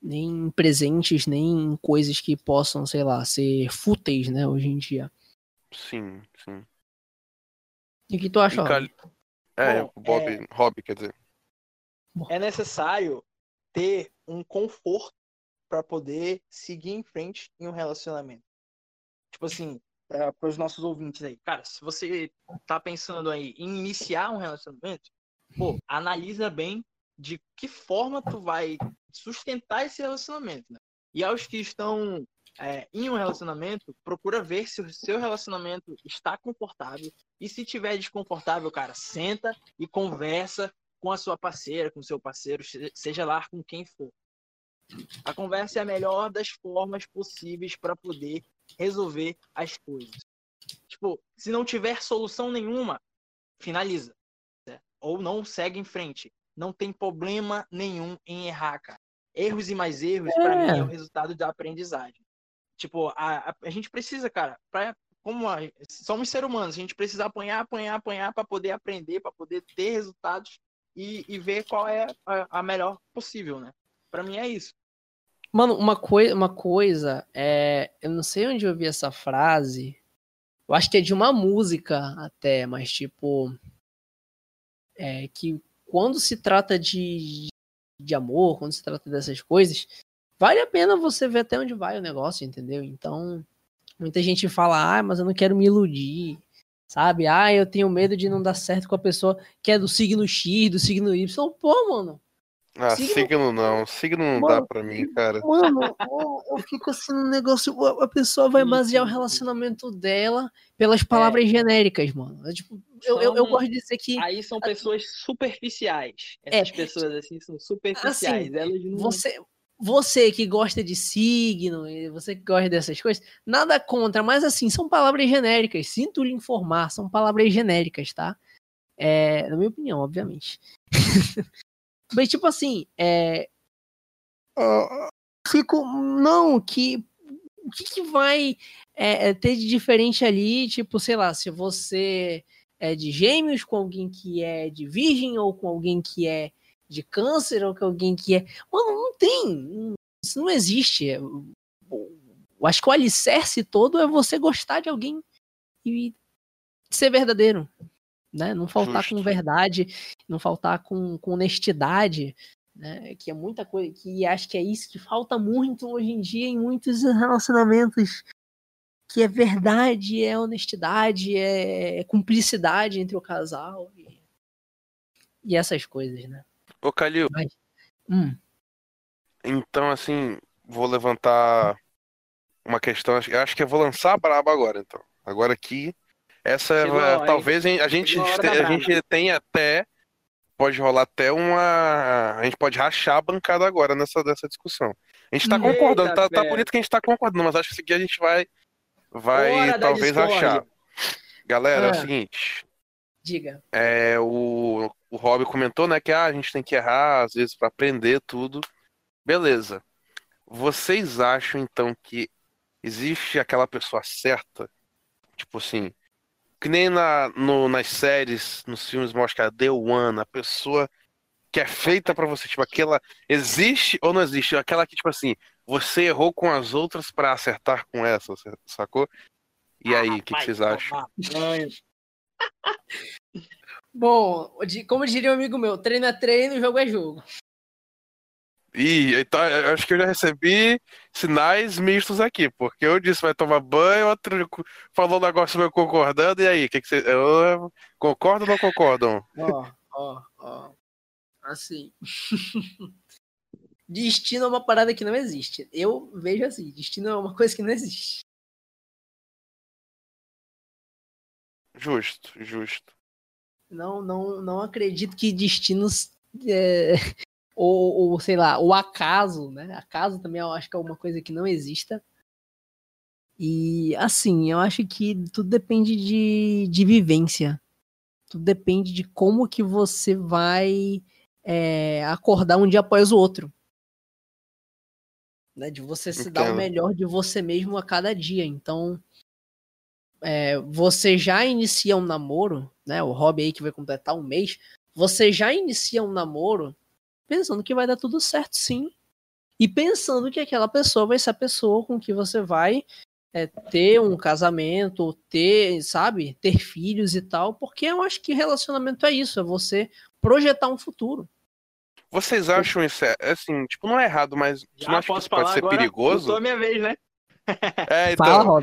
Nem 0.00 0.46
em 0.46 0.50
presentes, 0.50 1.26
nem 1.26 1.72
em 1.72 1.76
coisas 1.76 2.20
que 2.20 2.36
possam, 2.36 2.86
sei 2.86 3.02
lá, 3.04 3.24
ser 3.24 3.70
fúteis, 3.70 4.28
né? 4.28 4.46
Hoje 4.46 4.68
em 4.68 4.78
dia. 4.78 5.10
Sim, 5.72 6.22
sim. 6.44 6.66
E 8.10 8.16
o 8.16 8.20
que 8.20 8.30
tu 8.30 8.40
acha? 8.40 8.62
E 8.62 8.64
Cal- 8.64 8.88
É, 9.56 9.82
Bom, 9.82 9.92
o 9.94 10.00
Bob, 10.00 10.22
é- 10.22 10.54
Hobby, 10.54 10.82
quer 10.82 10.94
dizer. 10.94 11.14
É 12.30 12.38
necessário 12.38 13.24
ter 13.72 14.10
um 14.26 14.42
conforto 14.42 15.14
para 15.68 15.82
poder 15.82 16.42
seguir 16.48 16.92
em 16.92 17.02
frente 17.02 17.50
em 17.58 17.68
um 17.68 17.72
relacionamento. 17.72 18.44
Tipo 19.30 19.46
assim, 19.46 19.80
para 20.08 20.48
os 20.48 20.56
nossos 20.56 20.84
ouvintes 20.84 21.22
aí, 21.22 21.36
cara, 21.38 21.64
se 21.64 21.80
você 21.80 22.30
tá 22.66 22.78
pensando 22.78 23.30
aí 23.30 23.54
em 23.58 23.78
iniciar 23.78 24.30
um 24.30 24.38
relacionamento, 24.38 25.10
pô, 25.56 25.76
analisa 25.88 26.48
bem 26.48 26.84
de 27.18 27.40
que 27.56 27.66
forma 27.66 28.22
tu 28.22 28.40
vai 28.40 28.78
sustentar 29.12 29.84
esse 29.84 30.02
relacionamento, 30.02 30.66
né? 30.70 30.78
E 31.12 31.24
aos 31.24 31.46
que 31.46 31.58
estão 31.58 32.26
é, 32.58 32.88
em 32.92 33.10
um 33.10 33.16
relacionamento, 33.16 33.94
procura 34.04 34.42
ver 34.42 34.68
se 34.68 34.80
o 34.80 34.92
seu 34.92 35.18
relacionamento 35.18 35.94
está 36.04 36.36
confortável. 36.36 37.10
E 37.40 37.48
se 37.48 37.64
tiver 37.64 37.96
desconfortável, 37.98 38.70
cara, 38.70 38.94
senta 38.94 39.54
e 39.78 39.86
conversa 39.86 40.72
com 41.00 41.12
a 41.12 41.16
sua 41.16 41.36
parceira, 41.36 41.90
com 41.90 42.00
o 42.00 42.04
seu 42.04 42.18
parceiro, 42.18 42.64
se- 42.64 42.90
seja 42.94 43.24
lá 43.24 43.46
com 43.50 43.62
quem 43.62 43.84
for. 43.84 44.10
A 45.24 45.34
conversa 45.34 45.78
é 45.78 45.82
a 45.82 45.84
melhor 45.84 46.30
das 46.30 46.48
formas 46.48 47.04
possíveis 47.06 47.76
para 47.76 47.94
poder 47.96 48.42
resolver 48.78 49.36
as 49.54 49.76
coisas. 49.78 50.16
Tipo, 50.88 51.20
se 51.36 51.50
não 51.50 51.64
tiver 51.64 52.00
solução 52.02 52.50
nenhuma, 52.50 53.00
finaliza. 53.60 54.14
certo? 54.66 54.82
Ou 55.00 55.20
não 55.20 55.44
segue 55.44 55.78
em 55.78 55.84
frente. 55.84 56.32
Não 56.56 56.72
tem 56.72 56.92
problema 56.92 57.66
nenhum 57.70 58.16
em 58.26 58.46
errar, 58.46 58.78
cara. 58.80 58.98
Erros 59.34 59.68
e 59.68 59.74
mais 59.74 60.02
erros, 60.02 60.32
É. 60.34 60.72
mim, 60.72 60.78
é 60.78 60.82
o 60.82 60.86
resultado 60.86 61.34
da 61.34 61.48
aprendizagem. 61.50 62.24
Tipo, 62.78 63.08
a, 63.16 63.50
a, 63.50 63.54
a 63.64 63.70
gente 63.70 63.90
precisa, 63.90 64.30
cara, 64.30 64.58
pra, 64.70 64.96
como 65.26 65.48
a, 65.48 65.58
somos 65.88 66.28
seres 66.28 66.48
humanos, 66.48 66.76
a 66.76 66.80
gente 66.80 66.94
precisa 66.94 67.24
apanhar, 67.24 67.58
apanhar, 67.58 67.96
apanhar 67.96 68.32
para 68.32 68.44
poder 68.44 68.70
aprender, 68.70 69.18
para 69.18 69.32
poder 69.32 69.60
ter 69.74 69.90
resultados 69.90 70.60
e, 70.94 71.24
e 71.26 71.36
ver 71.36 71.64
qual 71.64 71.88
é 71.88 72.06
a, 72.24 72.60
a 72.60 72.62
melhor 72.62 72.96
possível, 73.12 73.58
né? 73.58 73.72
Pra 74.08 74.22
mim 74.22 74.36
é 74.36 74.46
isso. 74.46 74.72
Mano, 75.52 75.76
uma, 75.76 75.96
coi 75.96 76.32
uma 76.32 76.48
coisa, 76.48 77.26
é, 77.34 77.90
eu 78.00 78.08
não 78.08 78.22
sei 78.22 78.46
onde 78.46 78.66
eu 78.66 78.76
vi 78.76 78.86
essa 78.86 79.10
frase. 79.10 80.00
Eu 80.68 80.76
acho 80.76 80.88
que 80.88 80.98
é 80.98 81.00
de 81.00 81.12
uma 81.12 81.32
música 81.32 82.14
até, 82.18 82.64
mas 82.64 82.92
tipo. 82.92 83.52
É 84.96 85.26
que 85.26 85.60
quando 85.86 86.20
se 86.20 86.36
trata 86.36 86.78
de, 86.78 87.48
de 88.00 88.14
amor, 88.14 88.60
quando 88.60 88.72
se 88.72 88.82
trata 88.84 89.10
dessas 89.10 89.42
coisas, 89.42 89.88
vale 90.38 90.60
a 90.60 90.66
pena 90.68 90.96
você 90.96 91.26
ver 91.26 91.40
até 91.40 91.58
onde 91.58 91.74
vai 91.74 91.98
o 91.98 92.02
negócio, 92.02 92.46
entendeu? 92.46 92.84
Então, 92.84 93.44
muita 93.98 94.22
gente 94.22 94.48
fala, 94.48 94.98
ah, 94.98 95.02
mas 95.02 95.18
eu 95.18 95.24
não 95.24 95.34
quero 95.34 95.56
me 95.56 95.66
iludir, 95.66 96.38
sabe? 96.86 97.26
Ah, 97.26 97.52
eu 97.52 97.66
tenho 97.66 97.88
medo 97.90 98.16
de 98.16 98.28
não 98.28 98.42
dar 98.42 98.54
certo 98.54 98.88
com 98.88 98.94
a 98.94 98.98
pessoa 98.98 99.38
que 99.62 99.70
é 99.72 99.78
do 99.78 99.88
signo 99.88 100.26
X, 100.26 100.70
do 100.70 100.78
signo 100.78 101.14
Y. 101.14 101.50
Pô, 101.60 101.88
mano, 101.88 102.20
Ah, 102.78 102.90
Signo- 102.94 103.14
signo 103.14 103.52
não. 103.52 103.86
Signo 103.86 104.18
não 104.22 104.40
Mano, 104.40 104.48
dá 104.48 104.60
pra 104.60 104.82
mim, 104.82 105.10
cara. 105.14 105.40
Mano, 105.40 105.80
eu, 105.98 106.42
eu 106.50 106.58
fico 106.68 106.90
assim 106.90 107.10
no 107.10 107.30
negócio. 107.30 107.72
a- 107.86 108.06
pessoa 108.06 108.50
vai 108.50 108.66
basear 108.66 109.02
o 109.02 109.06
relacionamento 109.08 109.90
dela 109.90 110.50
pelas 110.76 111.02
palavras 111.02 111.48
genéricas, 111.48 112.12
mano. 112.12 112.46
É, 112.46 112.52
tipo, 112.52 112.78
eu, 113.02 113.18
eu, 113.22 113.34
eu 113.34 113.46
gosto 113.46 113.70
de 113.70 113.80
dizer 113.80 113.96
que 113.96 114.18
Aí 114.18 114.42
são 114.42 114.60
pessoas 114.60 115.04
superficiais. 115.24 116.36
Essas 116.44 116.70
pessoas 116.70 117.14
assim 117.14 117.40
são 117.40 117.58
superficiais. 117.58 118.52
Elas 118.52 118.84
não... 118.84 118.98
você, 118.98 119.40
você 119.78 120.32
que 120.32 120.46
gosta 120.46 120.82
de 120.82 120.96
signo, 120.96 121.84
você 122.12 122.34
que 122.34 122.42
gosta 122.42 122.68
dessas 122.68 123.00
coisas, 123.00 123.22
nada 123.44 123.78
contra, 123.78 124.22
mas 124.22 124.42
assim, 124.44 124.70
são 124.70 124.88
palavras 124.88 125.28
genéricas. 125.28 125.88
Sinto 125.88 126.24
lhe 126.24 126.32
informar, 126.32 126.90
são 126.90 127.08
palavras 127.08 127.52
genéricas, 127.52 128.12
tá? 128.12 128.36
É, 128.96 129.48
na 129.50 129.56
minha 129.56 129.68
opinião, 129.68 129.98
obviamente. 130.00 130.58
Mas, 132.14 132.28
tipo 132.28 132.46
assim, 132.46 132.86
é. 132.96 133.48
ah, 134.56 135.08
Fico. 135.46 135.84
Não, 135.84 136.60
que. 136.60 137.04
O 137.64 137.70
que, 137.70 137.84
que 137.84 138.02
vai 138.02 138.56
é, 138.94 139.30
é, 139.30 139.34
ter 139.34 139.56
de 139.56 139.68
diferente 139.68 140.24
ali? 140.24 140.68
Tipo, 140.68 141.00
sei 141.00 141.16
lá, 141.16 141.34
se 141.34 141.50
você 141.50 142.44
é 142.78 142.94
de 142.94 143.10
gêmeos 143.10 143.64
com 143.64 143.76
alguém 143.76 144.08
que 144.08 144.42
é 144.42 144.70
de 144.70 144.86
virgem, 144.86 145.36
ou 145.36 145.52
com 145.52 145.66
alguém 145.66 146.00
que 146.00 146.28
é 146.28 146.52
de 146.88 147.02
câncer, 147.02 147.64
ou 147.64 147.74
com 147.74 147.84
alguém 147.84 148.14
que 148.14 148.36
é. 148.36 148.46
Mano, 148.72 148.90
não 148.92 149.14
tem. 149.14 149.94
Isso 150.24 150.40
não 150.40 150.50
existe. 150.50 151.10
É, 151.10 151.18
Eu 151.18 152.66
acho 152.66 152.80
que 152.80 152.88
o 152.88 152.92
alicerce 152.92 153.64
todo 153.64 153.98
é 153.98 154.06
você 154.06 154.38
gostar 154.38 154.80
de 154.80 154.88
alguém 154.88 155.22
e 155.84 156.14
ser 156.90 157.10
verdadeiro. 157.10 157.68
Né? 158.32 158.52
Não 158.54 158.68
faltar 158.68 159.02
Justo. 159.02 159.14
com 159.16 159.22
verdade, 159.22 159.86
não 160.28 160.38
faltar 160.38 160.82
com, 160.82 161.16
com 161.18 161.32
honestidade, 161.32 162.36
né? 162.74 163.14
Que 163.14 163.30
é 163.30 163.34
muita 163.34 163.64
coisa, 163.64 163.92
que 163.92 164.26
acho 164.26 164.48
que 164.48 164.58
é 164.58 164.62
isso 164.62 164.90
que 164.90 164.98
falta 164.98 165.38
muito 165.38 165.88
hoje 165.88 166.10
em 166.10 166.20
dia 166.20 166.46
em 166.46 166.58
muitos 166.58 167.02
relacionamentos. 167.02 168.22
Que 169.08 169.22
é 169.22 169.28
verdade, 169.28 170.22
é 170.22 170.38
honestidade, 170.38 171.36
é, 171.36 172.00
é 172.00 172.04
cumplicidade 172.04 173.00
entre 173.00 173.16
o 173.16 173.20
casal 173.20 173.90
e, 173.96 174.20
e 175.44 175.56
essas 175.56 175.86
coisas, 175.86 176.28
né? 176.28 176.44
Ô, 176.86 176.92
Calil, 176.92 177.26
Hum, 178.08 178.36
então, 179.44 179.90
assim, 179.90 180.38
vou 180.64 180.86
levantar 180.86 181.76
uma 182.64 182.78
questão. 182.78 183.16
acho- 183.16 183.30
Eu 183.30 183.40
acho 183.40 183.56
que 183.56 183.62
eu 183.64 183.66
vou 183.66 183.80
lançar 183.80 184.12
a 184.12 184.16
braba 184.16 184.52
agora, 184.52 184.78
então. 184.78 185.02
Agora 185.24 185.52
aqui. 185.52 185.92
Essa 186.44 186.82
Chegou 186.82 187.00
hein? 187.00 187.26
talvez 187.26 187.66
a 187.66 187.68
gente, 187.88 188.16
a 188.20 188.64
gente 188.68 189.02
tenha 189.08 189.36
até. 189.38 189.84
Pode 190.56 190.80
rolar 190.80 191.02
até 191.02 191.32
uma. 191.32 192.36
A 192.38 192.44
gente 192.44 192.56
pode 192.56 192.78
rachar 192.78 193.16
a 193.16 193.22
bancada 193.22 193.66
agora 193.66 193.96
nessa, 193.96 194.22
nessa 194.22 194.46
discussão. 194.46 194.94
A 195.32 195.36
gente 195.36 195.48
tá 195.48 195.56
Eita, 195.56 195.68
concordando, 195.68 196.14
tá, 196.14 196.28
tá 196.28 196.44
bonito 196.44 196.70
que 196.70 196.76
a 196.78 196.80
gente 196.80 196.88
tá 196.88 197.00
concordando, 197.00 197.42
mas 197.44 197.56
acho 197.56 197.68
que 197.68 197.74
isso 197.74 197.82
aqui 197.82 197.92
a 197.92 197.98
gente 197.98 198.16
vai. 198.20 198.46
Vai 199.10 199.50
Hora 199.70 199.78
talvez 199.80 200.14
rachar. 200.14 200.64
Galera, 201.44 201.86
é 201.86 201.88
Ah. 201.88 201.92
o 201.92 201.94
seguinte. 201.94 202.64
Diga. 203.26 203.62
É, 203.72 204.18
o, 204.20 204.88
o 205.10 205.16
Rob 205.16 205.44
comentou, 205.44 205.88
né, 205.88 206.00
que 206.00 206.12
ah, 206.12 206.24
a 206.26 206.32
gente 206.32 206.52
tem 206.52 206.62
que 206.62 206.76
errar, 206.76 207.24
às 207.24 207.34
vezes, 207.34 207.56
pra 207.56 207.68
aprender 207.68 208.20
tudo. 208.20 208.60
Beleza. 209.24 209.82
Vocês 210.46 211.18
acham, 211.18 211.60
então, 211.60 211.94
que 212.04 212.30
existe 212.82 213.38
aquela 213.38 213.66
pessoa 213.66 214.00
certa? 214.04 214.70
Tipo 215.36 215.58
assim, 215.58 215.92
que 216.60 216.68
nem 216.68 216.88
na, 216.88 217.28
no- 217.30 217.68
nas 217.68 217.88
séries, 217.88 218.64
nos 218.66 218.88
filmes 218.88 219.12
mostra 219.12 219.48
a 219.48 219.52
The 219.52 219.70
One, 219.70 220.20
a 220.20 220.26
pessoa 220.26 220.88
que 221.50 221.60
é 221.60 221.66
feita 221.66 222.14
pra 222.14 222.26
você, 222.26 222.46
tipo, 222.46 222.62
aquela. 222.62 223.00
Existe 223.28 223.98
ou 224.00 224.12
não 224.12 224.22
existe? 224.22 224.56
Aquela 224.56 224.86
que, 224.86 224.94
tipo 224.94 225.08
assim, 225.08 225.34
você 225.66 226.02
errou 226.02 226.32
com 226.32 226.50
as 226.50 226.74
outras 226.74 227.10
pra 227.10 227.32
acertar 227.32 227.86
com 227.92 228.06
essa, 228.06 228.32
sacou? 228.64 229.08
E 229.84 229.94
aí, 229.94 230.08
o 230.10 230.16
que, 230.22 230.22
que 230.22 230.32
Vai 230.32 230.44
vocês 230.44 230.60
acham? 230.60 230.88
tomar 230.88 231.08
banho. 231.32 231.68
Bom, 233.92 234.58
como 234.88 235.06
diria 235.06 235.30
um 235.30 235.34
amigo 235.34 235.58
meu, 235.58 235.78
treino 235.78 236.06
é 236.06 236.12
treino, 236.12 236.60
jogo 236.60 236.78
é 236.78 236.86
jogo. 236.86 237.22
Ih, 238.74 239.14
então, 239.20 239.40
acho 239.72 239.86
que 239.86 239.94
eu 239.94 239.98
já 239.98 240.04
recebi 240.04 240.78
sinais 241.10 241.78
mistos 241.78 242.20
aqui, 242.20 242.50
porque 242.58 242.84
eu 242.84 243.00
disse 243.00 243.22
vai 243.22 243.34
tomar 243.34 243.58
banho, 243.58 244.08
outro 244.08 244.46
falou 244.92 245.18
um 245.18 245.22
negócio 245.22 245.58
meu 245.58 245.70
concordando, 245.70 246.42
e 246.42 246.46
aí, 246.46 246.68
que, 246.68 246.82
que 246.82 246.86
você. 246.86 247.02
Eu, 247.06 247.72
concordam 247.98 248.46
ou 248.46 248.52
não 248.52 248.58
concordam? 248.58 249.24
Ó, 249.38 249.66
ó, 249.94 250.22
ó. 250.38 250.72
Assim. 251.42 251.90
Destino 253.88 254.44
é 254.44 254.48
uma 254.48 254.64
parada 254.64 254.92
que 254.92 255.04
não 255.04 255.14
existe. 255.14 255.68
Eu 255.72 256.10
vejo 256.12 256.44
assim, 256.44 256.72
destino 256.72 257.08
é 257.08 257.16
uma 257.16 257.36
coisa 257.36 257.54
que 257.54 257.62
não 257.62 257.70
existe. 257.70 258.24
Justo, 261.76 262.32
justo. 262.36 262.94
Não, 263.70 264.00
não, 264.00 264.40
não 264.40 264.60
acredito 264.60 265.16
que 265.16 265.32
destinos 265.32 266.10
é, 266.46 266.94
ou, 267.54 268.10
ou, 268.10 268.20
sei 268.20 268.36
lá, 268.36 268.58
o 268.58 268.72
acaso, 268.72 269.50
né? 269.50 269.74
Acaso 269.74 270.20
também 270.20 270.40
eu 270.40 270.52
acho 270.52 270.68
que 270.70 270.76
é 270.76 270.80
uma 270.80 270.96
coisa 270.96 271.20
que 271.20 271.32
não 271.32 271.46
exista. 271.46 272.02
E 273.38 273.94
assim, 273.96 274.50
eu 274.50 274.58
acho 274.58 274.86
que 274.86 275.14
tudo 275.32 275.48
depende 275.48 275.94
de, 275.96 276.68
de 276.68 276.84
vivência. 276.84 277.60
Tudo 278.28 278.42
depende 278.42 278.92
de 278.92 279.04
como 279.04 279.48
que 279.48 279.62
você 279.62 280.16
vai 280.16 281.02
é, 281.44 282.04
acordar 282.06 282.56
um 282.56 282.66
dia 282.66 282.80
após 282.80 283.12
o 283.12 283.16
outro. 283.16 283.52
Né? 285.54 285.70
De 285.70 285.80
você 285.80 286.12
se 286.12 286.30
dar 286.30 286.42
o 286.42 286.44
Entendo. 286.46 286.56
melhor 286.56 286.94
de 286.94 287.04
você 287.04 287.42
mesmo 287.42 287.76
a 287.76 287.82
cada 287.82 288.14
dia. 288.14 288.44
Então, 288.44 289.02
é, 290.20 290.58
você 290.58 291.18
já 291.18 291.44
inicia 291.44 291.96
um 291.96 292.04
namoro, 292.04 292.70
né? 292.86 293.02
O 293.02 293.12
hobby 293.12 293.44
aí 293.44 293.52
que 293.52 293.62
vai 293.62 293.72
completar 293.72 294.14
um 294.14 294.22
mês, 294.22 294.58
você 294.94 295.32
já 295.32 295.52
inicia 295.52 296.02
um 296.02 296.12
namoro 296.12 296.74
pensando 297.28 297.62
que 297.62 297.74
vai 297.74 297.86
dar 297.86 297.96
tudo 297.96 298.20
certo, 298.20 298.56
sim. 298.56 298.90
E 299.58 299.66
pensando 299.66 300.30
que 300.30 300.40
aquela 300.40 300.68
pessoa 300.68 301.06
vai 301.06 301.18
ser 301.18 301.30
a 301.30 301.34
pessoa 301.34 301.84
com 301.84 301.98
que 301.98 302.12
você 302.12 302.42
vai 302.42 302.84
é, 303.32 303.46
ter 303.46 304.00
um 304.00 304.16
casamento, 304.16 305.12
ter, 305.28 305.82
sabe, 305.82 306.36
ter 306.40 306.58
filhos 306.58 307.14
e 307.14 307.22
tal, 307.22 307.54
porque 307.54 307.86
eu 307.86 308.02
acho 308.02 308.20
que 308.22 308.32
relacionamento 308.32 309.04
é 309.06 309.10
isso, 309.10 309.40
é 309.40 309.42
você 309.42 309.90
projetar 310.20 310.68
um 310.68 310.78
futuro. 310.78 311.28
Vocês 312.10 312.48
acham 312.48 312.84
isso, 312.84 313.04
é, 313.04 313.14
assim, 313.20 313.66
tipo, 313.66 313.86
não 313.86 313.98
é 313.98 314.04
errado, 314.04 314.36
mas 314.36 314.64
Já 314.76 314.88
não 314.88 314.98
acho 314.98 315.06
que 315.06 315.12
posso 315.12 315.20
isso 315.20 315.30
pode 315.30 315.42
falar 315.42 315.54
ser 315.54 315.58
agora? 315.58 315.76
perigoso? 315.76 316.40
Minha 316.40 316.56
vez, 316.56 316.80
né? 316.82 316.96
É, 317.90 318.12
então, 318.12 318.26
Fala, 318.26 318.62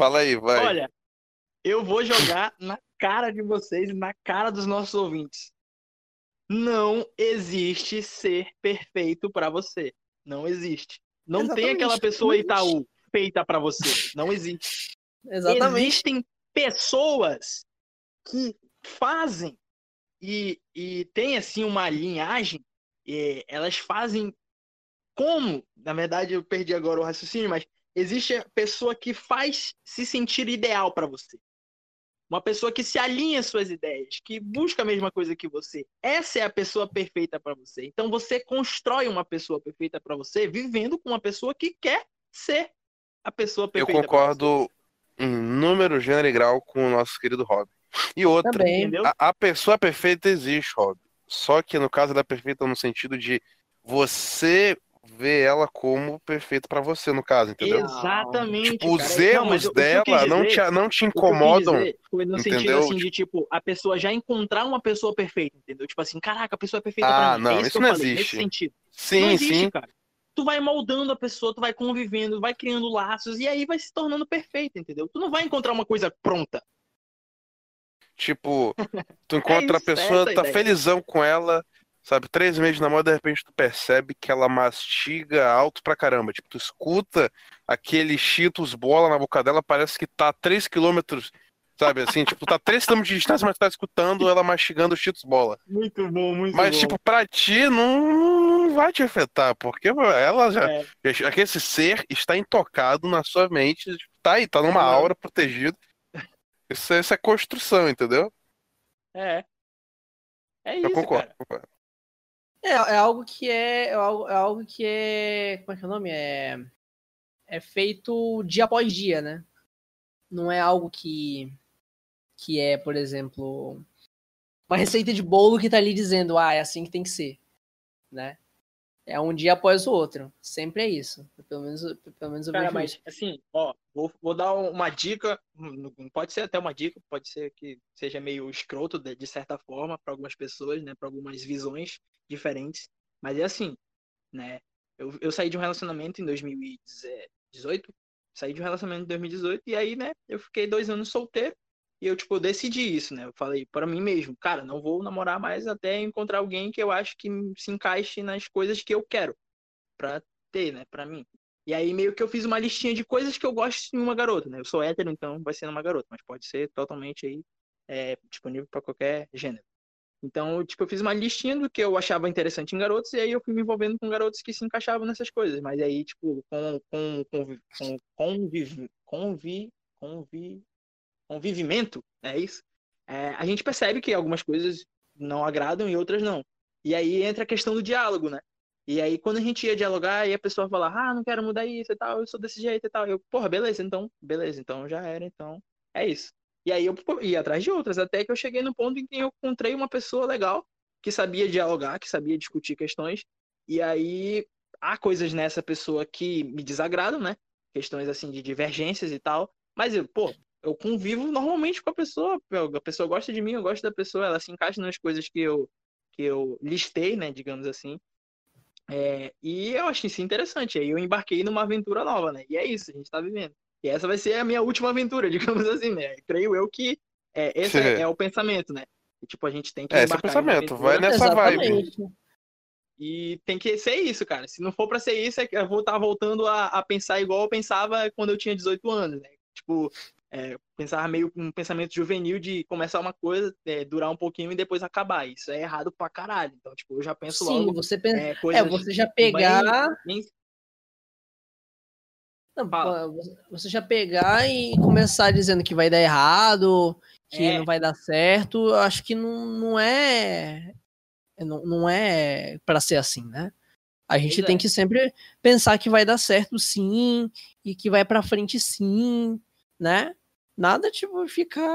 fala, 0.00 0.20
aí, 0.20 0.36
vai. 0.36 0.66
Olha, 0.66 0.92
eu 1.62 1.84
vou 1.84 2.04
jogar 2.04 2.54
na 2.58 2.78
cara 2.98 3.30
de 3.30 3.42
vocês 3.42 3.90
e 3.90 3.92
na 3.92 4.14
cara 4.24 4.50
dos 4.50 4.66
nossos 4.66 4.94
ouvintes. 4.94 5.52
Não 6.48 7.06
existe 7.16 8.02
ser 8.02 8.48
perfeito 8.60 9.30
pra 9.30 9.50
você. 9.50 9.92
Não 10.24 10.48
existe. 10.48 11.00
Não 11.26 11.40
tem 11.40 11.46
Exatamente, 11.46 11.74
aquela 11.76 12.00
pessoa 12.00 12.36
Itaú 12.36 12.88
feita 13.12 13.44
pra 13.44 13.58
você. 13.58 14.10
Não 14.16 14.32
existe. 14.32 14.96
Exatamente. 15.30 15.86
Existem 15.86 16.24
pessoas 16.52 17.64
que 18.28 18.56
fazem 18.82 19.56
e, 20.20 20.60
e 20.74 21.04
tem 21.14 21.36
assim 21.36 21.64
uma 21.64 21.88
linhagem, 21.88 22.64
eh, 23.06 23.44
elas 23.48 23.76
fazem 23.76 24.34
como, 25.14 25.66
na 25.76 25.92
verdade 25.92 26.34
eu 26.34 26.44
perdi 26.44 26.74
agora 26.74 27.00
o 27.00 27.04
raciocínio, 27.04 27.48
mas 27.48 27.66
existe 28.00 28.36
a 28.36 28.46
pessoa 28.54 28.94
que 28.94 29.12
faz 29.12 29.74
se 29.84 30.04
sentir 30.06 30.48
ideal 30.48 30.92
para 30.92 31.06
você. 31.06 31.38
Uma 32.28 32.40
pessoa 32.40 32.70
que 32.70 32.84
se 32.84 32.96
alinha 32.96 33.40
às 33.40 33.46
suas 33.46 33.70
ideias, 33.70 34.20
que 34.24 34.38
busca 34.38 34.82
a 34.82 34.84
mesma 34.84 35.10
coisa 35.10 35.34
que 35.34 35.48
você. 35.48 35.84
Essa 36.00 36.38
é 36.38 36.42
a 36.42 36.50
pessoa 36.50 36.88
perfeita 36.88 37.40
para 37.40 37.54
você. 37.54 37.84
Então 37.84 38.08
você 38.08 38.38
constrói 38.38 39.08
uma 39.08 39.24
pessoa 39.24 39.60
perfeita 39.60 40.00
para 40.00 40.14
você 40.14 40.46
vivendo 40.46 40.96
com 40.96 41.10
uma 41.10 41.20
pessoa 41.20 41.52
que 41.52 41.76
quer 41.80 42.06
ser 42.30 42.70
a 43.24 43.32
pessoa 43.32 43.64
Eu 43.66 43.70
perfeita. 43.70 44.00
pra 44.00 44.08
concordo 44.08 44.70
em 45.18 45.28
número, 45.28 46.00
gênero 46.00 46.28
e 46.28 46.32
grau 46.32 46.62
com 46.62 46.86
o 46.86 46.90
nosso 46.90 47.18
querido 47.18 47.42
Rob. 47.42 47.68
E 48.16 48.24
outra, 48.24 48.52
Também. 48.52 48.92
a, 49.04 49.28
a 49.30 49.34
pessoa 49.34 49.76
perfeita 49.76 50.28
existe, 50.28 50.72
Rob. 50.76 50.96
Só 51.26 51.62
que 51.62 51.78
no 51.78 51.90
caso 51.90 52.14
da 52.14 52.22
perfeita 52.22 52.64
no 52.66 52.76
sentido 52.76 53.18
de 53.18 53.42
você 53.82 54.76
ver 55.18 55.42
ela 55.46 55.68
como 55.68 56.20
perfeita 56.20 56.68
pra 56.68 56.80
você, 56.80 57.12
no 57.12 57.22
caso, 57.22 57.52
entendeu? 57.52 57.80
Exatamente. 57.80 58.72
Tipo, 58.72 58.94
os 58.94 59.02
cara. 59.02 59.26
Não, 59.26 59.54
erros 59.54 59.64
o- 59.64 59.70
o 59.70 59.84
que 59.86 59.96
eu 59.96 60.02
quis 60.02 60.24
dela 60.24 60.26
não 60.26 60.44
dizer- 60.44 60.46
te, 60.46 60.70
não 60.70 60.88
te 60.88 61.04
O 61.04 61.12
que 61.12 61.26
eu 61.26 61.40
quis 61.44 61.68
incomodam. 61.72 61.74
Foi 62.10 62.24
no 62.24 62.38
sentido 62.38 62.74
entendeu? 62.74 62.78
assim 62.78 62.96
de 62.96 63.10
tipo, 63.10 63.46
a 63.50 63.60
pessoa 63.60 63.98
já 63.98 64.12
encontrar 64.12 64.64
uma 64.64 64.80
pessoa 64.80 65.14
perfeita, 65.14 65.56
entendeu? 65.58 65.86
Tipo 65.86 66.00
assim, 66.02 66.20
caraca, 66.20 66.54
a 66.54 66.58
pessoa 66.58 66.78
é 66.78 66.82
perfeita 66.82 67.12
Ah, 67.12 67.14
pra 67.14 67.38
mim. 67.38 67.44
não, 67.44 67.50
é 67.58 67.62
isso, 67.62 67.80
não 67.80 67.88
falei, 67.88 68.12
existe. 68.12 68.36
nesse 68.36 68.36
sentido. 68.44 68.74
não 68.76 68.92
Sim, 68.92 69.30
existe, 69.30 69.54
sim. 69.64 69.70
cara. 69.70 69.88
Tu 70.34 70.44
vai 70.44 70.60
moldando 70.60 71.12
a 71.12 71.16
pessoa, 71.16 71.54
tu 71.54 71.60
vai 71.60 71.72
convivendo, 71.74 72.40
vai 72.40 72.54
criando 72.54 72.88
laços 72.88 73.38
e 73.38 73.48
aí 73.48 73.66
vai 73.66 73.78
se 73.78 73.92
tornando 73.92 74.26
perfeita, 74.26 74.78
entendeu? 74.78 75.08
Tu 75.08 75.18
não 75.20 75.30
vai 75.30 75.42
encontrar 75.44 75.72
uma 75.72 75.84
coisa 75.86 76.10
pronta. 76.22 76.62
Tipo, 78.16 78.74
tu 79.26 79.36
encontra 79.36 79.78
a 79.78 79.80
isso, 79.80 79.90
é 79.94 79.94
pessoa, 79.94 80.22
a 80.24 80.32
tá 80.32 80.32
ideia. 80.32 80.52
felizão 80.52 81.02
com 81.02 81.24
ela, 81.24 81.64
sabe? 82.02 82.28
Três 82.28 82.58
meses 82.58 82.76
de 82.76 82.82
namoro, 82.82 83.02
de 83.04 83.12
repente 83.12 83.44
tu 83.44 83.52
percebe 83.52 84.14
que 84.14 84.30
ela 84.30 84.48
mastiga 84.48 85.50
alto 85.50 85.82
pra 85.82 85.96
caramba. 85.96 86.32
Tipo, 86.32 86.48
tu 86.48 86.56
escuta 86.56 87.30
aquele 87.66 88.16
Cheetos 88.18 88.74
bola 88.74 89.08
na 89.08 89.18
boca 89.18 89.42
dela, 89.42 89.62
parece 89.62 89.98
que 89.98 90.06
tá 90.06 90.28
a 90.28 90.32
3 90.32 90.66
quilômetros, 90.66 91.30
sabe? 91.78 92.02
Assim, 92.02 92.24
tipo, 92.24 92.44
tá 92.46 92.56
a 92.56 92.58
3 92.58 92.84
quilômetros 92.84 93.08
de 93.08 93.16
distância, 93.18 93.46
mas 93.46 93.56
tu 93.56 93.60
tá 93.60 93.68
escutando 93.68 94.28
ela 94.28 94.42
mastigando 94.42 94.96
Cheetos 94.96 95.22
bola. 95.24 95.58
Muito 95.66 96.08
bom, 96.10 96.34
muito 96.34 96.56
Mas, 96.56 96.74
bom. 96.74 96.80
tipo, 96.80 96.98
pra 96.98 97.26
ti 97.26 97.68
não, 97.68 98.00
não 98.68 98.74
vai 98.74 98.92
te 98.92 99.02
afetar, 99.02 99.54
porque 99.56 99.88
ela 99.88 100.50
já. 100.50 100.70
É. 100.70 100.84
Esse 101.36 101.60
ser 101.60 102.04
está 102.10 102.36
intocado 102.36 103.08
na 103.08 103.22
sua 103.22 103.48
mente, 103.48 103.96
tipo, 103.96 104.12
tá 104.22 104.32
aí, 104.32 104.46
tá 104.48 104.60
numa 104.62 104.82
aura 104.82 105.14
protegida. 105.14 105.76
Isso, 106.68 106.92
é- 106.92 107.00
isso 107.00 107.12
é 107.12 107.16
construção, 107.16 107.88
entendeu? 107.88 108.32
É. 109.14 109.44
É 110.64 110.76
Eu 110.76 110.82
isso, 110.82 110.92
concordo, 110.92 111.24
cara. 111.24 111.34
concordo. 111.38 111.68
É, 112.62 112.68
é 112.70 112.96
algo 112.96 113.24
que 113.24 113.48
é, 113.50 113.88
é 113.88 113.94
algo, 113.94 114.28
é 114.28 114.34
algo 114.34 114.66
que 114.66 114.84
é, 114.84 115.58
como 115.58 115.72
é 115.72 115.76
que 115.76 115.84
é 115.84 115.88
o 115.88 115.90
nome? 115.90 116.10
É, 116.10 116.58
é 117.46 117.60
feito 117.60 118.42
dia 118.44 118.64
após 118.64 118.92
dia, 118.92 119.22
né? 119.22 119.44
Não 120.30 120.52
é 120.52 120.60
algo 120.60 120.90
que, 120.90 121.52
que 122.36 122.60
é, 122.60 122.78
por 122.78 122.96
exemplo, 122.96 123.84
uma 124.68 124.76
receita 124.76 125.12
de 125.12 125.22
bolo 125.22 125.58
que 125.58 125.70
tá 125.70 125.78
ali 125.78 125.94
dizendo, 125.94 126.38
ah, 126.38 126.54
é 126.54 126.60
assim 126.60 126.84
que 126.84 126.90
tem 126.90 127.02
que 127.02 127.10
ser, 127.10 127.38
né? 128.12 128.38
É 129.06 129.18
um 129.18 129.34
dia 129.34 129.54
após 129.54 129.86
o 129.86 129.92
outro. 129.92 130.32
Sempre 130.40 130.82
é 130.82 130.88
isso. 130.88 131.28
Pelo 131.48 131.62
menos, 131.62 131.82
pelo 132.18 132.32
menos 132.32 132.46
eu 132.46 132.52
Cara, 132.52 132.64
vejo 132.66 132.74
mas 132.74 132.90
isso. 132.92 133.02
assim, 133.06 133.42
ó, 133.52 133.74
vou, 133.94 134.12
vou 134.20 134.34
dar 134.34 134.52
uma 134.54 134.88
dica, 134.90 135.40
hum, 135.56 135.90
pode 136.12 136.32
ser 136.32 136.42
até 136.42 136.58
uma 136.58 136.72
dica, 136.72 137.00
pode 137.08 137.28
ser 137.28 137.50
que 137.56 137.78
seja 137.94 138.20
meio 138.20 138.48
escroto 138.48 138.98
de, 138.98 139.14
de 139.16 139.26
certa 139.26 139.58
forma 139.58 139.98
para 139.98 140.12
algumas 140.12 140.34
pessoas, 140.34 140.82
né, 140.82 140.94
para 140.94 141.08
algumas 141.08 141.42
visões 141.42 141.98
diferentes, 142.28 142.88
mas 143.20 143.38
é 143.38 143.42
assim, 143.42 143.76
né? 144.32 144.60
Eu, 144.98 145.18
eu 145.20 145.32
saí 145.32 145.48
de 145.48 145.56
um 145.56 145.60
relacionamento 145.60 146.20
em 146.20 146.26
2018, 146.26 147.92
saí 148.34 148.52
de 148.52 148.60
um 148.60 148.64
relacionamento 148.64 149.04
em 149.04 149.08
2018 149.08 149.62
e 149.66 149.74
aí, 149.74 149.96
né, 149.96 150.12
eu 150.28 150.38
fiquei 150.38 150.66
dois 150.66 150.88
anos 150.90 151.08
solteiro 151.10 151.56
e 152.00 152.06
eu 152.06 152.16
tipo 152.16 152.40
decidi 152.40 152.82
isso, 152.96 153.14
né? 153.14 153.24
Eu 153.26 153.32
falei 153.36 153.66
para 153.66 153.86
mim 153.86 154.00
mesmo, 154.00 154.36
cara, 154.36 154.64
não 154.64 154.80
vou 154.82 155.02
namorar 155.02 155.38
mais 155.40 155.66
até 155.66 155.98
encontrar 156.00 156.38
alguém 156.38 156.70
que 156.70 156.82
eu 156.82 156.90
acho 156.90 157.16
que 157.18 157.28
se 157.56 157.70
encaixe 157.70 158.22
nas 158.22 158.48
coisas 158.48 158.82
que 158.82 158.94
eu 158.94 159.02
quero 159.02 159.36
pra 159.96 160.22
ter, 160.52 160.72
né, 160.72 160.84
para 160.90 161.06
mim. 161.06 161.26
E 161.66 161.74
aí 161.74 161.92
meio 161.94 162.14
que 162.14 162.22
eu 162.22 162.28
fiz 162.28 162.44
uma 162.44 162.58
listinha 162.58 162.94
de 162.94 163.04
coisas 163.04 163.38
que 163.38 163.46
eu 163.46 163.52
gosto 163.52 163.94
em 163.94 164.00
uma 164.00 164.14
garota, 164.14 164.48
né? 164.48 164.60
Eu 164.60 164.64
sou 164.64 164.82
hétero, 164.82 165.10
então 165.10 165.42
vai 165.42 165.54
ser 165.54 165.66
numa 165.66 165.82
garota, 165.82 166.08
mas 166.10 166.22
pode 166.26 166.46
ser 166.46 166.70
totalmente 166.74 167.26
aí 167.26 167.44
é, 167.88 168.16
disponível 168.30 168.66
para 168.70 168.82
qualquer 168.82 169.28
gênero. 169.34 169.64
Então, 170.22 170.64
tipo, 170.66 170.82
eu 170.82 170.88
fiz 170.88 171.00
uma 171.00 171.14
listinha 171.14 171.58
do 171.58 171.70
que 171.70 171.82
eu 171.82 171.96
achava 171.96 172.28
interessante 172.28 172.74
em 172.74 172.78
garotos 172.78 173.12
e 173.14 173.20
aí 173.20 173.30
eu 173.30 173.40
fui 173.42 173.54
me 173.54 173.62
envolvendo 173.62 173.98
com 173.98 174.08
garotos 174.08 174.42
que 174.42 174.52
se 174.52 174.64
encaixavam 174.64 175.06
nessas 175.06 175.30
coisas. 175.30 175.60
Mas 175.60 175.80
aí, 175.80 176.04
tipo, 176.04 176.44
com 176.50 176.80
com 176.90 177.24
convi, 177.30 177.60
com 177.78 177.98
conviv, 178.16 178.88
convi, 179.06 179.70
convi, 179.98 180.62
convivimento, 181.30 182.04
é 182.24 182.36
isso. 182.36 182.60
É, 183.06 183.28
a 183.36 183.46
gente 183.46 183.62
percebe 183.62 184.00
que 184.00 184.12
algumas 184.12 184.42
coisas 184.42 184.84
não 185.14 185.44
agradam 185.44 185.88
e 185.88 185.96
outras 185.96 186.20
não. 186.20 186.44
E 186.84 186.92
aí 186.92 187.22
entra 187.22 187.44
a 187.44 187.46
questão 187.46 187.72
do 187.72 187.82
diálogo, 187.82 188.28
né? 188.28 188.40
E 188.84 189.00
aí, 189.00 189.16
quando 189.16 189.36
a 189.36 189.40
gente 189.40 189.64
ia 189.64 189.76
dialogar, 189.76 190.26
e 190.26 190.34
a 190.34 190.38
pessoa 190.38 190.68
falava, 190.68 190.98
ah, 190.98 191.14
não 191.14 191.22
quero 191.22 191.44
mudar 191.44 191.64
isso 191.64 191.92
e 191.92 191.96
tal, 191.96 192.18
eu 192.18 192.26
sou 192.26 192.40
desse 192.40 192.60
jeito 192.60 192.84
e 192.84 192.90
tal. 192.90 193.06
Eu, 193.06 193.20
porra, 193.30 193.48
beleza, 193.48 193.80
então, 193.80 194.10
beleza, 194.20 194.60
então 194.60 194.88
já 194.88 195.00
era, 195.06 195.24
então 195.24 195.62
é 195.94 196.08
isso. 196.08 196.32
E 196.66 196.72
aí 196.72 196.86
eu 196.86 196.96
ia 197.22 197.40
atrás 197.40 197.62
de 197.62 197.70
outras, 197.70 197.96
até 197.96 198.24
que 198.24 198.32
eu 198.32 198.36
cheguei 198.36 198.62
no 198.62 198.74
ponto 198.74 198.98
em 198.98 199.06
que 199.06 199.16
eu 199.16 199.32
encontrei 199.38 199.72
uma 199.72 199.88
pessoa 199.88 200.26
legal, 200.26 200.66
que 201.00 201.12
sabia 201.12 201.48
dialogar, 201.48 202.00
que 202.00 202.08
sabia 202.08 202.36
discutir 202.36 202.74
questões. 202.74 203.24
E 203.68 203.80
aí 203.80 204.44
há 204.80 204.98
coisas 204.98 205.32
nessa 205.32 205.62
pessoa 205.62 206.04
que 206.04 206.42
me 206.42 206.64
desagradam, 206.64 207.20
né? 207.20 207.36
Questões 207.72 208.08
assim 208.08 208.32
de 208.32 208.42
divergências 208.42 209.12
e 209.12 209.20
tal. 209.20 209.54
Mas 209.76 209.94
eu, 209.94 210.08
pô, 210.08 210.34
eu 210.62 210.74
convivo 210.74 211.30
normalmente 211.30 211.82
com 211.82 211.90
a 211.90 211.94
pessoa, 211.94 212.40
a 212.74 212.80
pessoa 212.80 213.08
gosta 213.08 213.32
de 213.32 213.40
mim, 213.40 213.52
eu 213.52 213.62
gosto 213.62 213.82
da 213.82 213.92
pessoa, 213.92 214.26
ela 214.26 214.40
se 214.40 214.52
encaixa 214.52 214.80
nas 214.80 214.98
coisas 214.98 215.28
que 215.28 215.40
eu, 215.40 215.68
que 216.12 216.22
eu 216.22 216.58
listei, 216.62 217.16
né, 217.16 217.32
digamos 217.32 217.66
assim. 217.66 217.98
É, 218.90 219.32
e 219.42 219.72
eu 219.72 219.86
achei 219.86 220.08
isso 220.08 220.20
interessante. 220.20 220.78
Aí 220.78 220.90
eu 220.90 220.98
embarquei 220.98 221.44
numa 221.44 221.62
aventura 221.62 222.04
nova, 222.04 222.32
né? 222.32 222.44
E 222.48 222.56
é 222.56 222.64
isso, 222.64 222.90
a 222.90 222.94
gente 222.94 223.08
tá 223.08 223.20
vivendo. 223.20 223.54
E 223.82 223.88
essa 223.88 224.06
vai 224.06 224.18
ser 224.18 224.34
a 224.34 224.44
minha 224.44 224.60
última 224.60 224.90
aventura, 224.90 225.30
digamos 225.64 225.66
assim, 225.68 225.94
né? 225.94 226.16
Creio 226.26 226.54
eu 226.54 226.68
que 226.68 226.98
é, 227.32 227.52
esse 227.54 227.78
é, 227.78 228.00
é 228.02 228.06
o 228.06 228.16
pensamento, 228.16 228.72
né? 228.72 228.84
E, 229.22 229.26
tipo, 229.26 229.46
a 229.46 229.50
gente 229.50 229.72
tem 229.72 229.86
que 229.86 229.94
É, 229.94 230.04
esse 230.04 230.12
é 230.12 230.16
o 230.16 230.22
pensamento, 230.22 230.74
aventura 230.74 230.78
vai 230.78 230.98
nessa 230.98 231.34
vibe. 231.34 231.62
Exatamente. 231.62 232.02
E 232.98 233.40
tem 233.46 233.58
que 233.58 233.78
ser 233.78 233.94
isso, 233.94 234.26
cara. 234.26 234.46
Se 234.46 234.60
não 234.60 234.72
for 234.72 234.86
pra 234.86 234.98
ser 234.98 235.14
isso, 235.14 235.40
é 235.40 235.46
que 235.46 235.56
eu 235.56 235.66
vou 235.66 235.80
estar 235.80 235.96
voltando 235.98 236.46
a, 236.46 236.66
a 236.66 236.82
pensar 236.82 237.18
igual 237.18 237.42
eu 237.42 237.48
pensava 237.48 238.10
quando 238.10 238.30
eu 238.30 238.36
tinha 238.36 238.54
18 238.54 238.90
anos, 238.90 239.22
né? 239.22 239.30
Tipo, 239.54 239.90
é, 240.32 240.56
pensar 240.76 241.08
meio 241.08 241.32
um 241.36 241.50
pensamento 241.50 241.92
juvenil 241.94 242.38
de 242.38 242.64
começar 242.64 243.00
uma 243.00 243.12
coisa, 243.12 243.54
é, 243.64 243.84
durar 243.84 244.10
um 244.10 244.16
pouquinho 244.16 244.52
e 244.52 244.56
depois 244.56 244.82
acabar. 244.82 245.26
Isso 245.26 245.50
é 245.50 245.60
errado 245.60 245.90
pra 245.90 246.08
caralho. 246.08 246.54
Então, 246.56 246.74
tipo, 246.74 246.94
eu 246.94 247.02
já 247.02 247.14
penso 247.14 247.44
Sim, 247.44 247.58
logo 247.60 247.74
você 247.74 247.98
pensa. 247.98 248.18
é, 248.18 248.58
É, 248.58 248.62
você 248.62 248.92
já 248.92 249.06
pegar. 249.08 249.88
bem- 250.04 250.24
Não, 252.56 252.68
Fala. 252.68 253.10
você 253.50 253.68
já 253.68 253.80
pegar 253.80 254.46
e 254.46 254.76
começar 254.78 255.30
dizendo 255.30 255.64
que 255.64 255.74
vai 255.74 255.88
dar 255.88 256.00
errado, 256.00 257.00
que 257.28 257.42
É. 257.42 257.58
não 257.58 257.64
vai 257.64 257.80
dar 257.80 257.94
certo, 257.94 258.68
eu 258.68 258.74
acho 258.76 259.02
que 259.02 259.14
não, 259.14 259.46
não 259.46 259.78
é. 259.78 260.74
Não, 261.38 261.64
não 261.64 261.88
é 261.88 262.58
para 262.66 262.80
ser 262.80 262.96
assim, 262.96 263.24
né? 263.24 263.50
A 264.06 264.18
gente 264.18 264.42
tem 264.42 264.56
é. 264.56 264.58
que 264.58 264.68
sempre 264.68 265.14
pensar 265.40 265.78
que 265.78 265.88
vai 265.88 266.04
dar 266.04 266.18
certo 266.18 266.58
sim, 266.58 267.30
e 267.64 267.74
que 267.74 267.88
vai 267.88 268.04
pra 268.04 268.22
frente 268.22 268.58
sim, 268.60 269.40
né? 269.78 270.14
Nada, 270.60 270.90
tipo, 270.90 271.26
ficar. 271.26 271.66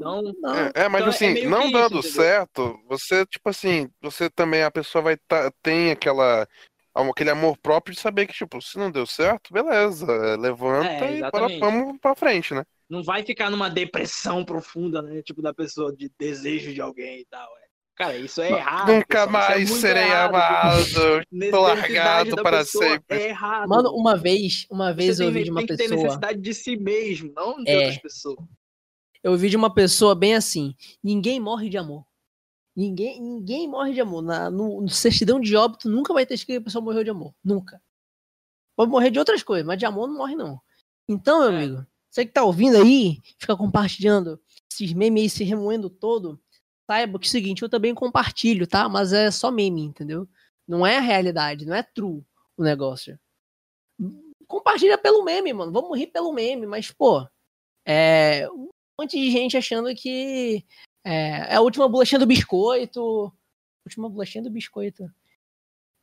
Não, 0.00 0.22
Não. 0.22 0.54
É, 0.54 0.84
é, 0.84 0.88
mas 0.88 1.00
Então, 1.00 1.06
é 1.08 1.08
assim, 1.10 1.32
meio 1.34 1.50
não 1.50 1.62
isso, 1.62 1.72
dando 1.72 1.98
entendeu? 1.98 2.12
certo, 2.12 2.80
você, 2.88 3.26
tipo 3.26 3.48
assim, 3.48 3.90
você 4.00 4.30
também, 4.30 4.62
a 4.62 4.70
pessoa 4.70 5.02
vai 5.02 5.16
tá, 5.16 5.50
tem 5.60 5.90
aquela, 5.90 6.46
aquele 6.94 7.30
amor 7.30 7.58
próprio 7.58 7.92
de 7.94 8.00
saber 8.00 8.28
que, 8.28 8.32
tipo, 8.32 8.62
se 8.62 8.78
não 8.78 8.92
deu 8.92 9.06
certo, 9.06 9.52
beleza, 9.52 10.06
levanta 10.36 10.86
É, 10.86 11.10
e 11.10 11.16
exatamente. 11.16 11.60
vamos 11.60 11.98
pra 12.00 12.14
frente, 12.14 12.54
né? 12.54 12.62
não 12.88 13.02
vai 13.02 13.22
ficar 13.24 13.50
numa 13.50 13.68
depressão 13.68 14.44
profunda, 14.44 15.02
né? 15.02 15.20
Tipo, 15.22 15.42
da 15.42 15.52
pessoa 15.52 15.94
de 15.94 16.10
desejo 16.18 16.72
de 16.72 16.80
alguém 16.80 17.20
e 17.20 17.24
tal. 17.26 17.48
é. 17.58 17.67
Cara, 17.98 18.16
isso 18.16 18.40
é 18.40 18.50
errado. 18.52 18.92
Nunca 18.92 19.06
pessoal, 19.06 19.26
é 19.28 19.30
mais 19.32 19.68
muito 19.70 19.80
serei 19.80 20.02
errado. 20.04 20.28
amado, 20.36 21.26
Necessidade 21.32 21.80
largado 21.80 22.36
para 22.42 22.58
pessoa 22.58 22.84
sempre. 22.84 23.18
É 23.18 23.28
errado. 23.30 23.68
Mano, 23.68 23.90
uma 23.90 24.16
vez, 24.16 24.66
uma 24.70 24.92
vez 24.94 25.16
Você 25.16 25.24
eu 25.24 25.26
tem, 25.26 25.34
ouvi 25.34 25.44
de 25.44 25.50
uma 25.50 25.66
tem 25.66 25.76
pessoa. 25.76 25.96
necessidade 26.02 26.40
de 26.40 26.54
si 26.54 26.76
mesmo, 26.76 27.32
não 27.34 27.62
de 27.62 27.68
É. 27.70 27.76
outras 27.76 27.98
pessoas. 27.98 28.38
Eu 29.22 29.32
ouvi 29.32 29.50
de 29.50 29.56
uma 29.56 29.74
pessoa 29.74 30.14
bem 30.14 30.34
assim: 30.36 30.74
ninguém 31.02 31.40
morre 31.40 31.68
de 31.68 31.76
amor. 31.76 32.06
Ninguém, 32.76 33.20
ninguém 33.20 33.66
morre 33.68 33.92
de 33.92 34.00
amor. 34.00 34.22
Na, 34.22 34.48
no, 34.48 34.80
no 34.82 34.88
certidão 34.88 35.40
de 35.40 35.56
óbito 35.56 35.88
nunca 35.88 36.14
vai 36.14 36.24
ter 36.24 36.34
escrito 36.34 36.58
que 36.58 36.62
a 36.62 36.64
pessoa 36.66 36.84
morreu 36.84 37.02
de 37.02 37.10
amor. 37.10 37.34
Nunca. 37.44 37.82
Pode 38.76 38.92
morrer 38.92 39.10
de 39.10 39.18
outras 39.18 39.42
coisas, 39.42 39.66
mas 39.66 39.76
de 39.76 39.84
amor 39.84 40.06
não 40.06 40.16
morre, 40.16 40.36
não. 40.36 40.60
Então, 41.08 41.40
meu 41.40 41.50
É. 41.50 41.56
amigo, 41.64 41.86
você 42.08 42.24
que 42.24 42.30
tá 42.32 42.44
ouvindo 42.44 42.76
aí, 42.76 43.18
fica 43.38 43.56
compartilhando 43.56 44.40
esses 44.70 44.92
memes 44.92 45.22
aí 45.24 45.28
se 45.30 45.42
remoendo 45.42 45.90
todo, 45.90 46.40
saiba 46.88 47.18
que 47.18 47.26
é 47.26 47.28
o 47.28 47.30
seguinte, 47.30 47.62
eu 47.62 47.68
também 47.68 47.94
compartilho, 47.94 48.66
tá? 48.66 48.88
Mas 48.88 49.12
é 49.12 49.30
só 49.30 49.50
meme, 49.50 49.82
entendeu? 49.82 50.26
Não 50.66 50.86
é 50.86 50.96
a 50.96 51.02
realidade, 51.02 51.66
não 51.66 51.74
é 51.74 51.82
true 51.82 52.24
o 52.56 52.62
negócio. 52.62 53.18
Compartilha 54.46 54.96
pelo 54.96 55.22
meme, 55.22 55.52
mano. 55.52 55.70
Vamos 55.70 55.96
rir 55.98 56.06
pelo 56.06 56.32
meme, 56.32 56.66
mas, 56.66 56.90
pô, 56.90 57.28
é, 57.84 58.48
um 58.50 58.70
monte 58.98 59.18
de 59.18 59.30
gente 59.30 59.56
achando 59.56 59.94
que 59.94 60.64
é, 61.04 61.52
é 61.52 61.56
a 61.56 61.60
última 61.60 61.86
bolachinha 61.88 62.18
do 62.18 62.26
biscoito. 62.26 63.30
Última 63.84 64.08
bolachinha 64.08 64.42
do 64.42 64.50
biscoito. 64.50 65.10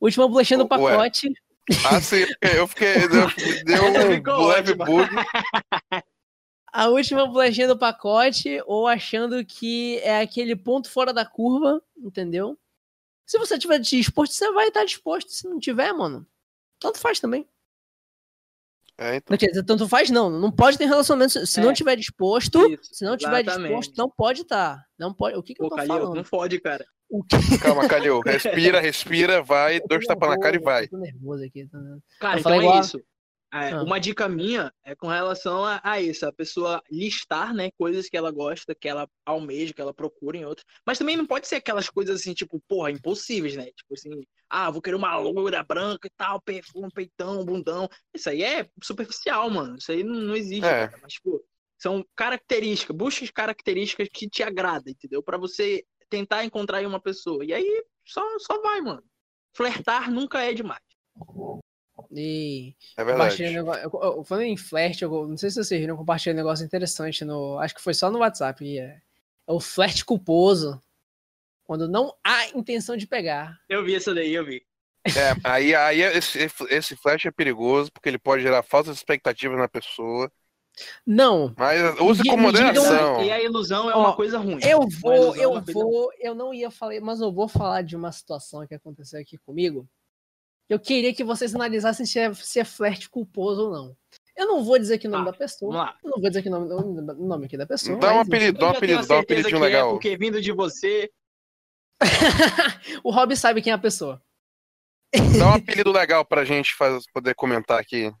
Última 0.00 0.28
bolachinha 0.28 0.58
do 0.58 0.64
Ué. 0.64 0.68
pacote. 0.68 1.28
Ah, 1.84 2.00
sim, 2.00 2.24
eu 2.56 2.68
fiquei, 2.68 3.08
deu, 3.08 3.26
um 4.38 4.46
leve 4.46 4.74
bug. 4.74 5.10
A 6.78 6.88
última 6.88 7.26
bolachinha 7.26 7.66
do 7.68 7.78
pacote, 7.78 8.60
ou 8.66 8.86
achando 8.86 9.42
que 9.44 9.98
é 10.00 10.20
aquele 10.20 10.54
ponto 10.54 10.90
fora 10.90 11.12
da 11.12 11.24
curva, 11.24 11.82
entendeu? 11.96 12.58
Se 13.26 13.38
você 13.38 13.58
tiver 13.58 13.78
disposto, 13.78 14.32
você 14.32 14.52
vai 14.52 14.68
estar 14.68 14.84
disposto. 14.84 15.30
Se 15.30 15.48
não 15.48 15.58
tiver, 15.58 15.92
mano, 15.92 16.26
tanto 16.78 16.98
faz 16.98 17.18
também. 17.18 17.48
É, 18.98 19.16
então, 19.16 19.32
Não 19.34 19.38
quer 19.38 19.48
dizer, 19.48 19.62
tanto 19.64 19.88
faz, 19.88 20.10
não. 20.10 20.30
Não 20.30 20.50
pode 20.50 20.78
ter 20.78 20.86
relacionamento. 20.86 21.32
Se 21.32 21.46
se 21.46 21.60
não 21.60 21.70
É. 21.70 21.74
tiver 21.74 21.96
disposto, 21.96 22.58
Isso, 22.70 22.94
se 22.94 23.04
não 23.04 23.16
tiver 23.16 23.40
exatamente. 23.42 23.68
disposto, 23.68 23.96
não 23.98 24.08
pode 24.10 24.42
estar. 24.42 24.82
Não 24.98 25.12
pode. 25.12 25.36
O 25.36 25.42
que, 25.42 25.54
que 25.54 25.62
eu 25.62 25.68
Pô, 25.68 25.70
tô 25.70 25.76
Calil, 25.76 25.94
falando? 25.94 26.14
não 26.14 26.24
fode, 26.24 26.60
cara. 26.60 26.86
O 27.08 27.22
que... 27.22 27.36
calma, 27.60 27.88
Calil, 27.88 28.20
respira, 28.20 28.80
respira, 28.80 29.42
vai, 29.42 29.78
Eu 29.78 29.86
dois 29.88 30.06
tapas 30.06 30.28
na 30.30 30.38
cara 30.38 30.56
e 30.56 30.58
vai. 30.58 30.84
eu 30.84 30.88
Tô 30.90 30.96
nervoso 30.98 31.44
aqui. 31.44 31.66
Tô... 31.66 31.78
Cara, 32.20 32.36
Eu 32.36 32.40
então 32.40 32.42
falei 32.42 32.58
é 32.58 32.62
igual 32.62 32.76
a- 32.76 32.80
isso. 32.80 33.02
É, 33.64 33.72
Ah. 33.72 33.82
Uma 33.82 33.98
dica 33.98 34.28
minha 34.28 34.72
é 34.84 34.94
com 34.94 35.06
relação 35.08 35.64
a, 35.64 35.80
a 35.82 36.00
isso, 36.00 36.26
a 36.26 36.32
pessoa 36.32 36.82
listar, 36.90 37.54
né, 37.54 37.70
coisas 37.78 38.08
que 38.08 38.16
ela 38.16 38.30
gosta, 38.30 38.74
que 38.74 38.88
ela 38.88 39.08
almeja, 39.24 39.72
que 39.72 39.80
ela 39.80 39.94
procura 39.94 40.36
em 40.36 40.44
outros. 40.44 40.64
Mas 40.86 40.98
também 40.98 41.16
não 41.16 41.26
pode 41.26 41.46
ser 41.48 41.56
aquelas 41.56 41.88
coisas 41.88 42.20
assim, 42.20 42.34
tipo, 42.34 42.60
porra, 42.68 42.90
impossíveis, 42.90 43.56
né? 43.56 43.66
Tipo 43.66 43.94
assim, 43.94 44.10
ah, 44.48 44.70
vou 44.70 44.82
querer 44.82 44.96
uma 44.96 45.16
loura 45.16 45.62
branca 45.62 46.06
e 46.06 46.10
tal, 46.16 46.40
perfume, 46.40 46.90
peitão, 46.92 47.44
bundão. 47.44 47.88
Isso 48.14 48.28
aí 48.30 48.42
é 48.42 48.68
superficial, 48.82 49.48
mano. 49.50 49.76
Isso 49.76 49.90
aí 49.92 50.04
não, 50.04 50.14
não 50.14 50.36
existe, 50.36 50.66
É. 50.66 50.88
cara. 50.88 50.98
Mas, 51.02 51.14
tipo, 51.14 51.44
são 51.78 52.04
características, 52.14 52.96
busque 52.96 53.24
as 53.24 53.30
características 53.30 54.08
que 54.12 54.28
te 54.28 54.42
agradam, 54.42 54.92
entendeu? 54.92 55.22
Pra 55.22 55.36
você 55.36 55.84
tentar 56.08 56.44
encontrar 56.44 56.82
em 56.82 56.86
uma 56.86 57.00
pessoa. 57.00 57.44
E 57.44 57.52
aí, 57.52 57.84
só, 58.04 58.22
só 58.38 58.60
vai, 58.62 58.80
mano. 58.80 59.02
Flertar 59.54 60.10
nunca 60.10 60.40
é 60.42 60.52
demais. 60.52 60.80
E 62.12 62.74
É 62.96 63.04
compartilhei 63.04 63.50
um 63.50 63.64
verdade. 63.64 63.82
negócio. 63.82 64.06
Eu, 64.06 64.16
eu, 64.18 64.24
falando 64.24 64.44
em 64.44 64.56
flerte, 64.56 65.02
eu, 65.02 65.28
não 65.28 65.36
sei 65.36 65.50
se 65.50 65.62
vocês 65.62 65.80
viram, 65.80 65.96
compartilhei 65.96 66.34
um 66.34 66.36
negócio 66.36 66.64
interessante 66.64 67.24
no. 67.24 67.58
Acho 67.58 67.74
que 67.74 67.82
foi 67.82 67.94
só 67.94 68.10
no 68.10 68.18
WhatsApp. 68.18 68.78
É, 68.78 69.00
é 69.46 69.52
o 69.52 69.60
flerte 69.60 70.04
culposo. 70.04 70.80
Quando 71.64 71.88
não 71.88 72.14
há 72.22 72.46
intenção 72.50 72.96
de 72.96 73.06
pegar. 73.06 73.58
Eu 73.68 73.84
vi 73.84 73.96
essa 73.96 74.14
daí, 74.14 74.32
eu 74.32 74.44
vi. 74.44 74.64
É, 75.06 75.34
aí, 75.44 75.74
aí 75.74 76.00
esse, 76.00 76.38
esse 76.68 76.96
flash 76.96 77.26
é 77.26 77.30
perigoso 77.30 77.90
porque 77.92 78.08
ele 78.08 78.18
pode 78.18 78.42
gerar 78.42 78.62
falsas 78.62 78.96
expectativas 78.96 79.56
na 79.58 79.68
pessoa. 79.68 80.30
Não, 81.06 81.54
Mas 81.56 81.80
use 82.00 82.22
com 82.24 82.36
moderação. 82.36 83.22
E 83.22 83.30
a 83.30 83.42
ilusão 83.42 83.90
é 83.90 83.94
Ó, 83.94 84.00
uma 84.00 84.14
coisa 84.14 84.38
ruim. 84.38 84.58
eu 84.62 84.80
vou, 85.00 85.34
é 85.34 85.44
eu 85.44 85.60
vou, 85.72 86.10
eu 86.20 86.34
não 86.34 86.52
ia 86.52 86.70
falar, 86.70 87.00
mas 87.00 87.20
eu 87.20 87.32
vou 87.32 87.48
falar 87.48 87.82
de 87.82 87.96
uma 87.96 88.12
situação 88.12 88.66
que 88.66 88.74
aconteceu 88.74 89.18
aqui 89.20 89.38
comigo. 89.38 89.88
Eu 90.68 90.80
queria 90.80 91.14
que 91.14 91.22
vocês 91.22 91.54
analisassem 91.54 92.04
se 92.04 92.18
é, 92.18 92.32
se 92.34 92.58
é 92.58 92.64
flerte 92.64 93.08
culposo 93.08 93.66
ou 93.66 93.72
não. 93.72 93.96
Eu 94.36 94.46
não 94.46 94.64
vou 94.64 94.78
dizer 94.78 94.98
que 94.98 95.06
o 95.06 95.10
nome 95.10 95.24
Tá, 95.24 95.30
da 95.30 95.36
pessoa. 95.36 95.72
Vamos 95.72 95.86
lá. 95.86 95.96
Eu 96.02 96.10
não 96.10 96.20
vou 96.20 96.28
dizer 96.28 96.42
que 96.42 96.48
o 96.48 96.52
nome, 96.52 96.72
o 97.12 97.26
nome 97.26 97.46
aqui 97.46 97.56
da 97.56 97.66
pessoa. 97.66 97.98
Dá 97.98 98.14
um 98.14 98.20
apelido, 98.20 98.58
dá 98.58 98.66
um 98.66 98.70
apelido, 98.70 99.06
dá 99.06 99.16
um 99.16 99.20
apelidinho 99.20 99.56
é, 99.56 99.60
legal. 99.60 99.90
porque 99.92 100.16
vindo 100.16 100.42
de 100.42 100.52
você, 100.52 101.10
o 103.02 103.10
Rob 103.10 103.34
sabe 103.36 103.62
quem 103.62 103.70
é 103.70 103.74
a 103.74 103.78
pessoa. 103.78 104.20
Dá 105.38 105.46
um 105.46 105.54
apelido 105.56 105.90
legal 105.90 106.24
pra 106.24 106.44
gente 106.44 106.74
faz, 106.74 107.04
poder 107.12 107.34
comentar 107.34 107.78
aqui. 107.80 108.12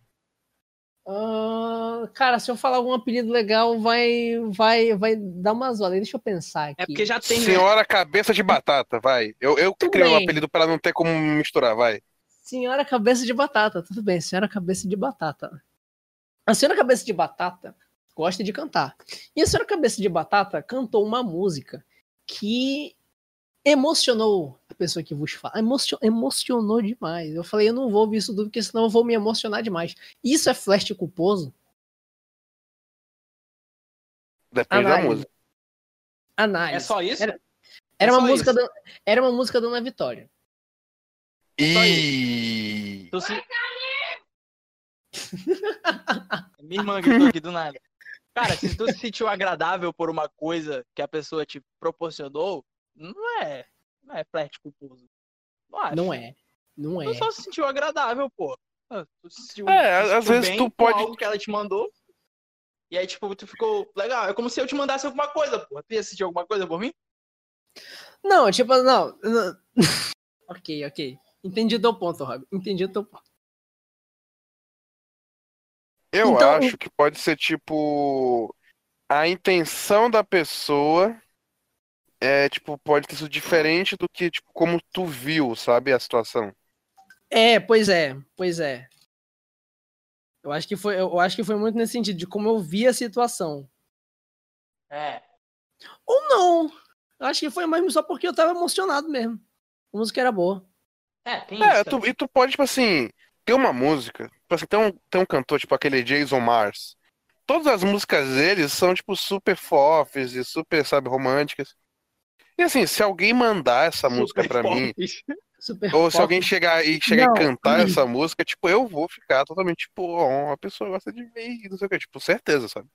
Ah, 1.08 2.08
cara, 2.14 2.38
se 2.40 2.50
eu 2.50 2.56
falar 2.56 2.78
algum 2.78 2.92
apelido 2.92 3.30
legal, 3.30 3.78
vai, 3.78 4.40
vai, 4.50 4.96
vai 4.96 5.14
dar 5.16 5.52
uma 5.52 5.72
zoada. 5.72 5.94
Deixa 5.94 6.16
eu 6.16 6.20
pensar 6.20 6.70
aqui. 6.70 6.82
é 6.82 6.86
porque 6.86 7.06
já 7.06 7.20
tem, 7.20 7.38
né? 7.38 7.44
Senhora 7.44 7.84
Cabeça 7.84 8.32
de 8.34 8.42
Batata, 8.42 8.98
vai. 9.00 9.32
Eu, 9.40 9.56
eu 9.58 9.72
Tudo 9.78 9.90
criei 9.90 10.08
um 10.08 10.16
apelido 10.16 10.48
pra 10.48 10.66
não 10.66 10.78
ter 10.78 10.92
como 10.92 11.10
misturar, 11.10 11.76
vai. 11.76 12.00
Senhora 12.46 12.84
Cabeça 12.84 13.26
de 13.26 13.34
Batata, 13.34 13.82
tudo 13.82 14.00
bem, 14.00 14.20
Senhora 14.20 14.48
Cabeça 14.48 14.86
de 14.86 14.94
Batata. 14.94 15.60
A 16.46 16.54
Senhora 16.54 16.76
Cabeça 16.78 17.04
de 17.04 17.12
Batata 17.12 17.76
gosta 18.14 18.44
de 18.44 18.52
cantar. 18.52 18.96
E 19.34 19.42
a 19.42 19.46
Senhora 19.48 19.66
Cabeça 19.68 20.00
de 20.00 20.08
Batata 20.08 20.62
cantou 20.62 21.04
uma 21.04 21.24
música 21.24 21.84
que 22.24 22.96
emocionou 23.64 24.60
a 24.68 24.74
pessoa 24.76 25.02
que 25.02 25.12
vos 25.12 25.32
fala. 25.32 25.58
Emocion- 25.58 25.98
emocionou 26.00 26.80
demais. 26.80 27.34
Eu 27.34 27.42
falei, 27.42 27.68
eu 27.68 27.74
não 27.74 27.90
vou 27.90 28.02
ouvir 28.02 28.18
isso 28.18 28.32
tudo, 28.32 28.44
porque 28.44 28.62
senão 28.62 28.84
eu 28.84 28.90
vou 28.90 29.04
me 29.04 29.12
emocionar 29.12 29.60
demais. 29.60 29.96
Isso 30.22 30.48
é 30.48 30.54
flash 30.54 30.92
culposo? 30.92 31.52
Depende 34.52 34.84
da 34.84 35.02
música. 35.02 35.30
Análise. 36.36 36.76
É 36.76 36.78
só 36.80 37.02
isso? 37.02 37.20
Era- 37.24 37.40
Era 37.98 38.12
uma 38.12 38.20
só 38.20 38.26
música 38.28 38.50
isso? 38.52 38.60
da, 38.60 38.68
era 39.04 39.20
uma 39.20 39.32
música 39.32 39.60
da 39.60 39.66
Ana 39.66 39.80
Vitória. 39.80 40.30
Só 41.58 41.84
E 41.86 43.08
Tu 43.10 43.20
se- 43.20 43.44
Minha 46.62 46.80
irmã 46.80 47.00
gritou 47.00 47.26
aqui 47.28 47.40
do 47.40 47.50
nada. 47.52 47.78
Cara, 48.34 48.54
se 48.56 48.76
tu 48.76 48.86
se 48.92 48.98
sentiu 48.98 49.28
agradável 49.28 49.92
por 49.92 50.10
uma 50.10 50.28
coisa 50.28 50.84
que 50.94 51.00
a 51.00 51.08
pessoa 51.08 51.46
te 51.46 51.62
proporcionou, 51.80 52.64
não 52.94 53.40
é. 53.42 53.66
Não 54.02 54.14
é 54.16 54.24
flerte 54.24 54.60
culposo. 54.60 55.08
Não 55.70 55.78
acho. 55.80 55.96
Não 55.96 56.12
é. 56.12 56.34
Não 56.76 57.00
é. 57.00 57.06
Tu 57.06 57.14
só 57.14 57.30
se 57.30 57.42
sentiu 57.42 57.64
agradável, 57.64 58.28
pô. 58.36 58.56
Ah, 58.90 59.06
Tu 59.22 59.30
se 59.30 59.42
sentiu, 59.46 59.68
É, 59.68 60.04
se 60.06 60.12
às 60.12 60.24
sentiu 60.24 60.32
vezes 60.34 60.48
bem 60.50 60.58
tu 60.58 60.70
pode- 60.70 60.98
algo 61.00 61.16
que 61.16 61.24
ela 61.24 61.38
te 61.38 61.50
mandou. 61.50 61.90
E 62.90 62.96
aí, 62.98 63.06
tipo, 63.06 63.34
tu 63.34 63.46
ficou 63.46 63.90
legal. 63.96 64.28
É 64.28 64.34
como 64.34 64.48
se 64.50 64.60
eu 64.60 64.66
te 64.66 64.74
mandasse 64.74 65.06
alguma 65.06 65.28
coisa, 65.28 65.58
pô. 65.58 65.82
Tu 65.82 65.94
ia 65.94 66.02
sentir 66.02 66.22
alguma 66.22 66.46
coisa 66.46 66.66
por 66.66 66.78
mim? 66.78 66.92
Não, 68.22 68.50
tipo, 68.50 68.74
não- 68.82 69.18
ok, 70.48 70.86
ok. 70.86 71.18
Entendi 71.46 71.76
o 71.76 71.80
teu 71.80 71.94
ponto, 71.94 72.24
Rob. 72.24 72.44
Entendi 72.52 72.84
o 72.84 72.92
teu 72.92 73.04
ponto. 73.04 73.30
eu 76.12 76.32
Então- 76.34 76.56
acho 76.56 76.78
que 76.78 76.88
pode 76.90 77.18
ser 77.18 77.36
tipo. 77.36 78.54
A 79.08 79.28
intenção 79.28 80.10
da 80.10 80.24
pessoa 80.24 81.20
é, 82.20 82.48
tipo, 82.48 82.76
pode 82.78 83.06
ter 83.06 83.14
sido 83.16 83.28
diferente 83.28 83.94
do 83.96 84.08
que, 84.08 84.30
tipo, 84.30 84.50
como 84.52 84.80
tu 84.92 85.04
viu, 85.04 85.54
sabe, 85.54 85.92
a 85.92 86.00
situação. 86.00 86.52
É, 87.30 87.60
pois 87.60 87.88
é, 87.88 88.16
pois 88.34 88.58
é. 88.58 88.88
Eu 90.42 90.50
acho 90.50 90.66
que 90.66 90.76
foi, 90.76 90.98
eu 90.98 91.20
acho 91.20 91.36
que 91.36 91.44
foi 91.44 91.56
muito 91.56 91.76
nesse 91.76 91.92
sentido, 91.92 92.16
de 92.16 92.26
como 92.26 92.48
eu 92.48 92.58
vi 92.58 92.86
a 92.86 92.94
situação. 92.94 93.68
É. 94.90 95.22
Ou 96.06 96.28
não. 96.28 96.72
Eu 97.18 97.26
acho 97.26 97.40
que 97.40 97.50
foi 97.50 97.66
mesmo 97.66 97.90
só 97.90 98.02
porque 98.02 98.26
eu 98.26 98.34
tava 98.34 98.52
emocionado 98.52 99.08
mesmo. 99.08 99.38
A 99.92 99.98
música 99.98 100.20
era 100.20 100.32
boa. 100.32 100.66
É, 101.26 101.40
tem 101.40 101.60
É, 101.62 101.74
isso. 101.80 101.84
tu, 101.84 102.06
e 102.06 102.14
tu 102.14 102.28
pode, 102.28 102.52
tipo 102.52 102.62
assim, 102.62 103.10
ter 103.44 103.52
uma 103.52 103.72
música, 103.72 104.28
tipo 104.28 104.54
assim, 104.54 104.66
tem 104.66 104.78
um, 104.78 104.92
tem 105.10 105.20
um 105.20 105.26
cantor, 105.26 105.58
tipo 105.58 105.74
aquele 105.74 106.02
Jason 106.02 106.38
Mars. 106.38 106.96
Todas 107.44 107.66
as 107.66 107.82
músicas 107.82 108.28
dele 108.28 108.68
são, 108.68 108.94
tipo, 108.94 109.14
super 109.16 109.56
fofes 109.56 110.32
e 110.32 110.44
super, 110.44 110.84
sabe, 110.86 111.08
românticas. 111.08 111.74
E 112.56 112.62
assim, 112.62 112.86
se 112.86 113.02
alguém 113.02 113.32
mandar 113.32 113.88
essa 113.88 114.08
música 114.08 114.42
Super 114.42 114.62
pra 114.62 114.62
mim, 114.62 114.86
fortes. 114.94 115.22
Super 115.58 115.94
ou 115.94 116.10
se 116.10 116.20
alguém 116.20 116.40
chegar 116.40 116.84
e 116.84 117.00
chegar 117.02 117.26
Não. 117.26 117.34
e 117.34 117.38
cantar 117.38 117.80
essa 117.80 118.06
música, 118.06 118.44
tipo, 118.44 118.68
eu 118.68 118.86
vou 118.86 119.08
ficar 119.08 119.44
totalmente, 119.44 119.86
tipo, 119.86 120.02
ó, 120.02 120.52
a 120.52 120.56
pessoa 120.56 120.90
gosta 120.90 121.12
de 121.12 121.22
mim, 121.34 121.60
não 121.68 121.76
sei 121.76 121.86
o 121.86 121.90
que, 121.90 121.98
tipo, 121.98 122.20
certeza, 122.20 122.68
sabe? 122.68 122.88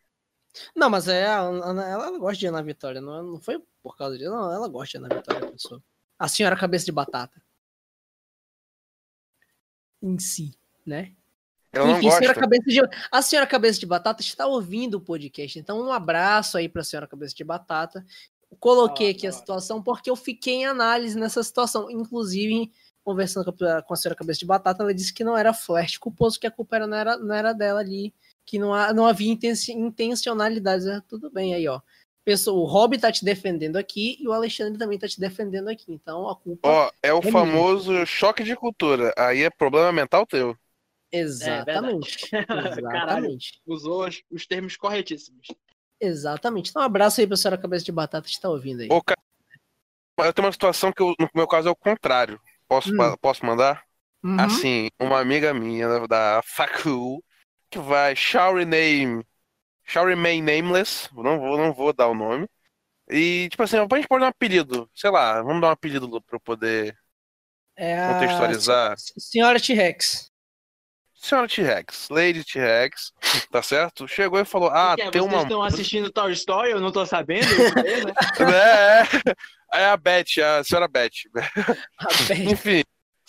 Não, 0.75 0.89
mas 0.89 1.07
é, 1.07 1.23
ela, 1.23 1.89
ela 1.89 2.17
gosta 2.17 2.38
de 2.38 2.47
Ana 2.47 2.63
Vitória, 2.63 3.01
não, 3.01 3.23
não 3.23 3.41
foi 3.41 3.61
por 3.82 3.97
causa 3.97 4.17
disso, 4.17 4.32
não, 4.32 4.51
ela 4.53 4.67
gosta 4.67 4.97
de 4.97 5.05
Ana 5.05 5.15
Vitória, 5.15 5.47
a 5.47 5.51
pessoa. 5.51 5.82
A 6.19 6.27
senhora 6.27 6.55
cabeça 6.55 6.86
de 6.86 6.91
batata. 6.91 7.40
Em 10.02 10.18
si, 10.20 10.58
né? 10.86 11.12
Eu 11.74 11.88
não 11.88 11.97
Enfim, 11.97 12.10
a 12.10 12.12
senhora, 12.12 12.39
cabeça 12.39 12.64
de, 12.68 12.82
a 13.12 13.22
senhora 13.22 13.47
Cabeça 13.47 13.80
de 13.80 13.86
Batata 13.86 14.22
está 14.22 14.45
ouvindo 14.45 14.95
o 14.95 15.02
podcast, 15.02 15.58
então 15.58 15.80
um 15.82 15.91
abraço 15.91 16.58
aí 16.58 16.68
para 16.68 16.82
a 16.82 16.84
senhora 16.84 17.08
Cabeça 17.08 17.34
de 17.34 17.43
Batata. 17.45 18.06
Coloquei 18.60 19.08
Ah, 19.08 19.12
aqui 19.12 19.26
a 19.26 19.30
ah. 19.30 19.34
situação 19.34 19.82
porque 19.82 20.10
eu 20.10 20.16
fiquei 20.18 20.56
em 20.56 20.66
análise 20.66 21.18
nessa 21.18 21.41
situação. 21.41 21.89
Inclusive, 21.89 22.70
conversando 23.04 23.54
com 23.54 23.64
a, 23.64 23.82
com 23.82 23.93
a 23.93 23.97
senhora 23.97 24.18
Cabeça 24.18 24.39
de 24.39 24.45
Batata, 24.45 24.84
ela 24.84 24.93
disse 24.93 25.14
que 25.14 25.24
não 25.24 25.38
era 25.38 25.54
flerte 25.54 25.97
culposo, 25.97 26.38
que 26.38 26.45
a 26.45 26.52
culpa 26.52 26.76
era, 26.76 26.88
não, 26.88 26.97
era, 26.97 27.18
não 27.18 27.34
era 27.34 27.54
dela 27.54 27.80
ali, 27.80 28.14
que 28.45 28.60
não, 28.60 28.74
há- 28.74 28.91
não 28.93 29.06
havia 29.06 29.32
intenci- 29.32 29.72
intencionalidade. 29.72 30.89
É, 30.89 30.99
Tudo 31.08 31.32
bem 31.32 31.54
aí, 31.56 31.66
ó. 31.70 31.80
Pessoa, 32.32 32.59
o 32.59 32.65
Rob 32.65 32.97
tá 32.97 33.11
te 33.11 33.25
defendendo 33.25 33.75
aqui 33.77 34.17
e 34.19 34.27
o 34.27 34.32
Alexandre 34.32 34.79
também 34.79 34.97
tá 34.97 35.07
te 35.07 35.19
defendendo 35.19 35.67
aqui. 35.67 35.91
Então 35.91 36.29
a 36.29 36.36
culpa. 36.36 36.67
Ó, 36.67 36.91
é 37.03 37.13
o 37.13 37.19
minha. 37.19 37.32
famoso 37.32 38.05
choque 38.05 38.43
de 38.43 38.55
cultura. 38.55 39.13
Aí 39.17 39.43
é 39.43 39.49
problema 39.49 39.91
mental 39.91 40.25
teu. 40.25 40.55
exatamente. 41.11 42.29
Caralho, 42.29 42.77
exatamente. 42.79 43.61
usou 43.67 44.07
os, 44.07 44.21
os 44.32 44.45
termos 44.47 44.77
corretíssimos. 44.77 45.47
Exatamente. 45.99 46.69
Então, 46.69 46.82
um 46.82 46.86
abraço 46.86 47.21
aí 47.21 47.27
pra 47.27 47.38
senhora 47.38 47.57
Cabeça 47.61 47.86
de 47.86 47.91
Batata 47.91 48.25
que 48.27 48.34
está 48.34 48.49
ouvindo 48.49 48.82
aí. 48.82 48.88
Ô, 48.89 49.01
cara, 49.03 49.19
eu 50.19 50.34
tenho 50.34 50.45
uma 50.47 50.51
situação 50.51 50.91
que 50.91 51.01
eu- 51.01 51.13
no 51.19 51.29
meu 51.36 51.47
caso 51.47 51.67
é 51.67 51.71
o 51.71 51.75
contrário. 51.75 52.39
Posso, 52.67 52.91
Hum. 52.93 53.15
posso 53.21 53.45
mandar? 53.45 53.84
Uhum. 54.23 54.39
Assim, 54.39 54.89
uma 54.99 55.19
amiga 55.19 55.53
minha 55.53 55.88
da- 55.88 56.07
da 56.07 56.41
Facu 56.45 57.23
que 57.69 57.77
vai 57.79 58.15
shall 58.15 58.55
rename, 58.55 59.23
shall 59.91 60.05
remain 60.05 60.41
nameless, 60.41 61.09
não 61.13 61.39
vou, 61.39 61.57
não 61.57 61.73
vou 61.73 61.91
dar 61.93 62.07
o 62.07 62.15
nome. 62.15 62.47
E 63.09 63.49
tipo 63.49 63.63
assim, 63.63 63.77
a 63.77 63.81
gente 63.81 64.07
pode 64.07 64.21
dar 64.21 64.27
um 64.27 64.29
apelido, 64.29 64.89
sei 64.95 65.09
lá, 65.11 65.41
vamos 65.41 65.61
dar 65.61 65.67
um 65.67 65.71
apelido 65.71 66.09
pra 66.21 66.37
eu 66.37 66.39
poder 66.39 66.95
É 67.75 67.99
a 67.99 68.13
contextualizar. 68.13 68.97
se- 68.97 69.13
Senhora 69.19 69.59
T-Rex. 69.59 70.29
Senhora 71.13 71.47
T-Rex, 71.47 72.07
Lady 72.09 72.43
T-Rex, 72.43 73.11
tá 73.51 73.61
certo? 73.61 74.07
Chegou 74.07 74.39
e 74.39 74.45
falou: 74.45 74.69
Ah, 74.71 74.95
que 74.95 75.03
é? 75.03 75.11
tem 75.11 75.21
Vocês 75.21 75.33
uma. 75.33 75.43
estão 75.43 75.61
assistindo 75.61 76.11
Toy 76.11 76.31
Story? 76.33 76.71
Eu 76.71 76.79
não 76.81 76.91
tô 76.91 77.05
sabendo. 77.05 77.45
né? 78.39 79.03
É, 79.75 79.81
é 79.81 79.85
a 79.85 79.97
Beth, 79.97 80.39
a 80.43 80.63
senhora 80.63 80.87
Beth. 80.87 81.09
A 81.99 82.07
Beth. 82.27 82.39
Enfim, 82.51 82.81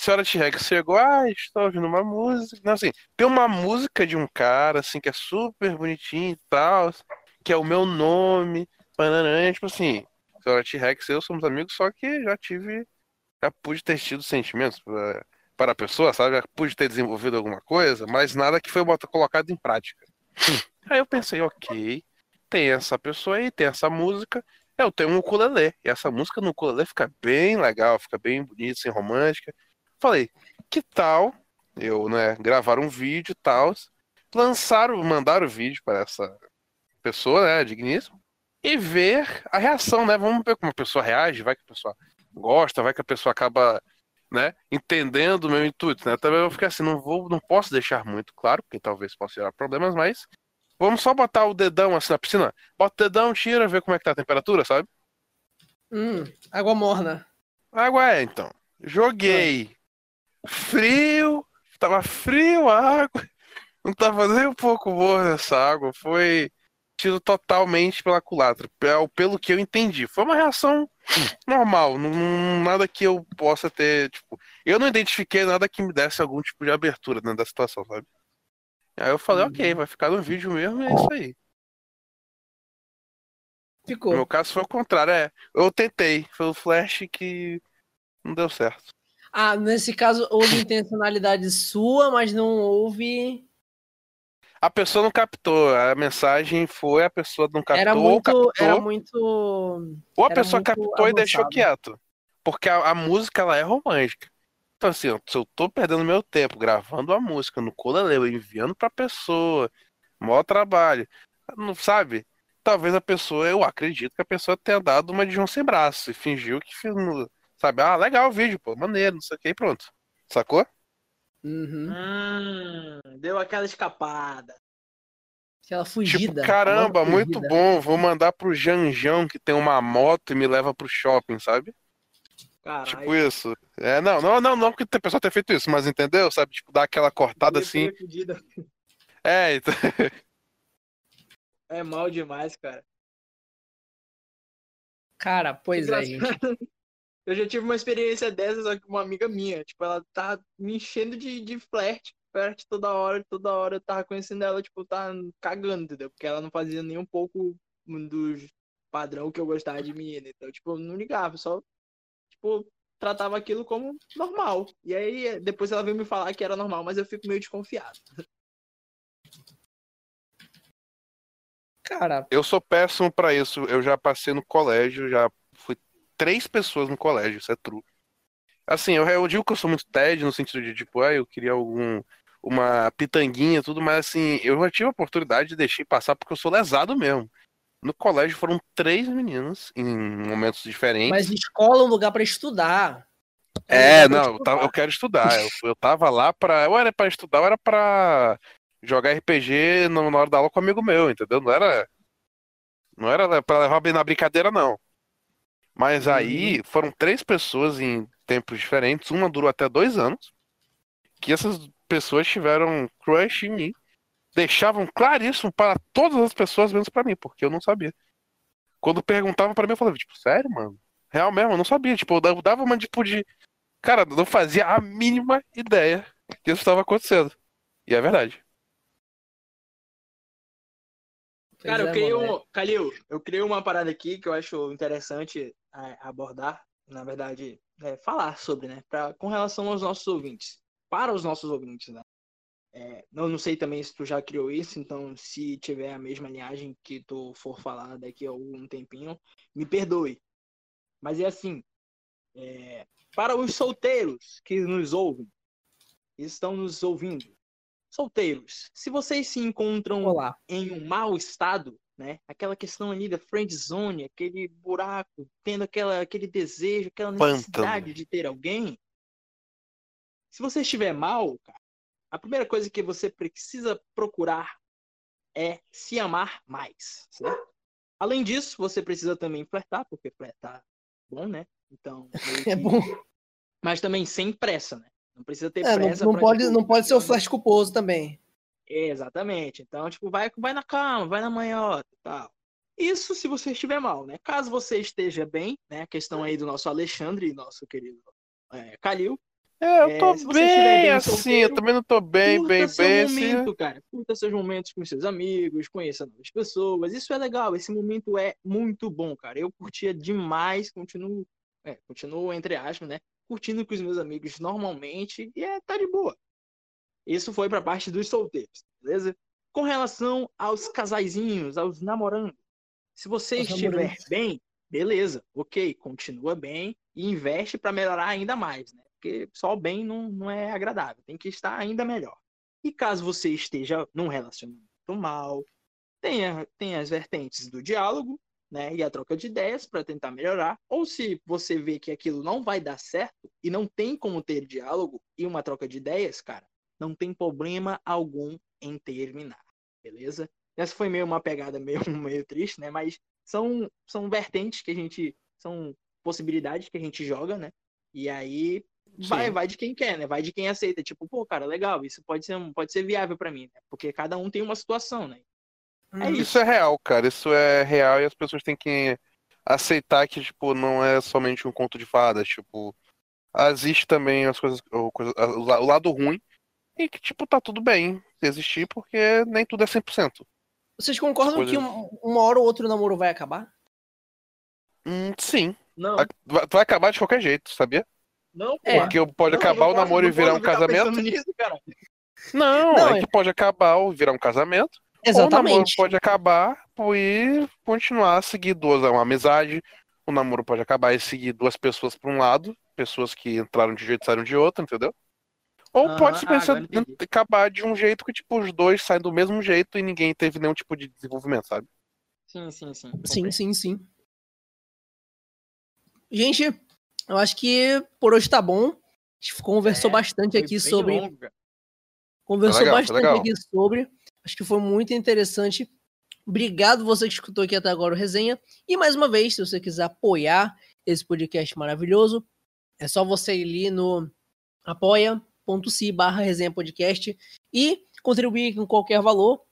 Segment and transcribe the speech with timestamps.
[0.04, 2.60] senhora T-Rex chegou, ah, estou ouvindo uma música.
[2.64, 6.92] Não, assim, tem uma música de um cara, assim, que é super bonitinho e tal,
[7.44, 10.04] que é o meu nome, pananã, tipo assim,
[10.42, 12.86] senhora T-Rex e eu somos amigos, só que já tive,
[13.42, 15.24] já pude ter tido sentimentos pra-
[15.56, 16.36] para a pessoa, sabe?
[16.36, 20.04] Já pude ter desenvolvido alguma coisa, mas nada que foi colocado em prática.
[20.90, 22.02] Aí eu pensei, ok,
[22.50, 24.44] tem essa pessoa aí, tem essa música,
[24.76, 25.72] eu tenho um ukulele.
[25.84, 29.54] E essa música no ukulele fica bem legal, fica bem bonita, assim, romântica.
[30.02, 30.28] Falei,
[30.68, 31.32] que tal
[31.76, 33.72] eu, né, gravar um vídeo e tal,
[34.34, 36.36] lançar, mandar o vídeo para essa
[37.00, 38.18] pessoa, né, digníssima,
[38.64, 40.18] e ver a reação, né?
[40.18, 41.96] Vamos ver como a pessoa reage, vai que a pessoa
[42.34, 43.80] gosta, vai que a pessoa acaba,
[44.28, 46.16] né, entendendo o meu intuito, né?
[46.16, 49.52] Também eu fiquei assim, não vou, não posso deixar muito claro, porque talvez possa gerar
[49.52, 50.26] problemas, mas
[50.80, 53.98] vamos só botar o dedão assim na piscina, bota o dedão, tira, vê como é
[54.00, 54.88] que tá a temperatura, sabe?
[55.92, 57.24] Hum, água morna.
[57.70, 58.50] Água é, então.
[58.82, 59.76] Joguei.
[60.46, 61.46] Frio.
[61.78, 63.28] Tava frio a água.
[63.84, 65.92] Não tava nem um pouco boa essa água.
[65.94, 66.50] Foi
[66.96, 68.68] tido totalmente pela culatra.
[69.14, 70.06] Pelo, que eu entendi.
[70.06, 70.88] Foi uma reação
[71.46, 71.98] normal.
[71.98, 74.10] Não, nada que eu possa ter.
[74.10, 77.84] Tipo, eu não identifiquei nada que me desse algum tipo de abertura dentro da situação,
[77.84, 78.06] sabe?
[78.96, 81.36] Aí eu falei, ok, vai ficar no vídeo mesmo, e é isso aí.
[83.88, 84.12] No Ficou.
[84.14, 85.30] meu caso foi o contrário, é.
[85.54, 86.26] Eu tentei.
[86.32, 87.60] Foi o flash que
[88.24, 88.94] não deu certo.
[89.32, 93.48] Ah, nesse caso houve intencionalidade sua, mas não houve.
[94.60, 98.22] A pessoa não captou, a mensagem foi, a pessoa não captou, Era muito.
[98.22, 99.18] captou, Era muito.
[100.16, 101.54] ou a pessoa captou e deixou avançado.
[101.54, 102.00] quieto.
[102.44, 104.28] Porque a, a música, ela é romântica.
[104.76, 108.90] Então, assim, se eu tô perdendo meu tempo gravando a música no Colaleu, enviando pra
[108.90, 109.70] pessoa,
[110.20, 111.08] maior trabalho,
[111.56, 112.26] não sabe?
[112.64, 116.10] Talvez a pessoa, eu acredito que a pessoa tenha dado uma de João sem braço
[116.10, 117.28] e fingiu que, fez no-
[117.62, 117.82] sabe?
[117.82, 119.86] Ah, legal o vídeo, pô, maneiro, não sei o que, e pronto.
[120.30, 120.66] Sacou?
[121.44, 121.92] Uhum.
[121.92, 124.54] Hum, deu aquela escapada.
[125.64, 126.42] Aquela Tipo, fugida.
[126.42, 127.48] caramba, famosa muito fugida.
[127.48, 127.80] bom.
[127.80, 131.74] Vou mandar pro Janjão que tem uma moto e me leva pro shopping, sabe?
[132.62, 132.86] Caralho.
[132.86, 133.54] Tipo isso.
[133.78, 136.30] É, não, não, não, não que a pessoa tenha feito isso, mas entendeu?
[136.30, 136.52] Sabe?
[136.52, 137.90] Tipo, dar aquela cortada assim.
[137.98, 138.40] fugida.
[139.24, 139.74] É, então,
[141.68, 142.84] É mal demais, cara.
[145.18, 146.38] Cara, pois é, gente.
[147.24, 150.76] Eu já tive uma experiência dessa, só que uma amiga minha, tipo, ela tá me
[150.76, 155.12] enchendo de, de flerte, flerte toda hora, toda hora eu tava conhecendo ela, tipo, tá
[155.40, 156.10] cagando, entendeu?
[156.10, 158.50] Porque ela não fazia nem um pouco dos
[158.90, 160.28] padrão que eu gostava de menina.
[160.28, 161.62] Então, tipo, eu não ligava, só,
[162.30, 162.66] tipo,
[162.98, 164.66] tratava aquilo como normal.
[164.84, 167.98] E aí, depois ela veio me falar que era normal, mas eu fico meio desconfiado.
[171.84, 173.64] Cara, eu sou péssimo pra isso.
[173.64, 175.30] Eu já passei no colégio, já
[176.16, 177.82] três pessoas no colégio, isso é true.
[178.66, 181.26] Assim, eu, eu digo que eu sou muito TED no sentido de, tipo, ah, eu
[181.26, 182.02] queria algum.
[182.44, 186.36] Uma pitanguinha tudo, mas assim, eu já tive a oportunidade de deixar passar porque eu
[186.36, 187.30] sou lesado mesmo.
[187.82, 191.10] No colégio foram três meninas em momentos diferentes.
[191.10, 193.06] mas escola é um lugar pra estudar.
[193.68, 195.40] É, um pra não, eu, tava- eu quero estudar.
[195.40, 196.68] Eu, eu tava lá pra.
[196.68, 198.38] Ou era pra estudar, ou era pra
[198.82, 201.40] jogar RPG na hora da aula com um amigo meu, entendeu?
[201.40, 201.88] Não era.
[202.96, 204.78] Não era pra levar bem na brincadeira, não.
[205.82, 209.10] Mas aí foram três pessoas em tempos diferentes.
[209.10, 210.32] Uma durou até dois anos.
[211.20, 213.72] Que essas pessoas tiveram crush em mim.
[214.32, 217.92] deixavam claríssimo para todas as pessoas, menos para mim, porque eu não sabia.
[218.80, 220.78] Quando perguntavam para mim, eu falava, tipo, sério, mano?
[221.10, 221.96] Real mesmo, eu não sabia.
[221.96, 223.26] Tipo, eu dava uma tipo de.
[223.80, 226.06] Cara, não fazia a mínima ideia
[226.44, 227.34] que isso estava acontecendo.
[227.88, 228.40] E é verdade.
[231.62, 232.40] Cara, eu é, criei um.
[232.52, 237.96] Calil, eu criei uma parada aqui que eu acho interessante é, abordar, na verdade, é,
[237.98, 238.82] falar sobre, né?
[238.88, 240.60] Pra, com relação aos nossos ouvintes.
[240.90, 242.02] Para os nossos ouvintes, né?
[242.74, 246.28] É, eu não sei também se tu já criou isso, então se tiver a mesma
[246.28, 249.18] linhagem que tu for falar daqui a algum tempinho,
[249.54, 250.20] me perdoe.
[251.00, 251.62] Mas é assim,
[252.34, 255.30] é, para os solteiros que nos ouvem,
[256.16, 257.26] estão nos ouvindo,
[257.92, 260.36] solteiros, se vocês se encontram Olá.
[260.48, 262.18] em um mau estado, né?
[262.26, 267.32] Aquela questão ali da friend zone, aquele buraco, tendo aquela, aquele desejo, aquela Pântano.
[267.32, 268.78] necessidade de ter alguém.
[270.30, 271.60] Se você estiver mal, cara,
[272.10, 274.56] a primeira coisa que você precisa procurar
[275.36, 277.46] é se amar mais, certo?
[277.98, 281.46] Além disso, você precisa também flertar, porque flertar é bom, né?
[281.70, 282.08] Então,
[282.48, 282.80] É que- bom.
[283.62, 284.88] mas também sem pressa, né?
[285.14, 286.04] Não precisa ter É, pressa.
[286.04, 288.18] não, não pra, pode, tipo, não pode ser o flash culposo também.
[288.66, 289.62] Exatamente.
[289.62, 292.30] Então, tipo, vai, vai na calma, vai na manhota e tal.
[292.78, 294.18] Isso se você estiver mal, né?
[294.24, 295.82] Caso você esteja bem, né?
[295.82, 297.98] A questão aí do nosso Alexandre, nosso querido
[298.52, 299.20] é, Calil.
[299.60, 302.48] É, eu É, tô estiver bem bem assim, solteiro, eu também não tô bem, curta
[302.54, 303.02] bem, seu bem.
[303.02, 303.14] assim.
[303.14, 303.82] momento, cara.
[303.90, 306.92] Curta seus momentos com seus amigos, conheça novas pessoas.
[306.92, 307.54] Isso é legal.
[307.54, 309.38] Esse momento é muito bom, cara.
[309.38, 311.24] Eu curtia demais, continuo,
[311.64, 312.98] é, continuo entre aspas, né?
[313.32, 316.14] Curtindo com os meus amigos normalmente e é, tá de boa.
[317.06, 319.16] Isso foi pra parte dos solteiros, beleza?
[319.50, 322.36] Com relação aos casaizinhos, aos namorando,
[322.94, 324.04] se você Aos estiver namorandos.
[324.10, 324.38] bem,
[324.68, 328.82] beleza, ok, continua bem e investe para melhorar ainda mais, né?
[328.92, 332.18] Porque só o bem não, não é agradável, tem que estar ainda melhor.
[332.62, 335.42] E caso você esteja num relacionamento mal,
[336.02, 338.20] tenha, tenha as vertentes do diálogo,
[338.52, 338.74] né?
[338.74, 340.60] E a troca de ideias para tentar melhorar.
[340.68, 344.44] Ou se você vê que aquilo não vai dar certo e não tem como ter
[344.44, 346.46] diálogo e uma troca de ideias, cara,
[346.78, 349.40] não tem problema algum em terminar,
[349.82, 350.28] beleza?
[350.54, 351.80] Essa foi meio uma pegada meio,
[352.12, 352.70] meio triste, né?
[352.70, 355.16] Mas são, são vertentes que a gente.
[355.38, 355.74] São
[356.04, 357.50] possibilidades que a gente joga, né?
[357.94, 358.64] E aí
[359.08, 359.32] vai, Sim.
[359.32, 360.06] vai de quem quer, né?
[360.06, 360.82] Vai de quem aceita.
[360.82, 363.60] Tipo, pô, cara, legal, isso pode ser, pode ser viável pra mim, né?
[363.70, 365.22] Porque cada um tem uma situação, né?
[365.94, 367.06] É Hum, Isso é real, cara.
[367.06, 368.98] Isso é real e as pessoas têm que
[369.44, 372.26] aceitar que, tipo, não é somente um conto de fadas.
[372.28, 372.74] Tipo,
[373.50, 374.90] existe também as coisas, o,
[375.64, 376.20] lado ruim
[376.78, 380.26] e que, tipo, tá tudo bem existir porque nem tudo é 100%.
[380.80, 383.52] Vocês concordam Coisas- que um- uma hora ou outra o namoro vai acabar?
[384.86, 385.54] Hum, sim.
[385.76, 386.06] Não, Vai,
[386.50, 387.86] vai acabar de qualquer jeito, sabia?
[388.34, 388.74] não, É.
[388.76, 388.80] pô.
[388.82, 390.90] Porque pode Não, acabar o posso- namoro e virar um casamento.
[391.00, 391.58] nisso, cara.
[392.34, 394.80] Não, Não, é é- que pode acabar ou virar um casamento.
[395.04, 395.76] Ou o namoro Exatamente.
[395.76, 396.64] pode acabar
[396.94, 399.62] e continuar a seguir duas, uma amizade.
[400.06, 403.84] O namoro pode acabar e seguir duas pessoas para um lado, pessoas que entraram de
[403.84, 404.94] um jeito e saíram de outro, entendeu?
[405.72, 406.96] Ou Aham, pode se ah, pensar entendi.
[407.00, 410.38] acabar de um jeito que, tipo, os dois saem do mesmo jeito e ninguém teve
[410.38, 411.66] nenhum tipo de desenvolvimento, sabe?
[412.26, 412.92] Sim, sim, sim.
[413.04, 413.86] Sim, sim, sim.
[416.10, 416.44] Gente,
[417.08, 418.68] eu acho que por hoje tá bom.
[418.68, 418.74] A
[419.20, 421.00] gente conversou É, bastante aqui sobre.
[421.00, 421.32] longo, cara.
[422.24, 423.88] Conversou legal, bastante aqui sobre.
[424.24, 425.70] Acho que foi muito interessante.
[426.26, 428.38] Obrigado você que escutou aqui até agora o resenha.
[428.68, 432.24] E mais uma vez, se você quiser apoiar esse podcast maravilhoso,
[432.78, 434.10] é só você ir ali no
[434.64, 437.16] apoia.se barra resenha podcast
[437.52, 439.42] e contribuir com qualquer valor.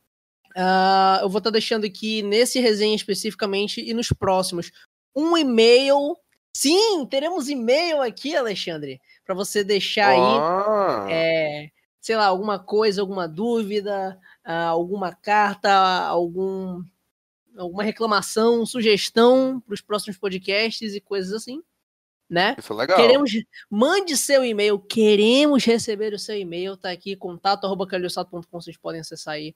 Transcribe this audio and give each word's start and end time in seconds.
Ah, 0.56 1.18
eu 1.22 1.28
vou 1.28 1.38
estar 1.38 1.50
deixando 1.50 1.84
aqui 1.84 2.22
nesse 2.22 2.60
resenha 2.60 2.94
especificamente 2.94 3.80
e 3.80 3.94
nos 3.94 4.08
próximos 4.08 4.70
um 5.14 5.36
e-mail. 5.36 6.16
Sim, 6.56 7.06
teremos 7.06 7.48
e-mail 7.48 8.02
aqui, 8.02 8.34
Alexandre, 8.34 9.00
para 9.24 9.34
você 9.34 9.62
deixar 9.62 10.08
aí 10.08 11.12
é, 11.12 11.70
sei 12.00 12.16
lá, 12.16 12.26
alguma 12.26 12.58
coisa, 12.58 13.00
alguma 13.00 13.28
dúvida, 13.28 14.18
ah, 14.44 14.66
alguma 14.68 15.14
carta, 15.14 15.70
algum, 16.06 16.82
alguma 17.56 17.82
reclamação, 17.82 18.64
sugestão 18.64 19.60
para 19.60 19.74
os 19.74 19.80
próximos 19.80 20.16
podcasts 20.16 20.94
e 20.94 21.00
coisas 21.00 21.32
assim, 21.32 21.62
né? 22.28 22.56
isso 22.58 22.72
é 22.72 22.76
legal. 22.76 22.96
Queremos, 22.96 23.30
mande 23.68 24.16
seu 24.16 24.44
e-mail, 24.44 24.78
queremos 24.78 25.64
receber 25.64 26.14
o 26.14 26.18
seu 26.18 26.36
e-mail, 26.36 26.76
tá 26.76 26.90
aqui, 26.90 27.14
contato.calilsato.com, 27.16 28.42
vocês 28.60 28.76
podem 28.76 29.00
acessar 29.00 29.34
aí. 29.34 29.54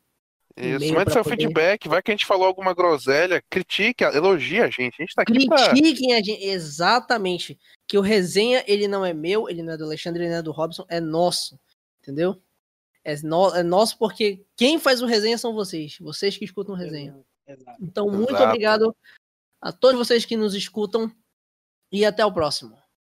Isso, 0.57 0.93
mande 0.95 1.07
pra 1.07 1.15
seu 1.15 1.25
poder- 1.25 1.37
feedback, 1.37 1.89
vai 1.89 2.01
que 2.01 2.13
a 2.13 2.15
gente 2.15 2.27
falou 2.27 2.47
alguma 2.47 2.73
groselha, 2.73 3.43
critique, 3.51 4.05
elogie 4.05 4.61
a 4.61 4.67
gente. 4.71 4.95
A 5.01 5.03
gente 5.03 5.15
tá 5.15 5.23
aqui 5.23 5.49
pra. 5.49 5.71
Critiquem 5.71 6.15
a 6.15 6.19
gente, 6.23 6.45
exatamente, 6.45 7.59
que 7.89 7.99
o 7.99 8.01
resenha, 8.01 8.63
ele 8.69 8.87
não 8.87 9.05
é 9.05 9.13
meu, 9.13 9.49
ele 9.49 9.65
não 9.65 9.73
é 9.73 9.77
do 9.77 9.85
Alexandre, 9.85 10.23
ele 10.23 10.31
não 10.31 10.39
é 10.39 10.43
do 10.43 10.53
Robson, 10.53 10.85
é 10.89 11.01
nosso, 11.01 11.59
entendeu? 12.05 12.41
É, 13.03 13.17
no- 13.23 13.55
é 13.55 13.63
nosso 13.63 13.99
porque 13.99 14.45
quem 14.57 14.79
faz 14.79 15.03
o 15.03 15.07
resenha 15.07 15.37
são 15.37 15.53
vocês, 15.55 15.99
vocês 15.99 16.37
que 16.37 16.45
escutam 16.45 16.75
o 16.75 16.79
resenha. 16.79 17.19
Exato. 17.47 17.79
Então, 17.83 18.09
muito 18.09 18.31
Exato. 18.31 18.45
obrigado 18.45 18.97
a 19.61 19.73
todos 19.73 19.99
vocês 19.99 20.25
que 20.25 20.37
nos 20.37 20.55
escutam 20.55 21.11
e 21.93 22.05
até 22.05 22.25
o 22.25 22.33
próximo. 22.33 22.77